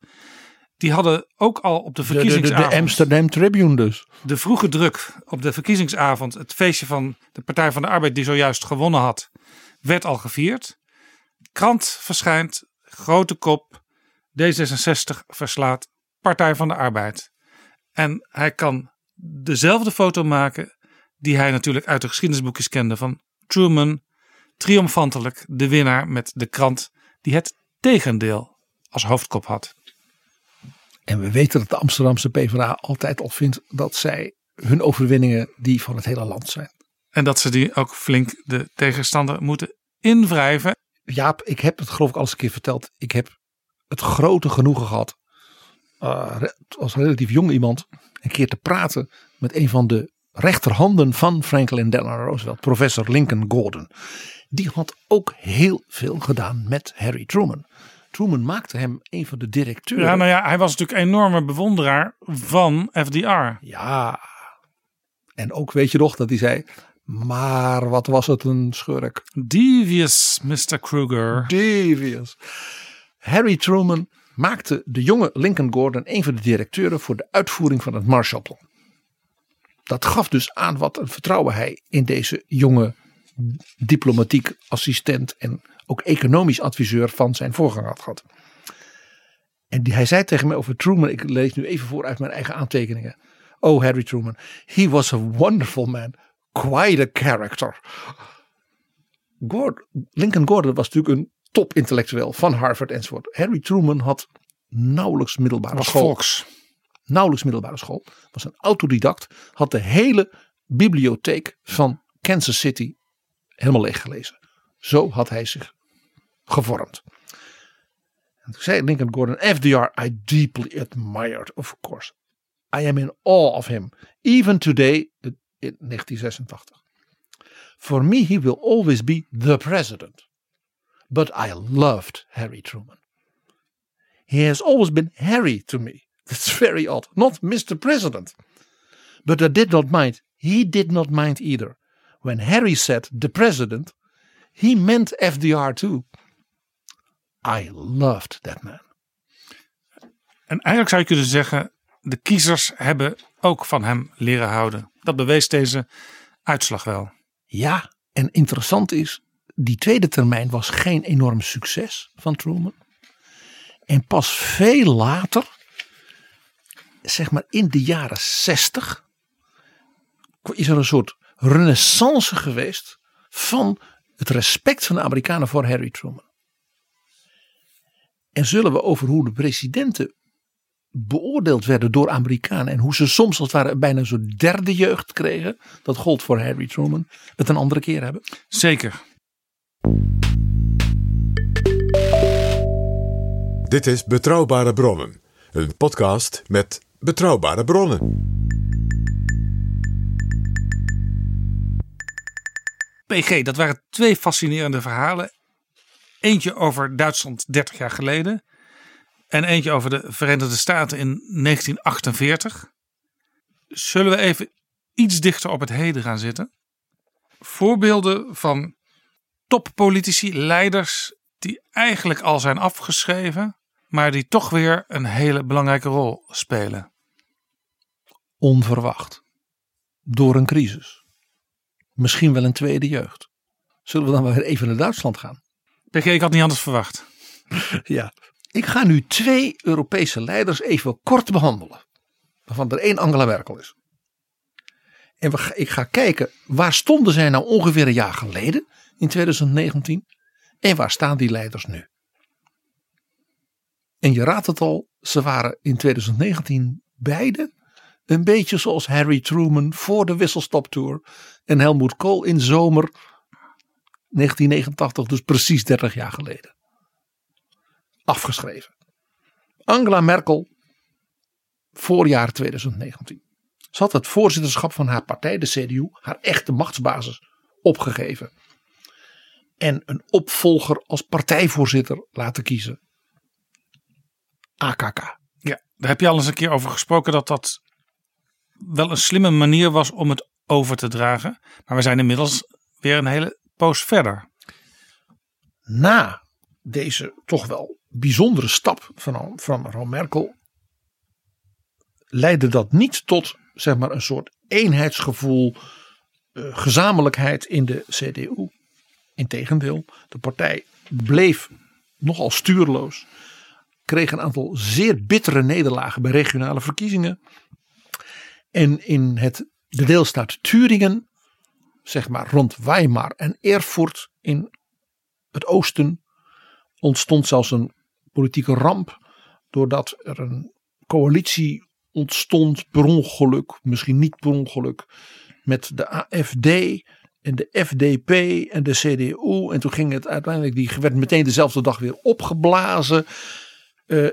[0.81, 2.63] Die hadden ook al op de verkiezingsavond.
[2.63, 4.07] De, de, de, Amsterdam Tribune dus.
[4.23, 6.35] De vroege druk op de verkiezingsavond.
[6.35, 9.31] Het feestje van de Partij van de Arbeid, die zojuist gewonnen had,
[9.81, 10.79] werd al gevierd.
[11.53, 13.83] Krant verschijnt, grote kop.
[14.43, 15.89] D66 verslaat
[16.21, 17.31] Partij van de Arbeid.
[17.93, 18.91] En hij kan
[19.43, 20.77] dezelfde foto maken
[21.17, 24.03] die hij natuurlijk uit de geschiedenisboekjes kende van Truman.
[24.57, 26.91] Triomfantelijk de winnaar met de krant
[27.21, 28.57] die het tegendeel
[28.89, 29.75] als hoofdkop had.
[31.11, 35.83] En we weten dat de Amsterdamse PvdA altijd al vindt dat zij hun overwinningen die
[35.83, 36.71] van het hele land zijn.
[37.11, 40.77] En dat ze die ook flink de tegenstander moeten invrijven.
[41.03, 42.91] Jaap, ik heb het geloof ik al eens een keer verteld.
[42.97, 43.39] Ik heb
[43.89, 45.17] het grote genoegen gehad
[46.01, 46.43] uh,
[46.79, 47.87] als relatief jong iemand
[48.21, 53.45] een keer te praten met een van de rechterhanden van Franklin Delano Roosevelt, professor Lincoln
[53.49, 53.91] Gordon.
[54.49, 57.65] Die had ook heel veel gedaan met Harry Truman.
[58.11, 60.07] Truman maakte hem een van de directeuren.
[60.07, 63.57] Ja, nou ja, hij was natuurlijk een enorme bewonderaar van FDR.
[63.61, 64.21] Ja.
[65.35, 66.65] En ook weet je nog dat hij zei,
[67.05, 69.23] maar wat was het een schurk.
[69.47, 70.79] Devious, Mr.
[70.81, 71.45] Kruger.
[71.47, 72.37] Devious.
[73.19, 77.95] Harry Truman maakte de jonge Lincoln Gordon een van de directeuren voor de uitvoering van
[77.95, 78.69] het Marshallplan.
[79.83, 82.95] dat gaf dus aan wat een vertrouwen hij in deze jonge
[83.77, 88.23] diplomatiek assistent en ook economisch adviseur van zijn voorganger had gehad.
[89.69, 92.33] En die, hij zei tegen mij over Truman, ik lees nu even voor uit mijn
[92.33, 93.17] eigen aantekeningen.
[93.61, 96.15] Oh, Harry Truman, he was a wonderful man,
[96.53, 97.81] quite a character.
[99.49, 103.29] Gordon, Lincoln Gordon was natuurlijk een topintellectueel van Harvard enzovoort.
[103.37, 104.29] Harry Truman had
[104.69, 106.03] nauwelijks middelbare Was school.
[106.03, 106.47] volks.
[107.05, 108.05] Nauwelijks middelbare school.
[108.31, 109.27] Was een autodidact.
[109.53, 110.35] Had de hele
[110.67, 112.95] bibliotheek van Kansas City
[113.49, 114.39] helemaal leeggelezen.
[114.79, 115.75] Zo had hij zich
[116.53, 117.03] gevormd.
[118.45, 122.13] En toen zei Lincoln Gordon, FDR I deeply admired, of course.
[122.77, 123.91] I am in awe of him.
[124.21, 125.11] Even today,
[125.61, 126.73] in 1986.
[127.79, 130.23] For me he will always be the president.
[131.11, 132.99] But I loved Harry Truman.
[134.27, 136.07] He has always been Harry to me.
[136.27, 137.09] That's very odd.
[137.17, 137.81] Not Mr.
[137.81, 138.35] President.
[139.25, 140.21] But I did not mind.
[140.37, 141.77] He did not mind either.
[142.23, 143.93] When Harry said the president,
[144.53, 146.05] he meant FDR too.
[147.47, 148.81] I loved that man.
[150.47, 154.91] En eigenlijk zou je kunnen zeggen, de kiezers hebben ook van hem leren houden.
[155.01, 155.89] Dat bewees deze
[156.43, 157.13] uitslag wel.
[157.47, 159.23] Ja, en interessant is,
[159.55, 162.75] die tweede termijn was geen enorm succes van Truman.
[163.85, 165.49] En pas veel later,
[167.03, 169.05] zeg maar in de jaren zestig,
[170.53, 172.99] is er een soort renaissance geweest
[173.29, 173.79] van
[174.17, 176.30] het respect van de Amerikanen voor Harry Truman.
[178.33, 180.15] En zullen we over hoe de presidenten
[180.91, 185.13] beoordeeld werden door Amerikanen en hoe ze soms als het ware bijna zo'n derde jeugd
[185.13, 188.23] kregen, dat gold voor Harry Truman, het een andere keer hebben?
[188.49, 189.03] Zeker.
[193.63, 195.21] Dit is Betrouwbare Bronnen,
[195.53, 198.29] een podcast met betrouwbare bronnen.
[203.07, 205.31] PG, dat waren twee fascinerende verhalen.
[206.21, 208.45] Eentje over Duitsland 30 jaar geleden.
[209.29, 212.73] En eentje over de Verenigde Staten in 1948.
[213.69, 214.53] Zullen we even
[214.95, 216.53] iets dichter op het heden gaan zitten?
[217.39, 218.75] Voorbeelden van
[219.47, 223.57] toppolitici, leiders die eigenlijk al zijn afgeschreven,
[223.87, 226.93] maar die toch weer een hele belangrijke rol spelen.
[228.39, 229.23] Onverwacht.
[230.01, 231.05] Door een crisis.
[231.93, 233.29] Misschien wel een tweede jeugd.
[233.83, 235.43] Zullen we dan weer even naar Duitsland gaan?
[235.91, 237.05] PG, ik had niet anders verwacht.
[237.85, 238.13] Ja.
[238.51, 241.85] Ik ga nu twee Europese leiders even kort behandelen.
[242.45, 243.75] Waarvan er één Angela Merkel is.
[245.19, 248.67] En ik ga kijken, waar stonden zij nou ongeveer een jaar geleden,
[248.99, 250.07] in 2019?
[250.61, 251.87] En waar staan die leiders nu?
[253.99, 257.53] En je raadt het al, ze waren in 2019 beide
[258.07, 261.01] een beetje zoals Harry Truman voor de wisselstoptour
[261.45, 262.91] en Helmut Kohl in zomer
[264.11, 266.57] 1989, dus precies 30 jaar geleden.
[268.05, 268.75] Afgeschreven.
[269.65, 270.49] Angela Merkel,
[271.73, 273.23] voorjaar 2019.
[273.71, 277.23] Ze had het voorzitterschap van haar partij, de CDU, haar echte machtsbasis,
[277.63, 278.33] opgegeven.
[279.57, 282.81] En een opvolger als partijvoorzitter laten kiezen.
[284.57, 285.19] AKK.
[285.39, 287.61] Ja, daar heb je al eens een keer over gesproken dat dat
[288.53, 291.39] wel een slimme manier was om het over te dragen.
[291.65, 292.43] Maar we zijn inmiddels
[292.79, 294.29] weer een hele poos verder.
[295.63, 296.23] na
[296.63, 300.35] deze toch wel bijzondere stap van, van Merkel
[302.07, 305.55] leidde dat niet tot zeg maar een soort eenheidsgevoel,
[306.33, 308.49] eh, gezamenlijkheid in de CDU.
[309.15, 311.51] Integendeel, de partij bleef
[311.97, 313.07] nogal stuurloos,
[313.85, 317.21] kreeg een aantal zeer bittere nederlagen bij regionale verkiezingen.
[318.51, 321.10] En in het, de deelstaat Turingen,
[321.91, 324.51] zeg maar rond Weimar en Erfurt in
[325.31, 326.03] het oosten
[326.79, 327.73] ontstond zelfs een
[328.13, 328.99] politieke ramp.
[329.51, 330.53] Doordat er een
[330.87, 334.87] coalitie ontstond per ongeluk, misschien niet per ongeluk,
[335.43, 336.47] met de AFD
[337.21, 338.11] en de FDP
[338.51, 339.53] en de CDU.
[339.53, 343.07] En toen ging het uiteindelijk, die werd meteen dezelfde dag weer opgeblazen.
[343.87, 344.09] Eh,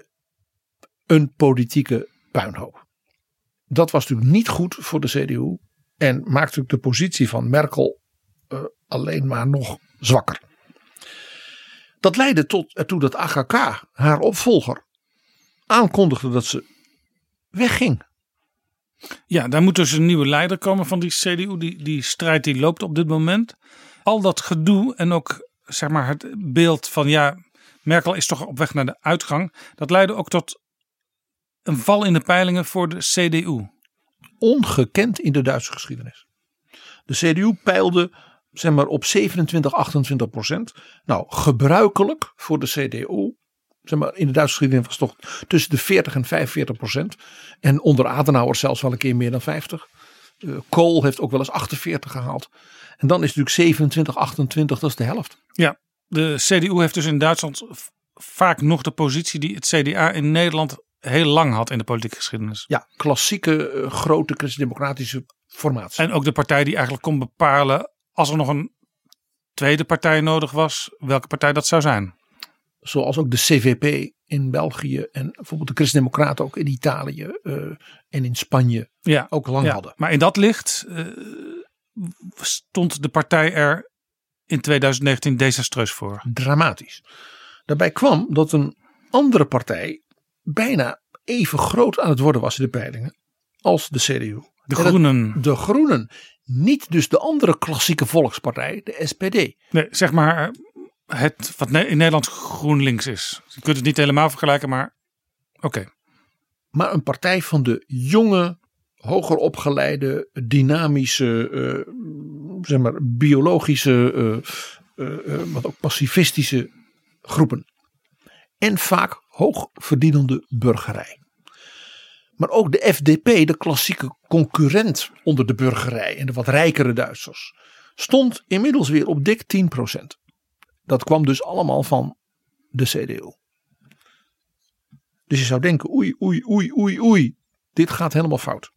[1.06, 2.86] een politieke puinhoop.
[3.66, 5.58] Dat was natuurlijk niet goed voor de CDU.
[5.98, 8.02] En maakte natuurlijk de positie van Merkel
[8.48, 10.42] eh, alleen maar nog zwakker.
[12.00, 14.86] Dat leidde tot ertoe dat AGK, haar opvolger,
[15.66, 16.76] aankondigde dat ze
[17.50, 18.06] wegging.
[19.26, 21.58] Ja, daar moet dus een nieuwe leider komen van die CDU.
[21.58, 23.56] Die, die strijd die loopt op dit moment.
[24.04, 27.38] Al dat gedoe en ook zeg maar het beeld van ja,
[27.82, 29.54] Merkel is toch op weg naar de uitgang.
[29.76, 30.62] Dat leidde ook tot
[31.64, 33.68] een val in de peilingen voor de CDU.
[34.40, 36.28] Ongekend in de Duitse geschiedenis.
[37.06, 38.12] De CDU peilde
[38.52, 40.74] zeg maar, op 27, 28 procent.
[41.06, 43.36] Nou, gebruikelijk voor de CDU
[43.90, 45.16] zeg maar, in de Duitse geschiedenis was toch
[45.48, 47.16] tussen de 40 en 45 procent.
[47.60, 49.88] En onder Adenauer zelfs wel een keer meer dan 50.
[50.38, 52.50] Uh, Kool heeft ook wel eens 48 gehaald.
[52.98, 55.42] En dan is natuurlijk 27, 28, dat is de helft.
[55.52, 57.62] Ja, de CDU heeft dus in Duitsland
[58.14, 62.16] vaak nog de positie die het CDA in Nederland heel lang had in de politieke
[62.16, 62.64] geschiedenis.
[62.68, 66.04] Ja, klassieke uh, grote christendemocratische formatie.
[66.04, 68.76] En ook de partij die eigenlijk kon bepalen als er nog een
[69.54, 72.16] tweede partij nodig was, welke partij dat zou zijn.
[72.80, 77.54] Zoals ook de CVP in België en bijvoorbeeld de Christen-Democraten ook in Italië uh,
[78.10, 79.94] en in Spanje ja, ook lang ja, hadden.
[79.96, 81.08] Maar in dat licht uh,
[82.36, 83.92] stond de partij er
[84.46, 86.22] in 2019 desastreus voor.
[86.34, 87.04] Dramatisch.
[87.66, 88.76] Daarbij kwam dat een
[89.10, 90.02] andere partij
[90.54, 93.18] bijna even groot aan het worden was in de peilingen
[93.62, 94.40] als de CDU.
[94.66, 95.42] De Groenen.
[95.42, 96.10] de Groenen.
[96.44, 99.56] Niet dus de andere klassieke volkspartij, de SPD.
[99.72, 100.52] Nee, zeg maar
[101.06, 103.42] het wat in Nederland GroenLinks is.
[103.48, 104.96] Je kunt het niet helemaal vergelijken, maar
[105.56, 105.66] oké.
[105.66, 105.90] Okay.
[106.70, 108.60] Maar een partij van de jonge,
[108.96, 111.94] hoger opgeleide, dynamische, uh,
[112.62, 114.14] zeg maar, biologische,
[114.96, 116.72] uh, uh, wat ook pacifistische
[117.22, 117.66] groepen.
[118.58, 121.22] En vaak hoogverdienende burgerij.
[122.32, 127.56] Maar ook de FDP, de klassieke concurrent onder de burgerij en de wat rijkere Duitsers,
[127.96, 129.66] stond inmiddels weer op dik 10%.
[130.84, 132.18] Dat kwam dus allemaal van
[132.70, 133.34] de CDU.
[135.26, 137.36] Dus je zou denken, oei, oei, oei, oei, oei,
[137.74, 138.72] dit gaat helemaal fout.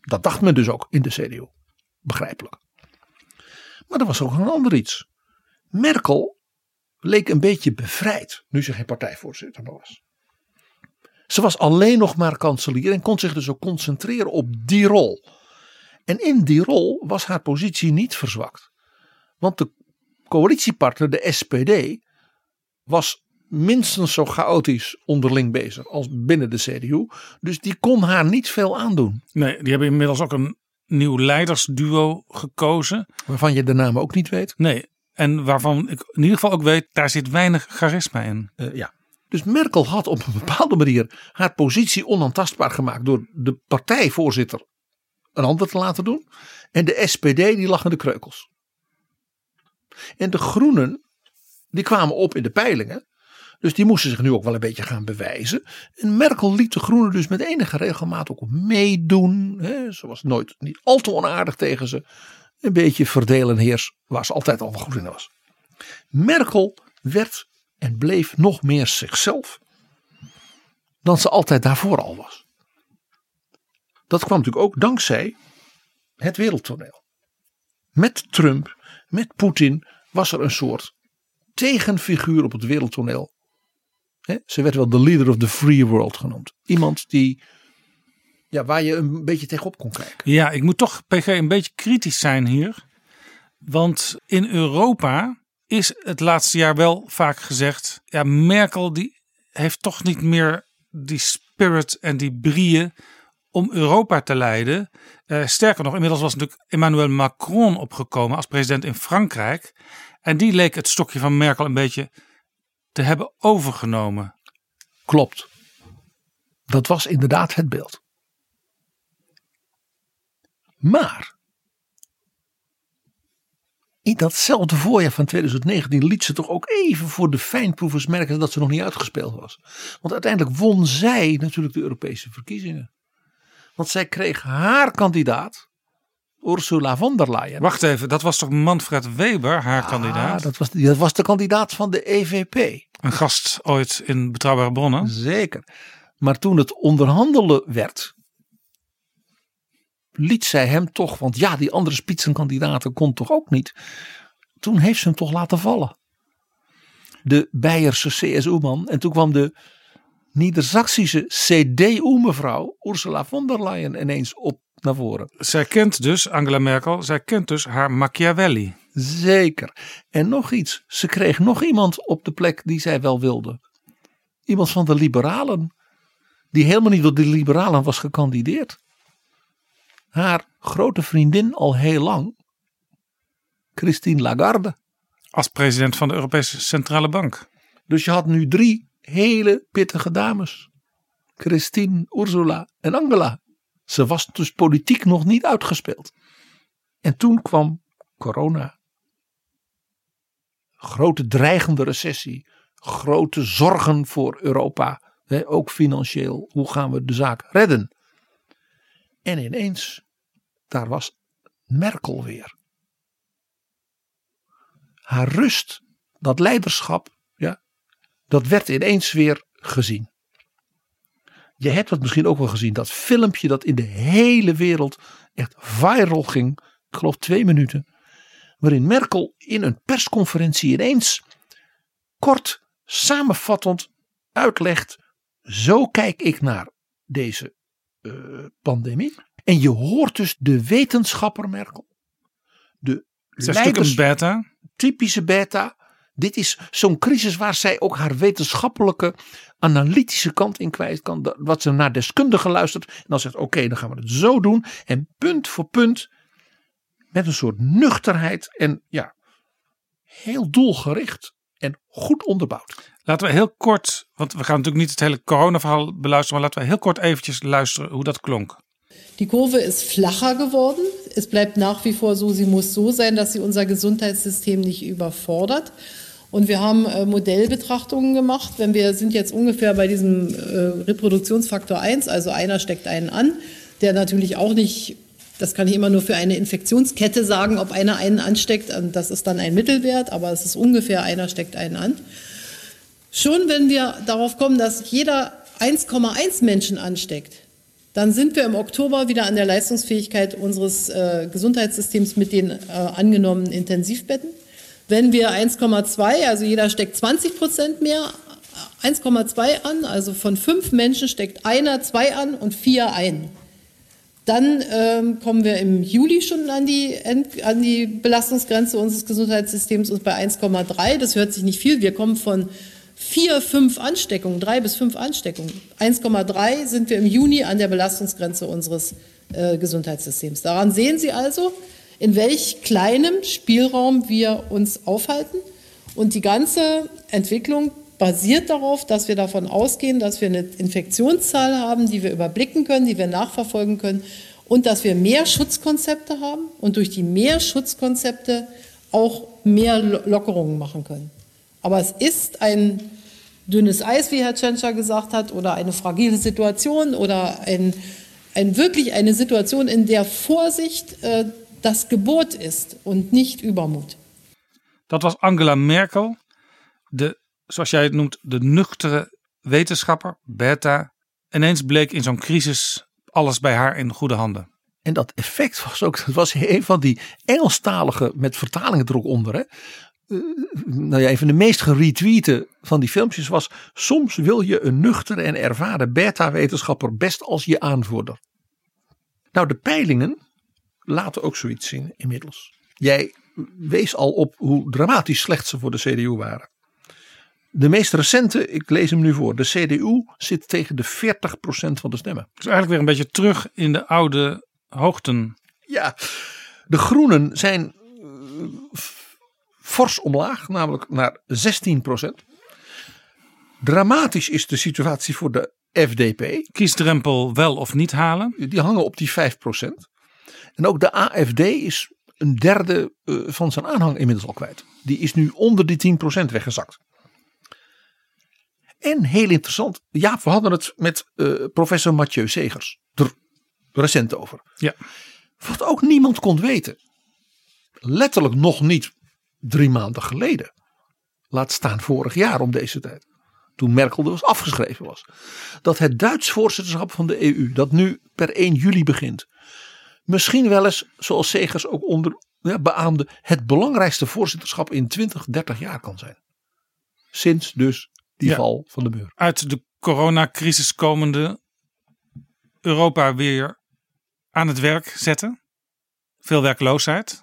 [0.00, 1.46] Dat dacht men dus ook in de CDU.
[2.00, 2.58] Begrijpelijk.
[3.86, 5.08] Maar er was ook een ander iets.
[5.68, 6.37] Merkel
[7.08, 10.02] leek een beetje bevrijd nu ze geen partijvoorzitter was.
[11.26, 15.24] Ze was alleen nog maar kanselier en kon zich dus ook concentreren op die rol.
[16.04, 18.70] En in die rol was haar positie niet verzwakt.
[19.38, 19.70] Want de
[20.28, 22.04] coalitiepartner, de SPD,
[22.84, 27.06] was minstens zo chaotisch onderling bezig als binnen de CDU.
[27.40, 29.22] Dus die kon haar niet veel aandoen.
[29.32, 30.56] Nee, die hebben inmiddels ook een
[30.86, 33.06] nieuw leidersduo gekozen.
[33.26, 34.54] Waarvan je de naam ook niet weet.
[34.56, 34.86] Nee,
[35.18, 38.50] en waarvan ik in ieder geval ook weet, daar zit weinig charisma in.
[38.56, 38.94] Uh, ja.
[39.28, 44.66] Dus Merkel had op een bepaalde manier haar positie onaantastbaar gemaakt door de partijvoorzitter
[45.32, 46.28] een ander te laten doen.
[46.70, 48.50] En de SPD die lag in de kreukels.
[50.16, 51.08] En de groenen
[51.70, 53.06] die kwamen op in de peilingen.
[53.58, 55.62] Dus die moesten zich nu ook wel een beetje gaan bewijzen.
[55.94, 59.58] En Merkel liet de groenen dus met enige regelmaat ook meedoen.
[59.90, 62.04] Ze was nooit niet al te onaardig tegen ze.
[62.60, 65.30] Een beetje verdelen heers waar ze altijd al goed in was.
[66.08, 67.46] Merkel werd
[67.78, 69.58] en bleef nog meer zichzelf
[71.02, 72.46] dan ze altijd daarvoor al was.
[74.06, 75.36] Dat kwam natuurlijk ook dankzij
[76.16, 77.02] het wereldtoneel.
[77.90, 78.76] Met Trump,
[79.08, 80.94] met Poetin was er een soort
[81.54, 83.32] tegenfiguur op het wereldtoneel.
[84.46, 86.52] ze werd wel de leader of the free world genoemd.
[86.64, 87.42] Iemand die,
[88.48, 90.16] ja, waar je een beetje tegenop kon kijken.
[90.24, 92.86] Ja, ik moet toch PG een beetje kritisch zijn hier.
[93.58, 98.00] Want in Europa is het laatste jaar wel vaak gezegd.
[98.04, 99.20] Ja, Merkel die
[99.50, 102.92] heeft toch niet meer die spirit en die brieën
[103.50, 104.90] om Europa te leiden.
[105.26, 109.74] Uh, sterker nog, inmiddels was natuurlijk Emmanuel Macron opgekomen als president in Frankrijk.
[110.20, 112.10] En die leek het stokje van Merkel een beetje
[112.92, 114.34] te hebben overgenomen.
[115.04, 115.48] Klopt.
[116.64, 118.02] Dat was inderdaad het beeld.
[120.78, 121.36] Maar
[124.02, 128.52] in datzelfde voorjaar van 2019 liet ze toch ook even voor de fijnproevers merken dat
[128.52, 129.58] ze nog niet uitgespeeld was.
[130.00, 132.90] Want uiteindelijk won zij natuurlijk de Europese verkiezingen.
[133.74, 135.68] Want zij kreeg haar kandidaat,
[136.42, 137.60] Ursula von der Leyen.
[137.60, 140.42] Wacht even, dat was toch Manfred Weber, haar ah, kandidaat?
[140.42, 142.86] Dat was, dat was de kandidaat van de EVP.
[143.00, 145.08] Een gast ooit in Betrouwbare Bronnen.
[145.08, 145.64] Zeker.
[146.16, 148.14] Maar toen het onderhandelen werd,
[150.18, 153.74] liet zij hem toch, want ja, die andere spitsenkandidaten kon toch ook niet.
[154.60, 155.96] Toen heeft ze hem toch laten vallen.
[157.22, 158.88] De Beierse CSU-man.
[158.88, 159.56] En toen kwam de
[160.32, 165.30] Niedersaksische CDU-mevrouw Ursula von der Leyen ineens op naar voren.
[165.36, 168.74] Zij kent dus, Angela Merkel, zij kent dus haar Machiavelli.
[168.92, 169.76] Zeker.
[170.10, 173.60] En nog iets, ze kreeg nog iemand op de plek die zij wel wilde.
[174.44, 175.74] Iemand van de liberalen.
[176.50, 178.78] Die helemaal niet door de liberalen was gekandideerd.
[180.08, 182.36] Haar grote vriendin al heel lang.
[183.74, 184.76] Christine Lagarde.
[185.30, 187.48] Als president van de Europese Centrale Bank.
[187.86, 190.68] Dus je had nu drie hele pittige dames.
[191.34, 193.40] Christine, Ursula en Angela.
[193.84, 196.12] Ze was dus politiek nog niet uitgespeeld.
[197.00, 197.82] En toen kwam
[198.16, 198.78] corona.
[200.72, 202.46] Grote dreigende recessie.
[202.74, 205.02] Grote zorgen voor Europa.
[205.44, 206.50] Ook financieel.
[206.52, 207.96] Hoe gaan we de zaak redden?
[209.28, 210.02] En ineens,
[210.68, 211.18] daar was
[211.66, 212.54] Merkel weer.
[214.94, 215.82] Haar rust,
[216.18, 217.62] dat leiderschap, ja,
[218.26, 220.10] dat werd ineens weer gezien.
[221.56, 224.98] Je hebt het misschien ook wel gezien, dat filmpje dat in de hele wereld
[225.34, 226.58] echt viral ging.
[226.90, 227.86] Ik geloof twee minuten.
[228.58, 231.22] Waarin Merkel in een persconferentie ineens
[232.18, 233.88] kort samenvattend
[234.32, 234.98] uitlegt.
[235.42, 236.70] Zo kijk ik naar
[237.04, 237.56] deze
[238.62, 239.14] pandemie.
[239.44, 241.86] En je hoort dus de wetenschapper Merkel.
[242.78, 244.44] De leiders, beta.
[244.76, 245.76] Typische beta.
[246.14, 249.14] Dit is zo'n crisis waar zij ook haar wetenschappelijke,
[249.58, 251.34] analytische kant in kwijt kan.
[251.38, 252.84] Wat ze naar deskundigen luistert.
[252.86, 254.64] En dan zegt: Oké, dan gaan we het zo doen.
[254.84, 256.10] En punt voor punt,
[257.10, 259.14] met een soort nuchterheid en ja,
[260.04, 262.74] heel doelgericht en goed onderbouwd.
[263.04, 266.60] Laten we heel kort, want we gaan natuurlijk niet het hele coronaverhaal beluisteren, maar laten
[266.60, 268.56] we heel kort eventjes luisteren hoe dat klonk.
[269.18, 270.84] Die Kurve ist flacher geworden.
[271.14, 274.82] Es bleibt nach wie vor so, sie muss so sein, dass sie unser Gesundheitssystem nicht
[274.82, 275.72] überfordert.
[276.30, 278.54] Und wir haben äh, Modellbetrachtungen gemacht.
[278.58, 283.32] Wenn wir sind jetzt ungefähr bei diesem äh, Reproduktionsfaktor 1, also einer steckt einen an,
[283.80, 284.96] der natürlich auch nicht,
[285.38, 289.26] das kann ich immer nur für eine Infektionskette sagen, ob einer einen ansteckt, das ist
[289.26, 291.94] dann ein Mittelwert, aber es ist ungefähr einer steckt einen an.
[293.10, 297.34] Schon wenn wir darauf kommen, dass jeder 1,1 Menschen ansteckt,
[297.94, 302.56] dann sind wir im Oktober wieder an der Leistungsfähigkeit unseres äh, Gesundheitssystems mit den äh,
[302.68, 304.30] angenommenen Intensivbetten.
[304.88, 308.02] Wenn wir 1,2, also jeder steckt 20 Prozent mehr,
[308.82, 313.30] 1,2 an, also von fünf Menschen steckt einer zwei an und vier ein.
[314.28, 316.94] Dann ähm, kommen wir im Juli schon an die,
[317.42, 320.98] an die Belastungsgrenze unseres Gesundheitssystems und bei 1,3.
[320.98, 321.80] Das hört sich nicht viel.
[321.80, 322.50] Wir kommen von
[322.94, 325.58] vier, fünf Ansteckungen, drei bis fünf Ansteckungen.
[325.80, 328.96] 1,3 sind wir im Juni an der Belastungsgrenze unseres
[329.32, 330.42] äh, Gesundheitssystems.
[330.42, 331.54] Daran sehen Sie also,
[331.98, 335.38] in welch kleinem Spielraum wir uns aufhalten.
[335.94, 341.90] Und die ganze Entwicklung basiert darauf, dass wir davon ausgehen, dass wir eine Infektionszahl haben,
[341.90, 344.04] die wir überblicken können, die wir nachverfolgen können
[344.46, 348.46] und dass wir mehr Schutzkonzepte haben und durch die mehr Schutzkonzepte
[348.92, 351.10] auch mehr Lockerungen machen können.
[351.60, 352.80] Aber es ist ein
[353.46, 357.74] dünnes Eis, wie Herr Tschentscher gesagt hat, oder eine fragile Situation oder ein,
[358.34, 361.26] ein wirklich eine Situation, in der Vorsicht äh,
[361.62, 363.96] das Gebot ist und nicht Übermut.
[364.88, 366.16] Dat was Angela Merkel,
[366.90, 367.14] de,
[367.48, 370.92] zoals jij het noemt, de nuchtere wetenschapper, beta.
[371.30, 374.50] Ineens bleek in zo'n crisis alles bij haar in goede handen.
[374.82, 379.04] En dat effect was ook, dat was een van die Engelstalige met vertalingen er ook
[379.04, 379.34] onder.
[379.34, 379.42] Hè?
[380.06, 380.22] Uh,
[380.64, 384.80] nou ja, een van de meest geretweeten van die filmpjes was: Soms wil je een
[384.80, 388.20] nuchtere en ervaren beta-wetenschapper best als je aanvoerder.
[389.32, 390.18] Nou, de peilingen
[390.80, 392.52] laten ook zoiets zien inmiddels.
[392.74, 393.14] Jij
[393.58, 396.50] wees al op hoe dramatisch slecht ze voor de CDU waren.
[397.50, 399.36] De meest recente, ik lees hem nu voor.
[399.36, 400.88] De CDU zit tegen de 40%
[401.72, 402.28] van de stemmen.
[402.34, 405.36] Dus eigenlijk weer een beetje terug in de oude hoogten.
[405.60, 405.96] Ja,
[406.66, 408.44] de groenen zijn uh,
[409.60, 412.26] fors omlaag, namelijk naar 16%.
[413.60, 416.48] Dramatisch is de situatie voor de FDP.
[416.52, 418.34] Kiesdrempel wel of niet halen.
[418.48, 419.14] Die hangen op die 5%.
[420.54, 424.64] En ook de AFD is een derde uh, van zijn aanhang inmiddels al kwijt.
[424.82, 426.78] Die is nu onder die 10% weggezakt.
[428.78, 433.12] En heel interessant, ja, we hadden het met uh, professor Mathieu Segers er
[433.72, 434.40] recent over.
[434.54, 434.74] Ja.
[435.38, 436.76] Wat ook niemand kon weten.
[437.72, 438.90] Letterlijk nog niet
[439.38, 440.52] drie maanden geleden.
[441.28, 443.06] Laat staan vorig jaar om deze tijd.
[443.54, 445.04] Toen Merkel er was afgeschreven was.
[445.62, 449.26] Dat het Duits voorzitterschap van de EU, dat nu per 1 juli begint.
[450.02, 455.58] Misschien wel eens, zoals Segers ook onder ja, beaamde, het belangrijkste voorzitterschap in 20, 30
[455.58, 456.18] jaar kan zijn.
[457.10, 459.12] Sinds dus die ja, val van de muur.
[459.14, 461.40] Uit de coronacrisis komende
[462.60, 463.60] Europa weer
[464.30, 465.42] aan het werk zetten.
[466.18, 467.22] Veel werkloosheid.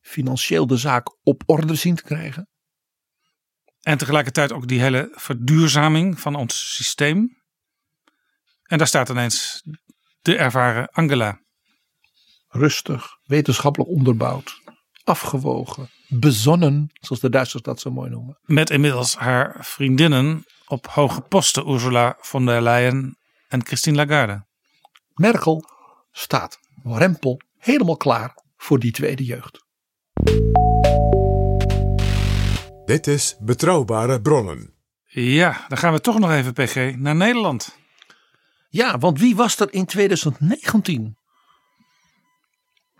[0.00, 2.48] Financieel de zaak op orde zien te krijgen.
[3.80, 7.42] En tegelijkertijd ook die hele verduurzaming van ons systeem.
[8.62, 9.62] En daar staat ineens
[10.20, 11.40] de ervaren Angela.
[12.48, 14.60] Rustig, wetenschappelijk onderbouwd,
[15.04, 18.38] afgewogen, bezonnen, zoals de Duitsers dat zo mooi noemen.
[18.42, 23.18] Met inmiddels haar vriendinnen op hoge posten, Ursula von der Leyen
[23.48, 24.46] en Christine Lagarde.
[25.14, 25.64] Merkel
[26.12, 29.66] staat rempel helemaal klaar voor die tweede jeugd.
[32.84, 34.74] Dit is Betrouwbare Bronnen.
[35.04, 37.78] Ja, dan gaan we toch nog even, PG, naar Nederland.
[38.68, 41.16] Ja, want wie was er in 2019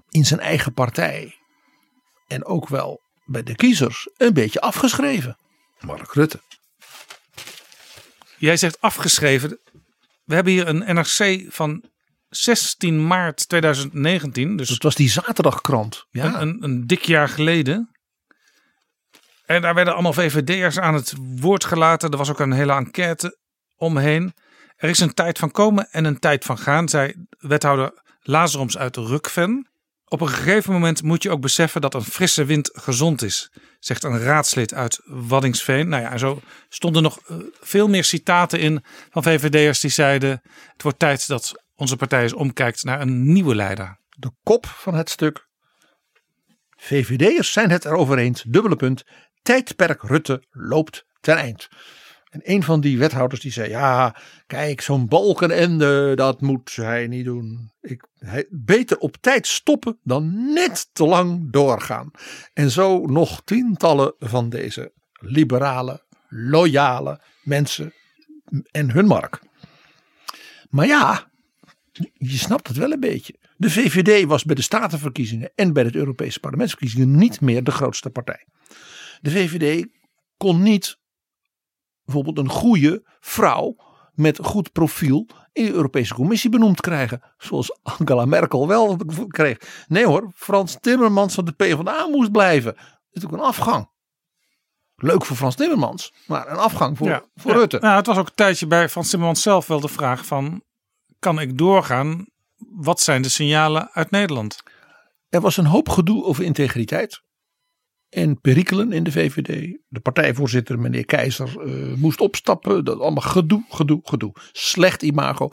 [0.09, 1.38] in zijn eigen partij
[2.29, 5.37] en ook wel bij de kiezers een beetje afgeschreven?
[5.81, 6.41] Mark Rutte.
[8.37, 9.59] Jij zegt afgeschreven.
[10.25, 11.85] We hebben hier een NRC van
[12.29, 14.57] 16 maart 2019.
[14.57, 16.07] Dus Dat was die zaterdagkrant.
[16.11, 17.91] Ja, een, een, een dik jaar geleden.
[19.47, 22.11] En daar werden allemaal VVD'ers aan het woord gelaten.
[22.11, 23.39] Er was ook een hele enquête
[23.77, 24.35] omheen.
[24.77, 28.97] Er is een tijd van komen en een tijd van gaan, zei wethouder Lazaroms uit
[28.97, 29.69] Rukven.
[30.09, 34.05] Op een gegeven moment moet je ook beseffen dat een frisse wind gezond is, zegt
[34.05, 35.89] een raadslid uit Waddingsveen.
[35.89, 40.31] Nou ja, en zo stonden nog eh, veel meer citaten in van VVD'ers die zeiden:
[40.73, 43.99] Het wordt tijd dat onze partij eens omkijkt naar een nieuwe leider.
[44.09, 45.47] de kop van het stuk.
[46.77, 49.05] VVD'ers zijn het erover eens, dubbele punt.
[49.43, 51.69] Tijdperk Rutte loopt ten eind.
[52.39, 54.17] En een van die wethouders die zei: Ja,
[54.47, 57.73] kijk, zo'n balkenende, dat moet hij niet doen.
[57.81, 58.05] Ik,
[58.51, 62.11] beter op tijd stoppen dan net te lang doorgaan.
[62.55, 67.93] En zo nog tientallen van deze liberale, loyale mensen
[68.71, 69.41] en hun mark.
[70.71, 71.31] Maar ja,
[72.13, 73.35] je snapt het wel een beetje.
[73.57, 78.11] De VVD was bij de statenverkiezingen en bij de Europese parlementsverkiezingen niet meer de grootste
[78.11, 78.47] partij.
[79.21, 79.87] De VVD
[80.37, 80.99] kon niet
[82.09, 83.77] bijvoorbeeld een goede vrouw
[84.15, 87.23] met goed profiel in de Europese Commissie benoemd krijgen.
[87.39, 88.97] Zoals Angela Merkel wel
[89.29, 89.85] kreeg.
[89.89, 92.75] Nee hoor, Frans Timmermans van de PvdA moest blijven.
[92.75, 93.91] Dat is natuurlijk een afgang.
[94.97, 97.57] Leuk voor Frans Timmermans, maar een afgang voor, voor Ja.
[97.57, 97.79] Rutte.
[97.79, 100.63] Nou, het was ook een tijdje bij Frans Timmermans zelf wel de vraag van...
[101.19, 102.27] kan ik doorgaan?
[102.57, 104.63] Wat zijn de signalen uit Nederland?
[105.29, 107.23] Er was een hoop gedoe over integriteit.
[108.09, 109.79] En perikelen in de VVD.
[109.89, 112.85] De partijvoorzitter, meneer Keizer, eh, moest opstappen.
[112.85, 114.33] Dat allemaal gedoe, gedoe, gedoe.
[114.53, 115.51] Slecht imago.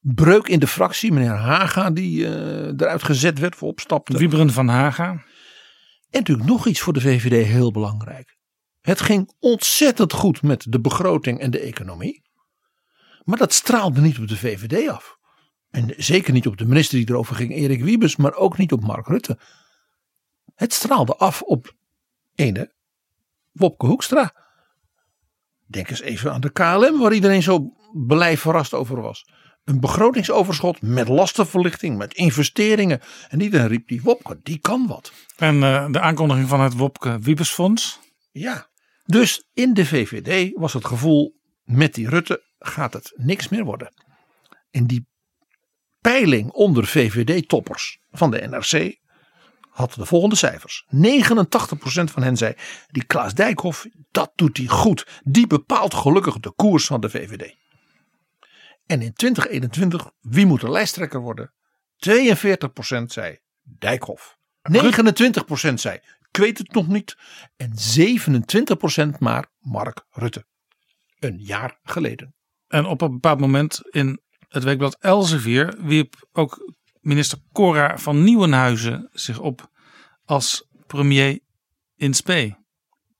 [0.00, 1.12] Breuk in de fractie.
[1.12, 4.18] Meneer Haga, die eh, eruit gezet werd voor opstapte.
[4.18, 5.10] Wieberen van Haga.
[6.10, 8.36] En natuurlijk nog iets voor de VVD heel belangrijk.
[8.80, 12.22] Het ging ontzettend goed met de begroting en de economie.
[13.24, 15.16] Maar dat straalde niet op de VVD af.
[15.70, 18.82] En zeker niet op de minister die erover ging, Erik Wiebes, maar ook niet op
[18.82, 19.38] Mark Rutte.
[20.58, 21.74] Het straalde af op
[22.34, 22.72] ene
[23.52, 24.34] Wopke Hoekstra.
[25.66, 29.28] Denk eens even aan de KLM, waar iedereen zo blij verrast over was.
[29.64, 33.00] Een begrotingsoverschot met lastenverlichting, met investeringen.
[33.28, 35.12] En iedereen riep die Wopke, die kan wat.
[35.36, 38.00] En eh, de aankondiging van het Wopke Wiebesfonds.
[38.30, 38.66] Ja.
[39.04, 43.92] Dus in de VVD was het gevoel, met die Rutte gaat het niks meer worden.
[44.70, 45.08] En die
[46.00, 48.98] peiling onder VVD-toppers van de NRC
[49.78, 50.84] had de volgende cijfers.
[50.84, 50.88] 89%
[52.04, 52.54] van hen zei,
[52.86, 55.06] die Klaas Dijkhoff, dat doet hij goed.
[55.24, 57.56] Die bepaalt gelukkig de koers van de VVD.
[58.86, 61.52] En in 2021, wie moet de lijsttrekker worden?
[62.08, 64.36] 42% zei Dijkhoff.
[64.72, 65.98] 29% zei,
[66.30, 67.16] ik weet het nog niet.
[67.56, 67.72] En
[69.16, 70.46] 27% maar Mark Rutte.
[71.18, 72.34] Een jaar geleden.
[72.66, 76.74] En op een bepaald moment in het weekblad Elsevier wierp ook
[77.08, 79.70] minister Cora van Nieuwenhuizen zich op
[80.24, 81.38] als premier
[81.96, 82.56] in spe.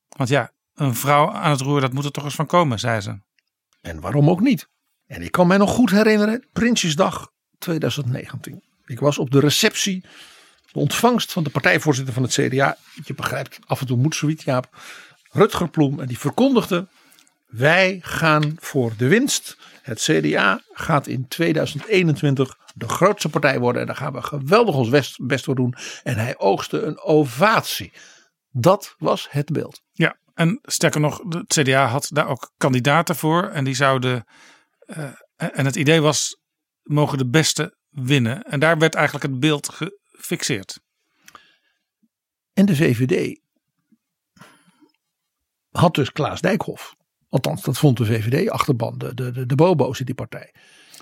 [0.08, 3.00] Want ja, een vrouw aan het roer, dat moet er toch eens van komen, zei
[3.00, 3.20] ze.
[3.80, 4.68] En waarom ook niet?
[5.06, 8.62] En ik kan mij nog goed herinneren, Prinsjesdag 2019.
[8.84, 10.04] Ik was op de receptie,
[10.72, 12.76] de ontvangst van de partijvoorzitter van het CDA.
[13.04, 14.82] Je begrijpt, af en toe moet zoiets, Jaap.
[15.30, 16.88] Rutger Ploem, en die verkondigde:
[17.48, 19.56] Wij gaan voor de winst.
[19.82, 23.80] Het CDA gaat in 2021 de grootste partij worden.
[23.80, 24.88] En daar gaan we geweldig ons
[25.18, 25.74] best, voor doen.
[26.02, 27.92] En hij oogste een ovatie.
[28.50, 29.82] Dat was het beeld.
[29.92, 33.48] Ja, en sterker nog, het CDA had daar ook kandidaten voor.
[33.48, 34.24] En die zouden.
[34.78, 36.40] eh, en het idee was:
[36.82, 38.42] mogen de beste winnen.
[38.42, 40.80] En daar werd eigenlijk het beeld gefixeerd.
[42.52, 43.40] En de VVD
[45.70, 46.96] had dus Klaas Dijkhoff.
[47.28, 50.54] Althans, dat vond de VVD-achterban, de, de, de, de bobo's in die partij.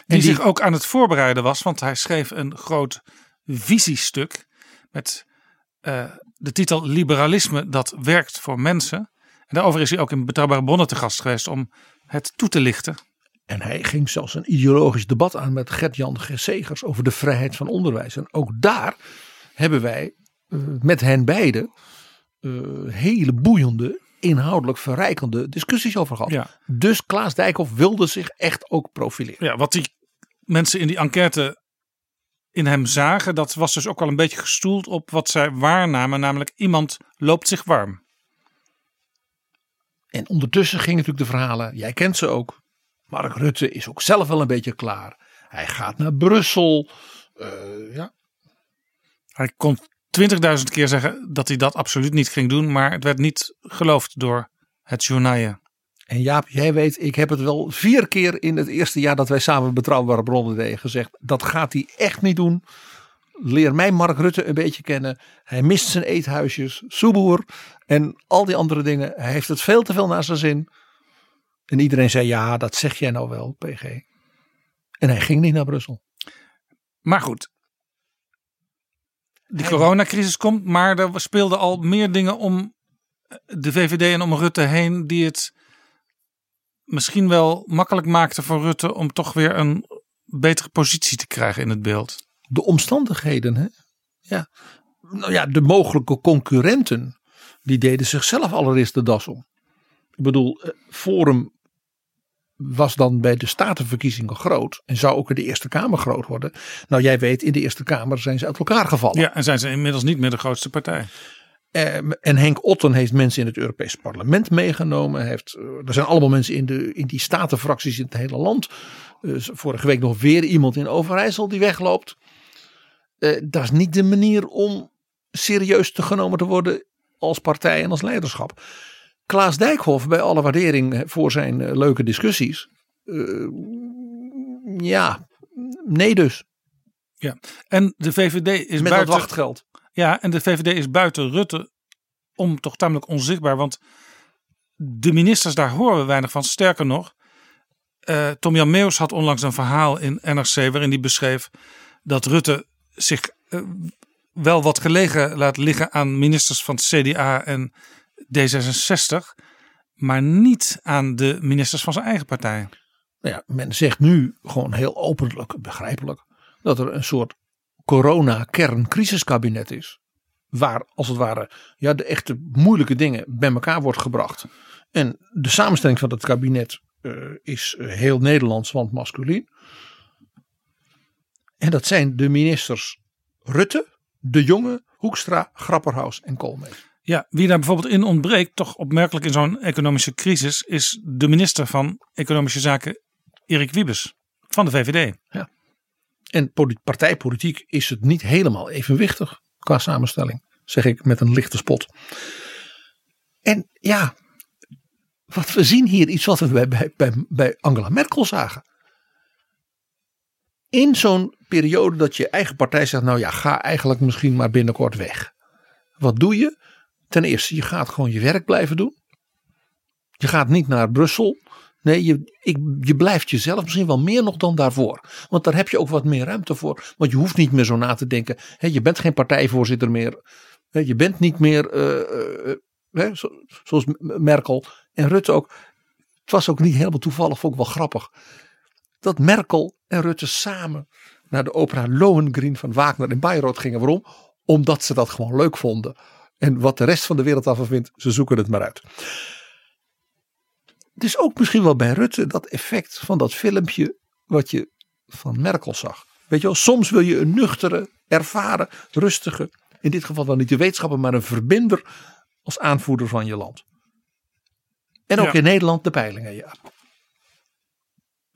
[0.07, 3.03] Die, zich ook aan het voorbereiden was, want hij schreef een groot
[3.45, 4.47] visiestuk
[4.91, 5.27] met
[5.81, 8.99] eh, de titel Liberalisme dat werkt voor mensen.
[9.47, 11.71] En daarover is hij ook in Betrouwbare Bronnen te gast geweest om
[12.07, 12.95] het toe te lichten.
[13.45, 17.69] En hij ging zelfs een ideologisch debat aan met Gert-Jan Segers over de vrijheid van
[17.69, 18.17] onderwijs.
[18.17, 18.97] En ook daar
[19.55, 20.15] hebben wij
[20.49, 21.73] uh, met hen beiden
[22.41, 26.33] uh, hele boeiende, inhoudelijk verrijkende discussies over gehad.
[26.33, 26.51] Ja.
[26.67, 29.47] Dus Klaas Dijkhoff wilde zich echt ook profileren.
[29.47, 29.87] Ja, wat hij
[30.41, 31.63] mensen in die enquête
[32.51, 36.21] in hem zagen, dat was dus ook wel een beetje gestoeld op wat zij waarnamen,
[36.21, 38.05] namelijk iemand loopt zich warm.
[40.07, 42.63] En ondertussen gingen natuurlijk de verhalen, jij kent ze ook.
[43.05, 45.17] Mark Rutte is ook zelf wel een beetje klaar.
[45.49, 46.91] Hij gaat naar Brussel.
[47.37, 48.13] Uh, ja.
[49.27, 49.79] Hij kon
[50.21, 54.21] 20.000 keer zeggen dat hij dat absoluut niet ging doen, maar het werd niet geloofd
[54.21, 54.49] door
[54.83, 55.59] het journaal.
[56.07, 59.29] En Jaap, jij weet, ik heb het wel vier keer in het eerste jaar dat
[59.29, 61.19] wij samen betrouwbare bronnen deden gezegd.
[61.21, 62.65] Dat gaat hij echt niet doen.
[63.33, 65.19] Leer mij Mark Rutte een beetje kennen.
[65.45, 67.45] Hij mist zijn eethuisjes, Soeboer
[67.87, 69.13] en al die andere dingen.
[69.17, 70.69] Hij heeft het veel te veel naar zijn zin.
[71.67, 73.83] En iedereen zei ja, dat zeg jij nou wel, PG.
[74.99, 76.03] En hij ging niet naar Brussel.
[77.01, 77.51] Maar goed,
[79.47, 82.75] die coronacrisis komt, maar er speelden al meer dingen om
[83.45, 85.53] de VVD en om Rutte heen die het
[86.85, 89.85] misschien wel makkelijk maakte voor Rutte om toch weer een
[90.25, 92.17] betere positie te krijgen in het beeld.
[92.41, 93.67] De omstandigheden, hè?
[94.21, 94.49] Ja.
[95.01, 97.21] Nou ja, de mogelijke concurrenten,
[97.63, 99.47] die deden zichzelf allereerst de das om.
[100.11, 101.56] Ik bedoel, eh, Forum
[102.57, 106.53] was dan bij de statenverkiezingen groot en zou ook in de Eerste Kamer groot worden.
[106.89, 109.21] Nou, jij weet, in de Eerste Kamer zijn ze uit elkaar gevallen.
[109.21, 111.07] Ja, en zijn ze inmiddels niet meer de grootste partij.
[111.71, 115.27] Ehm, en Henk Otten heeft mensen in het Europees Parlement meegenomen.
[115.27, 118.69] Heeft, eh, er zijn allemaal mensen in, de, in die statenfracties in het hele land.
[119.21, 122.17] Dus vorige week nog weer iemand in Overijssel die wegloopt.
[123.19, 124.91] Uh, dat is niet de manier om
[125.31, 126.85] serieus te genomen te worden
[127.19, 128.61] als partij en als leiderschap.
[129.27, 132.69] Klaas Dijkhoff, bij alle waardering voor zijn leuke discussies.
[134.79, 135.29] ja,
[135.85, 136.45] nee dus.
[137.15, 137.37] Ja,
[137.69, 139.15] en de VVD is Met buiten...
[139.15, 139.65] wachtgeld.
[139.93, 141.71] Ja, en de VVD is buiten Rutte
[142.35, 143.57] om toch tamelijk onzichtbaar.
[143.57, 143.79] Want
[144.75, 146.45] de ministers, daar horen we weinig van.
[146.45, 147.15] Sterker nog,
[148.11, 151.51] uh, Tom-Jan Meus had onlangs een verhaal in NRC waarin hij beschreef
[152.03, 153.61] dat Rutte zich uh,
[154.33, 157.73] wel wat gelegen laat liggen aan ministers van het CDA en
[158.39, 159.19] D66,
[159.95, 162.69] maar niet aan de ministers van zijn eigen partij.
[163.21, 166.25] Nou ja, men zegt nu gewoon heel openlijk, begrijpelijk,
[166.63, 167.35] dat er een soort
[167.85, 170.01] corona-kerncrisiskabinet is.
[170.49, 174.47] Waar als het ware ja, de echte moeilijke dingen bij elkaar wordt gebracht.
[174.91, 179.49] En de samenstelling van het kabinet uh, is heel Nederlands, want masculien.
[181.59, 183.01] En dat zijn de ministers
[183.43, 183.87] Rutte,
[184.19, 186.87] De Jonge, Hoekstra, Grapperhaus en Koolmees.
[187.07, 191.67] Ja, wie daar bijvoorbeeld in ontbreekt, toch opmerkelijk in zo'n economische crisis, is de minister
[191.67, 193.01] van Economische Zaken,
[193.45, 195.17] Erik Wiebes, van de VVD.
[195.29, 195.49] Ja.
[196.31, 196.53] En
[196.85, 201.87] partijpolitiek is het niet helemaal evenwichtig qua samenstelling, zeg ik met een lichte spot.
[203.41, 204.15] En ja,
[205.27, 208.63] wat we zien hier iets wat we bij, bij, Angela Merkel zagen.
[210.69, 214.95] In zo'n periode dat je eigen partij zegt, nou ja, ga eigenlijk misschien maar binnenkort
[214.95, 215.33] weg.
[215.97, 216.65] Wat doe je?
[217.09, 218.95] Ten eerste, je gaat gewoon je werk blijven doen.
[220.13, 221.37] Je gaat niet naar Brussel.
[221.83, 225.01] Nee, je, ik, je blijft jezelf misschien wel meer nog dan daarvoor.
[225.29, 226.95] Want daar heb je ook wat meer ruimte voor.
[226.97, 228.37] Want je hoeft niet meer zo na te denken.
[228.59, 230.23] Je bent geen partijvoorzitter meer.
[230.71, 232.55] Je bent niet meer uh, uh,
[232.91, 233.11] hè,
[233.65, 235.53] zoals Merkel en Rutte ook.
[236.21, 238.11] Het was ook niet helemaal toevallig, ik wel grappig.
[239.01, 240.89] Dat Merkel en Rutte samen
[241.29, 243.79] naar de opera Lohengrin van Wagner in Bayreuth gingen.
[243.79, 244.05] Waarom?
[244.45, 245.97] Omdat ze dat gewoon leuk vonden.
[246.39, 248.83] En wat de rest van de wereld daarvan vindt, ze zoeken het maar uit.
[250.95, 254.71] Het is ook misschien wel bij Rutte dat effect van dat filmpje wat je
[255.07, 256.07] van Merkel zag.
[256.29, 259.51] Weet je wel, soms wil je een nuchtere, ervaren, rustige,
[259.81, 261.83] in dit geval dan niet de wetenschapper, maar een verbinder
[262.43, 263.65] als aanvoerder van je land.
[265.07, 265.33] En ook Ja.
[265.33, 266.55] in Nederland de peilingen, ja.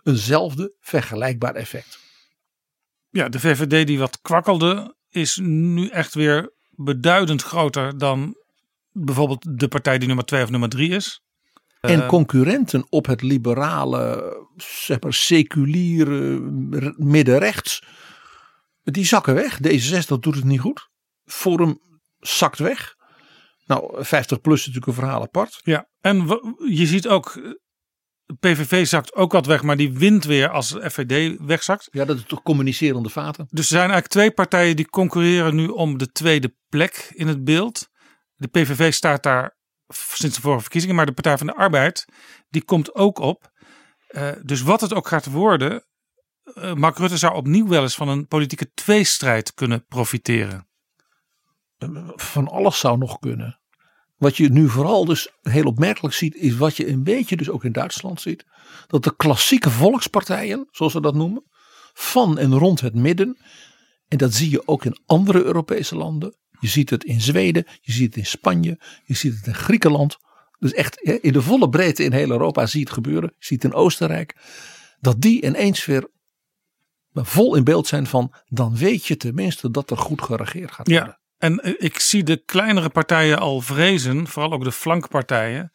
[0.03, 1.99] Eenzelfde vergelijkbaar effect.
[3.11, 6.53] Ja, de VVD die wat kwakkelde, is nu echt weer
[6.85, 8.36] beduidend groter dan
[8.93, 11.23] bijvoorbeeld de partij die nummer 2 of nummer 3 is.
[11.81, 16.40] En Eh, concurrenten op het liberale, zeg maar seculiere
[16.97, 17.82] middenrechts,
[18.82, 19.59] die zakken weg.
[19.62, 20.89] D66 doet het niet goed.
[21.24, 21.78] Forum
[22.19, 22.94] zakt weg.
[23.66, 25.61] Nou, 50 plus is natuurlijk een verhaal apart.
[25.62, 26.16] Ja, en
[26.69, 27.51] je ziet ook, eh,
[28.40, 31.89] PVV zakt ook wat weg, maar die wint weer als de FVD wegzakt.
[31.90, 33.47] Ja, dat is toch communicerende vaten.
[33.51, 37.44] Dus er zijn eigenlijk twee partijen die concurreren nu om de tweede plek in het
[37.44, 37.89] beeld.
[38.35, 39.57] De PVV staat daar
[39.89, 42.05] sinds de vorige verkiezingen, maar de Partij van de Arbeid
[42.48, 43.51] die komt ook op.
[44.07, 45.85] Eh, dus wat het ook gaat worden,
[46.43, 50.69] eh, Mark Rutte zou opnieuw wel eens van een politieke tweestrijd kunnen profiteren.
[52.15, 53.60] Van alles zou nog kunnen.
[54.21, 57.65] Wat je nu vooral dus heel opmerkelijk ziet, is wat je een beetje dus ook
[57.65, 58.45] in Duitsland ziet.
[58.87, 61.45] Dat de klassieke volkspartijen, zoals ze dat noemen,
[61.93, 63.39] van en rond het midden.
[64.09, 66.37] En dat zie je ook in andere Europese landen.
[66.59, 70.17] Je ziet het in Zweden, je ziet het in Spanje, je ziet het in Griekenland.
[70.59, 73.33] Dus echt in de volle breedte in heel Europa zie je het gebeuren.
[73.39, 74.37] Je ziet het in Oostenrijk.
[75.01, 76.09] Dat die ineens weer
[77.13, 81.07] vol in beeld zijn van dan weet je tenminste dat er goed geregeerd gaat worden.
[81.07, 85.73] Ja, en eh, ik zie de kleinere partijen al vrezen, vooral ook de flankpartijen.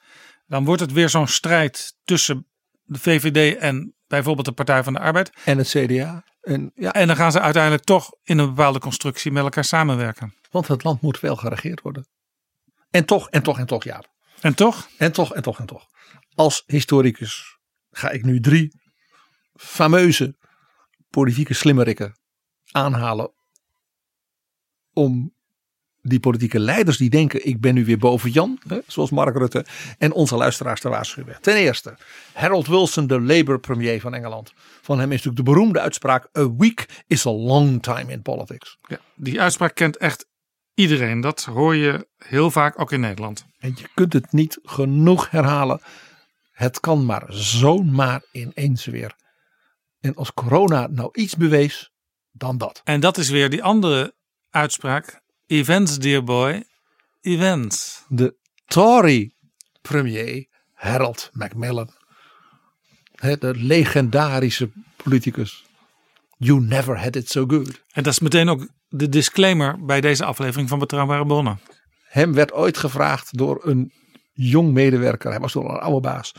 [0.48, 2.48] Dan wordt het weer zo'n strijd tussen
[2.84, 5.32] de VVD en bijvoorbeeld de Partij van de Arbeid.
[5.46, 6.24] En het CDA.
[6.42, 6.94] En, ja.
[6.94, 10.34] en dan gaan ze uiteindelijk toch in een bepaalde constructie met elkaar samenwerken.
[10.50, 12.08] Want het land moet wel geregeerd worden.
[12.90, 14.04] En toch, en toch, en toch, ja.
[14.42, 14.90] En toch?
[14.98, 15.88] En toch, en toch, en toch.
[16.36, 17.58] Als historicus
[17.92, 18.80] ga ik nu drie
[19.54, 20.38] fameuze
[21.10, 22.20] politieke slimmerikken
[22.72, 23.32] aanhalen.
[24.94, 25.35] Om
[26.08, 29.66] die politieke leiders die denken ik ben nu weer boven Jan, hè, zoals Mark Rutte,
[29.98, 31.38] en onze luisteraars te waarschuwen.
[31.42, 31.98] Ten eerste,
[32.34, 34.54] Harold Wilson, de Labour premier van Engeland.
[34.82, 38.78] Van hem is natuurlijk de beroemde uitspraak, a week is a long time in politics.
[38.88, 40.26] Ja, die uitspraak kent echt
[40.74, 41.22] iedereen.
[41.22, 43.46] Dat hoor je heel vaak ook in Nederland.
[43.58, 45.82] En je kunt het niet genoeg herhalen.
[46.52, 49.16] Het kan maar zomaar ineens weer.
[50.00, 51.92] En als corona nou iets bewees,
[52.32, 52.82] dan dat.
[52.84, 54.16] En dat is weer die andere
[54.50, 55.24] uitspraak.
[55.48, 56.64] Events, dear boy.
[57.22, 58.06] Events.
[58.08, 58.36] De
[58.66, 59.34] Tory
[59.82, 61.90] premier Harold Macmillan.
[63.16, 65.66] De legendarische politicus.
[66.38, 67.84] You never had it so good.
[67.92, 71.60] En dat is meteen ook de disclaimer bij deze aflevering van Betrouwbare Bronnen.
[72.04, 73.92] Hem werd ooit gevraagd door een
[74.34, 75.30] jong medewerker.
[75.30, 76.34] Hij was door een oude baas.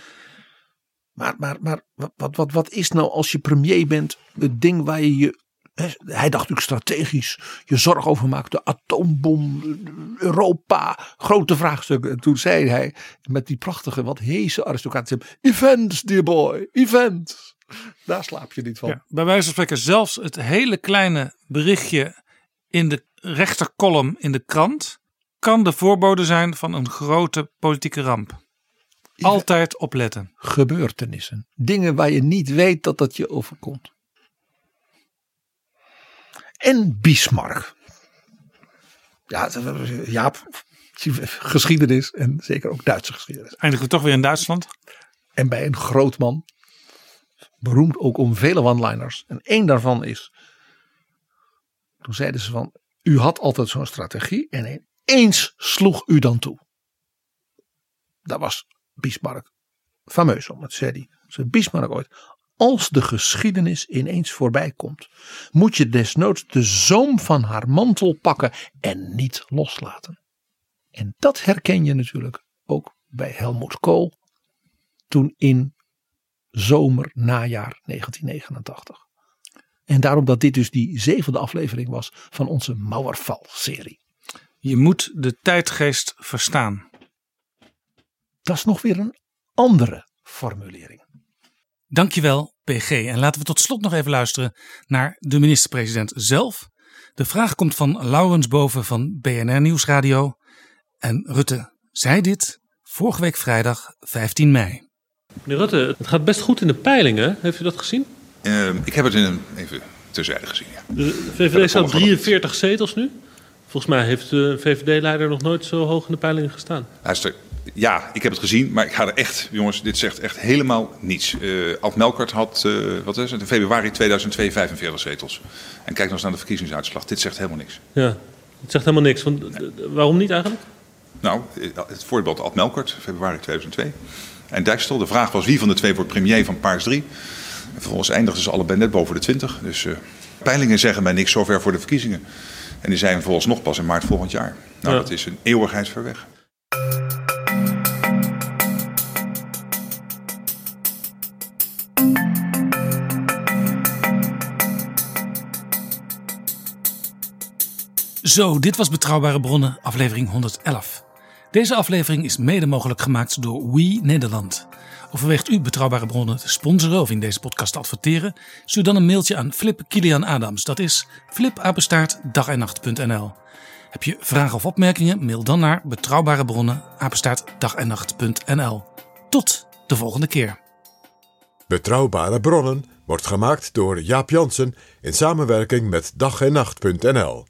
[1.12, 5.00] Maar, maar, maar wat, wat, wat is nou als je premier bent het ding waar
[5.00, 5.44] je je
[6.04, 8.50] hij dacht natuurlijk strategisch je zorg over maakt.
[8.50, 9.62] De atoombom,
[10.18, 12.10] Europa, grote vraagstukken.
[12.10, 17.56] En toen zei hij met die prachtige, wat heese aristocratische Events, dear boy, events.
[18.04, 18.88] Daar slaap je niet van.
[18.88, 22.22] Ja, bij wijze van spreken zelfs het hele kleine berichtje
[22.68, 24.98] in de rechterkolom in de krant
[25.38, 28.44] kan de voorbode zijn van een grote politieke ramp.
[29.16, 30.32] Altijd opletten.
[30.34, 31.46] Gebeurtenissen.
[31.54, 33.92] Dingen waar je niet weet dat dat je overkomt.
[36.66, 37.74] En Bismarck.
[39.26, 39.50] Ja,
[40.06, 40.46] Jaap,
[41.28, 43.54] geschiedenis en zeker ook Duitse geschiedenis.
[43.54, 44.66] Eindigen we toch weer in Duitsland?
[45.34, 46.44] En bij een groot man.
[47.58, 49.24] Beroemd ook om vele one-liners.
[49.26, 50.32] En één daarvan is.
[52.00, 52.74] Toen zeiden ze van.
[53.02, 54.48] U had altijd zo'n strategie.
[54.50, 56.58] En ineens sloeg u dan toe.
[58.22, 59.52] Dat was Bismarck
[60.04, 60.62] fameus om.
[60.62, 61.10] Het zei hij.
[61.26, 62.08] Ze Bismarck ooit.
[62.56, 65.08] Als de geschiedenis ineens voorbij komt,
[65.50, 70.20] moet je desnoods de zoom van haar mantel pakken en niet loslaten.
[70.90, 74.12] En dat herken je natuurlijk ook bij Helmut Kool
[75.08, 75.74] toen in
[76.50, 78.98] zomer, najaar 1989.
[79.84, 84.00] En daarom dat dit dus die zevende aflevering was van onze Mauerfall-serie.
[84.58, 86.88] Je moet de tijdgeest verstaan.
[88.42, 89.18] Dat is nog weer een
[89.54, 91.05] andere formulering.
[91.88, 92.90] Dankjewel, PG.
[92.90, 94.52] En laten we tot slot nog even luisteren
[94.86, 96.68] naar de minister-president zelf.
[97.14, 100.32] De vraag komt van Laurens Boven van BNR Nieuwsradio.
[100.98, 104.88] En Rutte zei dit vorige week vrijdag 15 mei.
[105.42, 107.36] Meneer Rutte, het gaat best goed in de peilingen.
[107.40, 108.04] Heeft u dat gezien?
[108.42, 109.80] Uh, ik heb het in een, even
[110.10, 110.94] terzijde gezien, ja.
[110.94, 113.10] De VVD staat 43 zetels nu.
[113.66, 116.86] Volgens mij heeft de VVD-leider nog nooit zo hoog in de peilingen gestaan.
[117.02, 117.34] Luister,
[117.74, 120.90] ja, ik heb het gezien, maar ik ga er echt, jongens, dit zegt echt helemaal
[121.00, 121.36] niets.
[121.40, 125.40] Uh, Ad Melkert had, uh, wat is het, in februari 2002 45 zetels.
[125.84, 127.04] En kijk nog eens naar de verkiezingsuitslag.
[127.04, 127.80] Dit zegt helemaal niks.
[127.92, 128.16] Ja,
[128.60, 129.22] het zegt helemaal niks.
[129.22, 129.44] Want,
[129.92, 130.62] waarom niet eigenlijk?
[131.20, 131.40] Nou,
[131.88, 133.92] het voorbeeld Ad Melkert, februari 2002.
[134.48, 137.04] En Dijkstel, de vraag was wie van de twee wordt premier van Paars 3.
[137.74, 139.58] En vervolgens eindigden ze allebei net boven de 20.
[139.62, 139.92] Dus uh,
[140.42, 142.22] peilingen zeggen mij niks zover voor de verkiezingen.
[142.80, 144.56] En die zijn volgens nog pas in maart volgend jaar.
[144.80, 145.00] Nou, ja.
[145.00, 146.26] dat is een eeuwigheid ver weg.
[158.26, 161.04] Zo, dit was Betrouwbare Bronnen, aflevering 111.
[161.50, 164.66] Deze aflevering is mede mogelijk gemaakt door We Nederland.
[165.12, 168.32] Overweegt u Betrouwbare Bronnen te sponsoren of in deze podcast te adverteren?
[168.64, 170.64] Stuur dan een mailtje aan Flip Kilian Adams.
[170.64, 173.32] Dat is flipapenstaartdagennacht.nl.
[173.90, 175.24] Heb je vragen of opmerkingen?
[175.24, 176.82] Mail dan naar Betrouwbare.
[179.28, 180.60] Tot de volgende keer.
[181.68, 187.46] Betrouwbare Bronnen wordt gemaakt door Jaap Jansen in samenwerking met dag en nacht.nl.